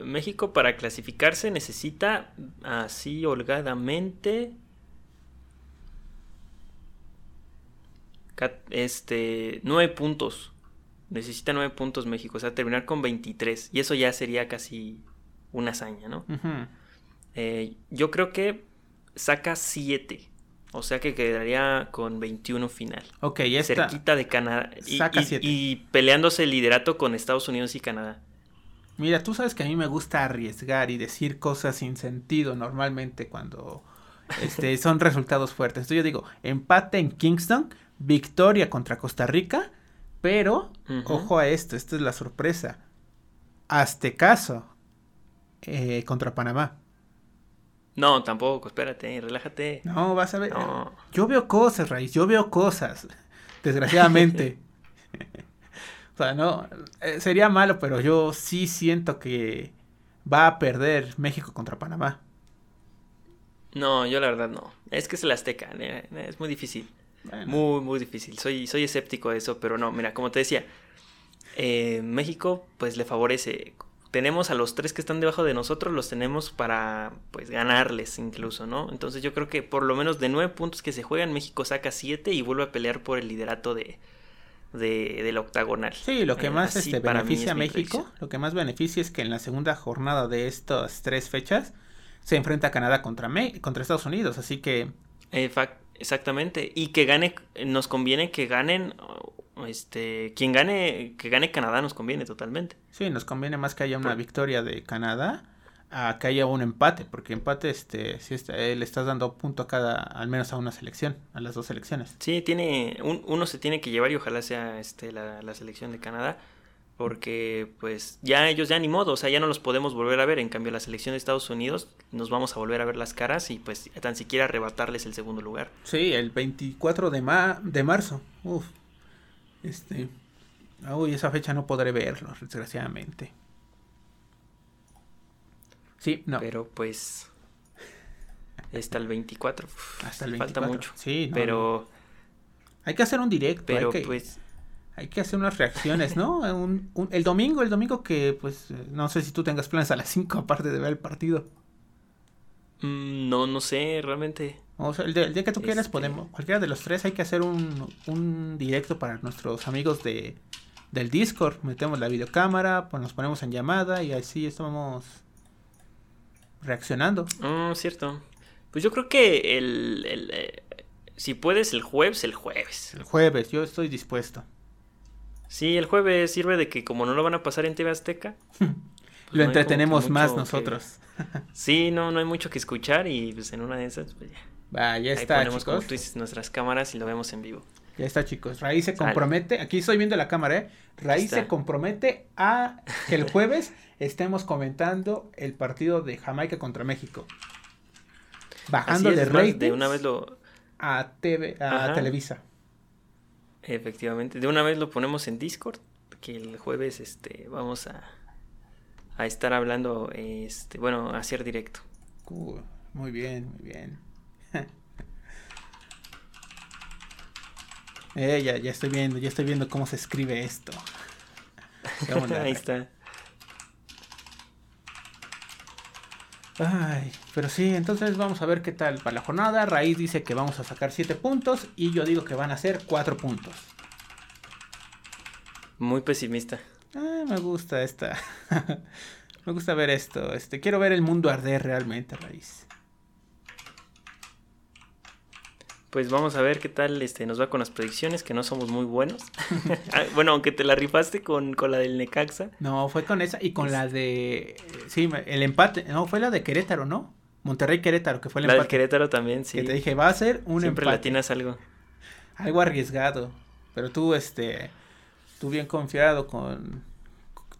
México 0.00 0.52
para 0.52 0.76
clasificarse 0.76 1.50
necesita 1.52 2.32
así 2.64 3.24
holgadamente 3.24 4.52
este 8.70 9.60
nueve 9.62 9.92
puntos. 9.92 10.52
Necesita 11.10 11.52
nueve 11.52 11.70
puntos 11.70 12.06
México, 12.06 12.38
o 12.38 12.40
sea, 12.40 12.54
terminar 12.54 12.84
con 12.84 13.02
23. 13.02 13.70
Y 13.72 13.80
eso 13.80 13.94
ya 13.94 14.12
sería 14.12 14.48
casi 14.48 15.00
una 15.52 15.72
hazaña, 15.72 16.08
¿no? 16.08 16.24
Eh, 17.34 17.76
yo 17.90 18.10
creo 18.10 18.32
que 18.32 18.64
saca 19.14 19.56
7. 19.56 20.28
O 20.72 20.82
sea 20.82 21.00
que 21.00 21.14
quedaría 21.14 21.88
con 21.90 22.18
21 22.18 22.68
final. 22.68 23.04
Ok, 23.20 23.42
ya 23.42 23.60
está. 23.60 23.88
Cerquita 23.88 24.16
de 24.16 24.26
Canadá. 24.26 24.70
Y, 24.86 24.98
saca 24.98 25.22
7. 25.22 25.46
Y, 25.46 25.86
peleándose 25.90 26.44
el 26.44 26.50
liderato 26.50 26.96
con 26.96 27.14
Estados 27.14 27.48
Unidos 27.48 27.74
y 27.74 27.80
Canadá. 27.80 28.20
Mira, 28.96 29.22
tú 29.22 29.34
sabes 29.34 29.54
que 29.54 29.62
a 29.62 29.66
mí 29.66 29.76
me 29.76 29.86
gusta 29.86 30.24
arriesgar 30.24 30.90
y 30.90 30.96
decir 30.96 31.38
cosas 31.38 31.76
sin 31.76 31.96
sentido 31.96 32.56
normalmente 32.56 33.28
cuando 33.28 33.82
este, 34.40 34.76
son 34.78 35.00
resultados 35.00 35.52
fuertes. 35.52 35.82
Entonces 35.82 35.96
yo 35.96 36.02
digo, 36.02 36.24
empate 36.42 36.98
en 36.98 37.10
Kingston, 37.10 37.74
victoria 37.98 38.70
contra 38.70 38.98
Costa 38.98 39.26
Rica, 39.26 39.70
pero 40.20 40.72
ojo 41.06 41.38
a 41.38 41.48
esto, 41.48 41.76
esta 41.76 41.96
es 41.96 42.02
la 42.02 42.12
sorpresa. 42.12 42.78
Aztecaso 43.68 44.66
eh, 45.62 46.04
contra 46.04 46.34
Panamá. 46.34 46.78
No, 47.94 48.22
tampoco, 48.22 48.68
espérate, 48.68 49.20
relájate. 49.20 49.82
No, 49.84 50.14
vas 50.14 50.34
a 50.34 50.38
ver. 50.38 50.52
Yo 51.12 51.26
veo 51.26 51.46
cosas, 51.46 51.88
Raíz, 51.88 52.12
yo 52.12 52.26
veo 52.26 52.50
cosas. 52.50 53.06
Desgraciadamente. 53.62 54.58
o 56.14 56.16
sea, 56.16 56.34
no, 56.34 56.68
eh, 57.00 57.20
sería 57.20 57.48
malo, 57.48 57.78
pero 57.78 58.00
yo 58.00 58.32
sí 58.32 58.66
siento 58.66 59.18
que 59.18 59.72
va 60.30 60.46
a 60.46 60.58
perder 60.58 61.14
México 61.18 61.52
contra 61.52 61.78
Panamá. 61.78 62.20
No, 63.74 64.06
yo 64.06 64.20
la 64.20 64.28
verdad 64.28 64.48
no. 64.48 64.72
Es 64.90 65.08
que 65.08 65.16
es 65.16 65.24
el 65.24 65.30
Azteca, 65.30 65.70
eh, 65.78 66.08
es 66.28 66.40
muy 66.40 66.48
difícil. 66.48 66.88
Muy, 67.46 67.80
muy 67.80 67.98
difícil. 67.98 68.38
Soy, 68.38 68.66
soy 68.66 68.84
escéptico 68.84 69.30
de 69.30 69.38
eso, 69.38 69.60
pero 69.60 69.78
no, 69.78 69.92
mira, 69.92 70.12
como 70.12 70.30
te 70.30 70.40
decía, 70.40 70.64
eh, 71.56 72.00
México 72.02 72.66
pues 72.78 72.96
le 72.96 73.04
favorece 73.04 73.74
tenemos 74.12 74.50
a 74.50 74.54
los 74.54 74.74
tres 74.74 74.92
que 74.92 75.00
están 75.00 75.20
debajo 75.20 75.42
de 75.42 75.54
nosotros, 75.54 75.92
los 75.92 76.10
tenemos 76.10 76.50
para 76.50 77.12
pues 77.30 77.50
ganarles 77.50 78.18
incluso, 78.18 78.66
¿no? 78.66 78.88
Entonces 78.92 79.22
yo 79.22 79.32
creo 79.32 79.48
que 79.48 79.62
por 79.62 79.82
lo 79.82 79.96
menos 79.96 80.20
de 80.20 80.28
nueve 80.28 80.52
puntos 80.52 80.82
que 80.82 80.92
se 80.92 81.02
juegan, 81.02 81.32
México 81.32 81.64
saca 81.64 81.90
siete 81.90 82.30
y 82.32 82.42
vuelve 82.42 82.64
a 82.64 82.72
pelear 82.72 83.02
por 83.02 83.18
el 83.18 83.26
liderato 83.26 83.74
de, 83.74 83.98
de 84.74 85.22
del 85.24 85.38
octagonal. 85.38 85.94
Sí, 85.94 86.26
lo 86.26 86.36
que 86.36 86.48
eh, 86.48 86.50
más 86.50 86.76
este, 86.76 87.00
beneficia 87.00 87.52
a 87.52 87.54
México, 87.54 88.06
lo 88.20 88.28
que 88.28 88.36
más 88.36 88.52
beneficia 88.52 89.00
es 89.00 89.10
que 89.10 89.22
en 89.22 89.30
la 89.30 89.38
segunda 89.38 89.74
jornada 89.74 90.28
de 90.28 90.46
estas 90.46 91.00
tres 91.00 91.30
fechas 91.30 91.72
se 92.22 92.36
enfrenta 92.36 92.70
Canadá 92.70 93.00
contra, 93.00 93.30
contra 93.62 93.80
Estados 93.80 94.04
Unidos, 94.04 94.36
así 94.36 94.58
que... 94.58 94.90
exactamente, 95.98 96.70
y 96.74 96.88
que 96.88 97.06
gane, 97.06 97.34
nos 97.64 97.88
conviene 97.88 98.30
que 98.30 98.46
ganen 98.46 98.94
este, 99.66 100.32
quien 100.34 100.52
gane, 100.52 101.14
que 101.18 101.28
gane 101.28 101.50
Canadá 101.50 101.82
nos 101.82 101.94
conviene 101.94 102.24
totalmente. 102.24 102.76
Sí, 102.90 103.10
nos 103.10 103.24
conviene 103.24 103.56
más 103.56 103.74
que 103.74 103.84
haya 103.84 103.98
una 103.98 104.14
victoria 104.14 104.62
de 104.62 104.82
Canadá 104.82 105.44
a 105.92 106.18
que 106.18 106.26
haya 106.26 106.46
un 106.46 106.62
empate, 106.62 107.04
porque 107.04 107.34
empate, 107.34 107.68
este, 107.68 108.18
si 108.18 108.34
eh, 108.48 108.74
le 108.74 108.84
estás 108.84 109.04
dando 109.04 109.34
punto 109.34 109.62
a 109.62 109.68
cada, 109.68 110.00
al 110.00 110.28
menos 110.28 110.52
a 110.52 110.56
una 110.56 110.72
selección, 110.72 111.16
a 111.34 111.40
las 111.40 111.54
dos 111.54 111.66
selecciones. 111.66 112.16
Sí, 112.18 112.40
tiene, 112.40 112.96
uno 113.02 113.46
se 113.46 113.58
tiene 113.58 113.80
que 113.80 113.90
llevar 113.90 114.10
y 114.10 114.16
ojalá 114.16 114.40
sea 114.40 114.80
este, 114.80 115.12
la, 115.12 115.42
la, 115.42 115.54
selección 115.54 115.92
de 115.92 115.98
Canadá, 115.98 116.38
porque 116.96 117.70
pues 117.78 118.18
ya 118.22 118.48
ellos 118.48 118.70
ya 118.70 118.78
ni 118.78 118.88
modo, 118.88 119.12
o 119.12 119.16
sea, 119.18 119.28
ya 119.28 119.38
no 119.38 119.46
los 119.46 119.58
podemos 119.58 119.92
volver 119.92 120.18
a 120.20 120.24
ver, 120.24 120.38
en 120.38 120.48
cambio 120.48 120.72
la 120.72 120.80
selección 120.80 121.12
de 121.12 121.18
Estados 121.18 121.50
Unidos 121.50 121.88
nos 122.10 122.30
vamos 122.30 122.56
a 122.56 122.58
volver 122.58 122.80
a 122.80 122.86
ver 122.86 122.96
las 122.96 123.12
caras 123.12 123.50
y 123.50 123.58
pues 123.58 123.90
tan 124.00 124.16
siquiera 124.16 124.46
arrebatarles 124.46 125.04
el 125.04 125.12
segundo 125.12 125.42
lugar. 125.42 125.70
Sí, 125.84 126.14
el 126.14 126.30
24 126.30 127.10
de, 127.10 127.20
ma 127.20 127.60
de 127.62 127.82
marzo, 127.82 128.22
Uf. 128.44 128.64
Este. 129.62 130.08
Uy, 130.90 131.14
esa 131.14 131.30
fecha 131.30 131.54
no 131.54 131.66
podré 131.66 131.92
verlo, 131.92 132.34
desgraciadamente. 132.40 133.32
Sí, 135.98 136.22
no. 136.26 136.40
Pero 136.40 136.66
pues. 136.66 137.28
Hasta 138.76 138.98
el 138.98 139.06
24. 139.06 139.68
Hasta 140.04 140.24
el 140.24 140.32
24. 140.32 140.38
Falta 140.38 140.60
mucho. 140.72 140.92
Sí, 140.96 141.30
pero. 141.32 141.88
Hay 142.84 142.94
que 142.94 143.02
hacer 143.04 143.20
un 143.20 143.28
directo. 143.28 143.64
Pero 143.66 143.88
hay 143.92 144.00
que, 144.00 144.06
pues. 144.06 144.38
Hay 144.96 145.08
que 145.08 145.20
hacer 145.20 145.38
unas 145.38 145.56
reacciones, 145.56 146.16
¿no? 146.16 146.42
el 147.10 147.22
domingo, 147.22 147.62
el 147.62 147.70
domingo 147.70 148.02
que, 148.02 148.36
pues, 148.38 148.72
no 148.90 149.08
sé 149.08 149.22
si 149.22 149.30
tú 149.30 149.44
tengas 149.44 149.68
planes 149.68 149.90
a 149.90 149.96
las 149.96 150.08
5 150.08 150.40
aparte 150.40 150.70
de 150.70 150.78
ver 150.78 150.88
el 150.88 150.98
partido. 150.98 151.46
Mm, 152.80 153.28
no, 153.28 153.46
no 153.46 153.60
sé, 153.60 154.00
realmente. 154.02 154.58
O 154.78 154.94
sea, 154.94 155.04
el, 155.04 155.14
día 155.14 155.44
que 155.44 155.52
tú 155.52 155.60
quieras 155.62 155.86
este 155.86 155.92
podemos, 155.92 156.28
cualquiera 156.30 156.58
de 156.58 156.66
los 156.66 156.80
tres 156.80 157.04
hay 157.04 157.12
que 157.12 157.22
hacer 157.22 157.42
un, 157.42 157.92
un 158.06 158.58
directo 158.58 158.98
para 158.98 159.18
nuestros 159.18 159.68
amigos 159.68 160.02
de 160.02 160.36
del 160.90 161.08
Discord. 161.10 161.56
Metemos 161.62 161.98
la 161.98 162.08
videocámara, 162.08 162.88
pues 162.88 163.02
nos 163.02 163.12
ponemos 163.12 163.42
en 163.42 163.50
llamada 163.52 164.02
y 164.02 164.12
así 164.12 164.46
estamos 164.46 165.04
reaccionando. 166.62 167.26
Oh, 167.42 167.74
cierto. 167.74 168.20
Pues 168.70 168.82
yo 168.84 168.90
creo 168.90 169.08
que 169.08 169.58
el, 169.58 170.04
el, 170.06 170.62
si 171.16 171.34
puedes 171.34 171.72
el 171.72 171.82
jueves, 171.82 172.24
el 172.24 172.34
jueves. 172.34 172.94
El 172.94 173.02
jueves, 173.02 173.50
yo 173.50 173.62
estoy 173.62 173.88
dispuesto. 173.88 174.44
Sí, 175.48 175.76
el 175.76 175.84
jueves 175.86 176.32
sirve 176.32 176.56
de 176.56 176.68
que 176.68 176.82
como 176.84 177.04
no 177.04 177.14
lo 177.14 177.22
van 177.22 177.34
a 177.34 177.42
pasar 177.42 177.66
en 177.66 177.74
TV 177.74 177.90
Azteca, 177.90 178.36
Lo 178.60 179.36
no 179.36 179.40
hay 179.42 179.46
entretenemos 179.46 180.10
más 180.10 180.30
que- 180.32 180.36
nosotros. 180.38 180.98
sí, 181.52 181.90
no, 181.90 182.10
no 182.10 182.18
hay 182.18 182.24
mucho 182.24 182.50
que 182.50 182.58
escuchar 182.58 183.06
y 183.06 183.32
pues 183.32 183.52
en 183.52 183.60
una 183.62 183.76
de 183.76 183.86
esas, 183.86 184.14
pues 184.14 184.30
ya. 184.30 184.38
Va, 184.74 184.98
ya 184.98 185.12
Ahí 185.16 185.18
está, 185.18 185.44
como 185.44 185.58
chicos. 185.58 185.86
tú 185.86 185.94
dices, 185.94 186.16
nuestras 186.16 186.50
cámaras 186.50 186.94
y 186.94 186.98
lo 186.98 187.06
vemos 187.06 187.32
en 187.32 187.42
vivo. 187.42 187.62
Ya 187.98 188.06
está, 188.06 188.24
chicos. 188.24 188.60
Raíz 188.60 188.86
se 188.86 188.96
compromete. 188.96 189.60
Aquí 189.60 189.78
estoy 189.78 189.98
viendo 189.98 190.16
la 190.16 190.28
cámara, 190.28 190.56
¿eh? 190.56 190.70
Raíz 190.96 191.30
se 191.30 191.46
compromete 191.46 192.26
a 192.36 192.82
que 193.08 193.14
el 193.16 193.24
jueves 193.30 193.72
estemos 193.98 194.44
comentando 194.44 195.30
el 195.36 195.52
partido 195.54 196.00
de 196.00 196.16
Jamaica 196.16 196.58
contra 196.58 196.84
México. 196.84 197.26
Bajándole 198.68 199.24
ratings 199.26 199.58
de 199.58 199.72
una 199.72 199.88
vez 199.88 200.02
lo, 200.02 200.38
a, 200.78 201.12
TV, 201.20 201.56
a 201.60 201.84
Ajá. 201.84 201.92
Televisa. 201.94 202.42
efectivamente, 203.62 204.40
de 204.40 204.46
una 204.46 204.62
vez 204.62 204.78
lo 204.78 204.90
ponemos 204.90 205.28
en 205.28 205.38
Discord, 205.38 205.78
que 206.20 206.36
el 206.36 206.56
jueves, 206.56 207.00
este, 207.00 207.46
vamos 207.50 207.86
a, 207.88 208.02
a 209.16 209.26
estar 209.26 209.52
hablando, 209.52 210.10
este, 210.14 210.78
bueno, 210.78 211.10
a 211.10 211.18
hacer 211.18 211.44
directo. 211.44 211.80
Muy 212.94 213.10
bien, 213.10 213.50
muy 213.52 213.62
bien. 213.72 213.98
eh, 218.14 218.42
ya, 218.42 218.56
ya 218.56 218.70
estoy 218.70 218.90
viendo, 218.90 219.18
ya 219.18 219.28
estoy 219.28 219.44
viendo 219.44 219.68
cómo 219.68 219.86
se 219.86 219.96
escribe 219.96 220.44
esto. 220.44 220.72
Ahí 222.40 222.52
está. 222.52 222.88
Ay, 226.58 227.10
pero 227.34 227.48
sí, 227.48 227.74
entonces 227.74 228.16
vamos 228.16 228.42
a 228.42 228.46
ver 228.46 228.62
qué 228.62 228.72
tal 228.72 228.98
para 228.98 229.14
la 229.14 229.22
jornada. 229.22 229.64
Raíz 229.66 229.96
dice 229.96 230.22
que 230.22 230.34
vamos 230.34 230.60
a 230.60 230.64
sacar 230.64 230.92
7 230.92 231.14
puntos 231.14 231.68
y 231.76 231.92
yo 231.92 232.04
digo 232.04 232.24
que 232.24 232.34
van 232.34 232.50
a 232.50 232.58
ser 232.58 232.84
4 232.86 233.16
puntos. 233.16 233.54
Muy 235.78 236.02
pesimista. 236.02 236.60
Ah, 236.94 237.24
me 237.26 237.38
gusta 237.38 237.82
esta. 237.82 238.18
me 239.46 239.52
gusta 239.52 239.74
ver 239.74 239.90
esto. 239.90 240.34
Este, 240.34 240.60
quiero 240.60 240.78
ver 240.78 240.92
el 240.92 241.02
mundo 241.02 241.30
arder 241.30 241.62
realmente, 241.62 242.16
Raíz. 242.16 242.66
Pues 245.92 246.08
vamos 246.08 246.36
a 246.36 246.40
ver 246.40 246.58
qué 246.58 246.70
tal 246.70 247.02
este, 247.02 247.26
nos 247.26 247.38
va 247.38 247.50
con 247.50 247.60
las 247.60 247.68
predicciones, 247.68 248.22
que 248.22 248.32
no 248.32 248.42
somos 248.42 248.70
muy 248.70 248.86
buenos. 248.86 249.22
Ah, 249.92 250.04
bueno, 250.14 250.32
aunque 250.32 250.50
te 250.50 250.64
la 250.64 250.74
rifaste 250.74 251.20
con, 251.20 251.52
con 251.52 251.70
la 251.70 251.76
del 251.76 251.98
Necaxa. 251.98 252.50
No, 252.60 252.88
fue 252.88 253.04
con 253.04 253.20
esa 253.20 253.36
y 253.42 253.52
con 253.52 253.70
la 253.70 253.88
de. 253.88 254.56
Sí, 254.86 255.10
el 255.26 255.42
empate. 255.42 255.84
No, 255.84 256.06
fue 256.06 256.18
la 256.18 256.30
de 256.30 256.42
Querétaro, 256.42 256.86
¿no? 256.86 257.12
Monterrey 257.42 257.82
Querétaro, 257.82 258.22
que 258.22 258.30
fue 258.30 258.40
el 258.40 258.46
La 258.46 258.54
del 258.54 258.60
empate. 258.60 258.70
Querétaro 258.70 259.10
también, 259.10 259.44
sí. 259.44 259.58
Que 259.58 259.64
te 259.64 259.74
dije, 259.74 259.94
va 259.94 260.08
a 260.08 260.14
ser 260.14 260.40
un 260.46 260.62
Siempre 260.62 260.84
empate. 260.84 260.96
latinas 260.96 261.30
algo. 261.30 261.58
Algo 262.36 262.62
arriesgado. 262.62 263.30
Pero 263.74 263.90
tú, 263.90 264.14
este. 264.14 264.70
Tú 265.40 265.50
bien 265.50 265.66
confiado 265.66 266.26
con. 266.26 266.84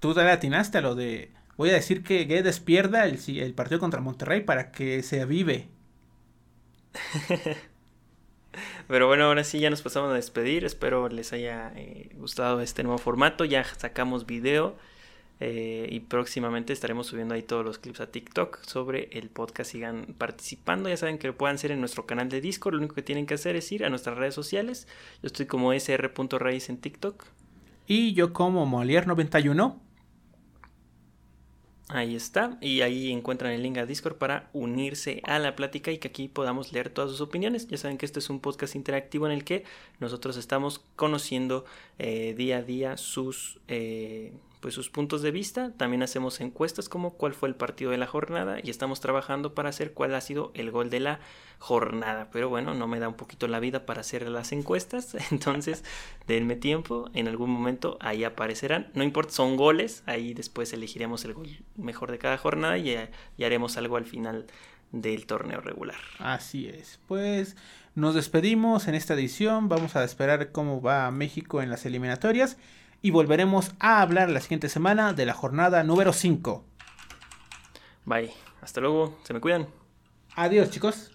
Tú 0.01 0.15
te 0.15 0.23
atinaste 0.23 0.79
a 0.79 0.81
lo 0.81 0.95
de. 0.95 1.33
Voy 1.59 1.69
a 1.69 1.75
decir 1.75 2.03
que 2.03 2.25
Guedes 2.25 2.61
pierda 2.61 3.05
el, 3.05 3.19
el 3.29 3.53
partido 3.53 3.79
contra 3.79 4.01
Monterrey 4.01 4.41
para 4.41 4.73
que 4.73 5.03
se 5.03 5.21
avive. 5.21 5.69
Pero 8.89 9.07
bueno, 9.07 9.25
ahora 9.25 9.45
sí 9.45 9.59
ya 9.59 9.71
nos 9.71 9.83
pasamos 9.83 10.11
a 10.11 10.15
despedir. 10.15 10.65
Espero 10.65 11.09
les 11.09 11.33
haya 11.33 11.73
eh, 11.77 12.11
gustado 12.15 12.61
este 12.61 12.83
nuevo 12.83 12.99
formato. 12.99 13.45
Ya 13.45 13.65
sacamos 13.65 14.27
video 14.27 14.77
eh, 15.41 15.89
y 15.91 16.01
próximamente 16.01 16.73
estaremos 16.73 17.07
subiendo 17.07 17.35
ahí 17.35 17.43
todos 17.43 17.65
los 17.65 17.79
clips 17.79 18.01
a 18.01 18.11
TikTok 18.11 18.63
sobre 18.65 19.09
el 19.13 19.29
podcast. 19.29 19.73
Sigan 19.73 20.15
participando. 20.19 20.89
Ya 20.89 20.97
saben 20.97 21.19
que 21.19 21.29
lo 21.29 21.37
puedan 21.37 21.57
hacer 21.57 21.71
en 21.71 21.81
nuestro 21.81 22.07
canal 22.07 22.29
de 22.29 22.41
Discord. 22.41 22.75
Lo 22.75 22.79
único 22.79 22.95
que 22.95 23.03
tienen 23.03 23.27
que 23.27 23.35
hacer 23.35 23.57
es 23.57 23.71
ir 23.73 23.85
a 23.85 23.91
nuestras 23.91 24.17
redes 24.17 24.35
sociales. 24.35 24.87
Yo 25.23 25.27
estoy 25.27 25.47
como 25.47 25.73
sr.raíz 25.73 26.69
en 26.69 26.79
TikTok. 26.79 27.25
Y 27.87 28.15
yo 28.15 28.33
como 28.33 28.67
Molière91. 28.67 29.79
Ahí 31.95 32.17
está. 32.17 32.57
Y 32.63 32.81
ahí 32.81 33.13
encuentran 33.13 33.53
el 33.53 33.63
link 33.63 33.77
a 33.77 33.85
Discord 33.85 34.17
para 34.17 34.49
unirse 34.55 35.21
a 35.25 35.39
la 35.39 35.55
plática 35.55 35.91
y 35.91 35.99
que 35.99 36.09
aquí 36.09 36.27
podamos 36.27 36.73
leer 36.73 36.89
todas 36.89 37.11
sus 37.11 37.21
opiniones. 37.21 37.69
Ya 37.69 37.77
saben 37.77 37.99
que 37.99 38.07
este 38.07 38.19
es 38.19 38.31
un 38.31 38.41
podcast 38.41 38.77
interactivo 38.77 39.27
en 39.27 39.33
el 39.33 39.45
que 39.45 39.65
nosotros 40.01 40.39
estamos 40.39 40.81
conociendo 40.97 41.67
eh, 41.99 42.35
día 42.35 42.59
a 42.59 42.63
día 42.63 42.97
sus, 42.97 43.61
eh, 43.69 44.33
pues 44.63 44.75
sus 44.75 44.89
puntos 44.89 45.21
de 45.23 45.33
vista. 45.33 45.73
También 45.77 46.03
hacemos 46.03 46.41
encuestas 46.41 46.89
como 46.89 47.15
cuál 47.15 47.35
fue 47.35 47.49
el 47.49 47.57
partido 47.57 47.91
de 47.91 47.99
la 47.99 48.07
jornada 48.07 48.59
y 48.63 48.71
estamos 48.71 49.01
trabajando 49.01 49.55
para 49.55 49.69
hacer 49.69 49.93
cuál 49.93 50.15
ha 50.15 50.21
sido 50.21 50.53
el 50.55 50.71
gol 50.71 50.89
de 50.89 51.01
la 51.01 51.21
jornada. 51.59 52.31
Pero 52.31 52.49
bueno, 52.49 52.73
no 52.73 52.87
me 52.87 53.01
da 53.01 53.09
un 53.09 53.17
poquito 53.17 53.49
la 53.49 53.59
vida 53.59 53.85
para 53.85 54.01
hacer 54.01 54.27
las 54.29 54.53
encuestas. 54.53 55.17
Entonces, 55.33 55.85
denme 56.29 56.55
tiempo. 56.55 57.11
En 57.13 57.27
algún 57.27 57.51
momento 57.51 57.99
ahí 58.01 58.23
aparecerán. 58.23 58.91
No 58.95 59.03
importa, 59.03 59.33
son 59.33 59.57
goles. 59.57 60.05
Ahí 60.07 60.33
después 60.33 60.73
elegiremos 60.73 61.25
el 61.25 61.35
gol 61.35 61.49
mejor 61.77 62.13
de 62.13 62.19
cada 62.19 62.39
jornada 62.39 62.79
y, 62.79 62.97
y 63.37 63.45
haremos 63.45 63.77
algo 63.77 63.97
al 63.97 64.07
final 64.07 64.47
del 64.93 65.27
torneo 65.27 65.61
regular. 65.61 65.99
Así 66.21 66.69
es. 66.69 67.01
Pues 67.09 67.57
nos 67.97 68.15
despedimos 68.15 68.87
en 68.87 68.95
esta 68.95 69.15
edición. 69.15 69.69
Vamos 69.69 69.97
a 69.97 70.05
esperar 70.05 70.53
cómo 70.53 70.81
va 70.81 71.11
México 71.11 71.61
en 71.61 71.69
las 71.69 71.85
eliminatorias. 71.85 72.59
Y 73.03 73.11
volveremos 73.11 73.73
a 73.81 74.01
hablar 74.01 74.31
la 74.31 74.41
siguiente 74.41 74.69
semana 74.69 75.13
de 75.13 75.27
la 75.27 75.35
jornada 75.35 75.83
número 75.83 76.13
5. 76.13 76.65
Bye. 78.05 78.33
Hasta 78.61 78.81
luego. 78.81 79.19
Se 79.25 79.35
me 79.35 79.41
cuidan. 79.41 79.67
Adiós 80.37 80.71
chicos. 80.71 81.12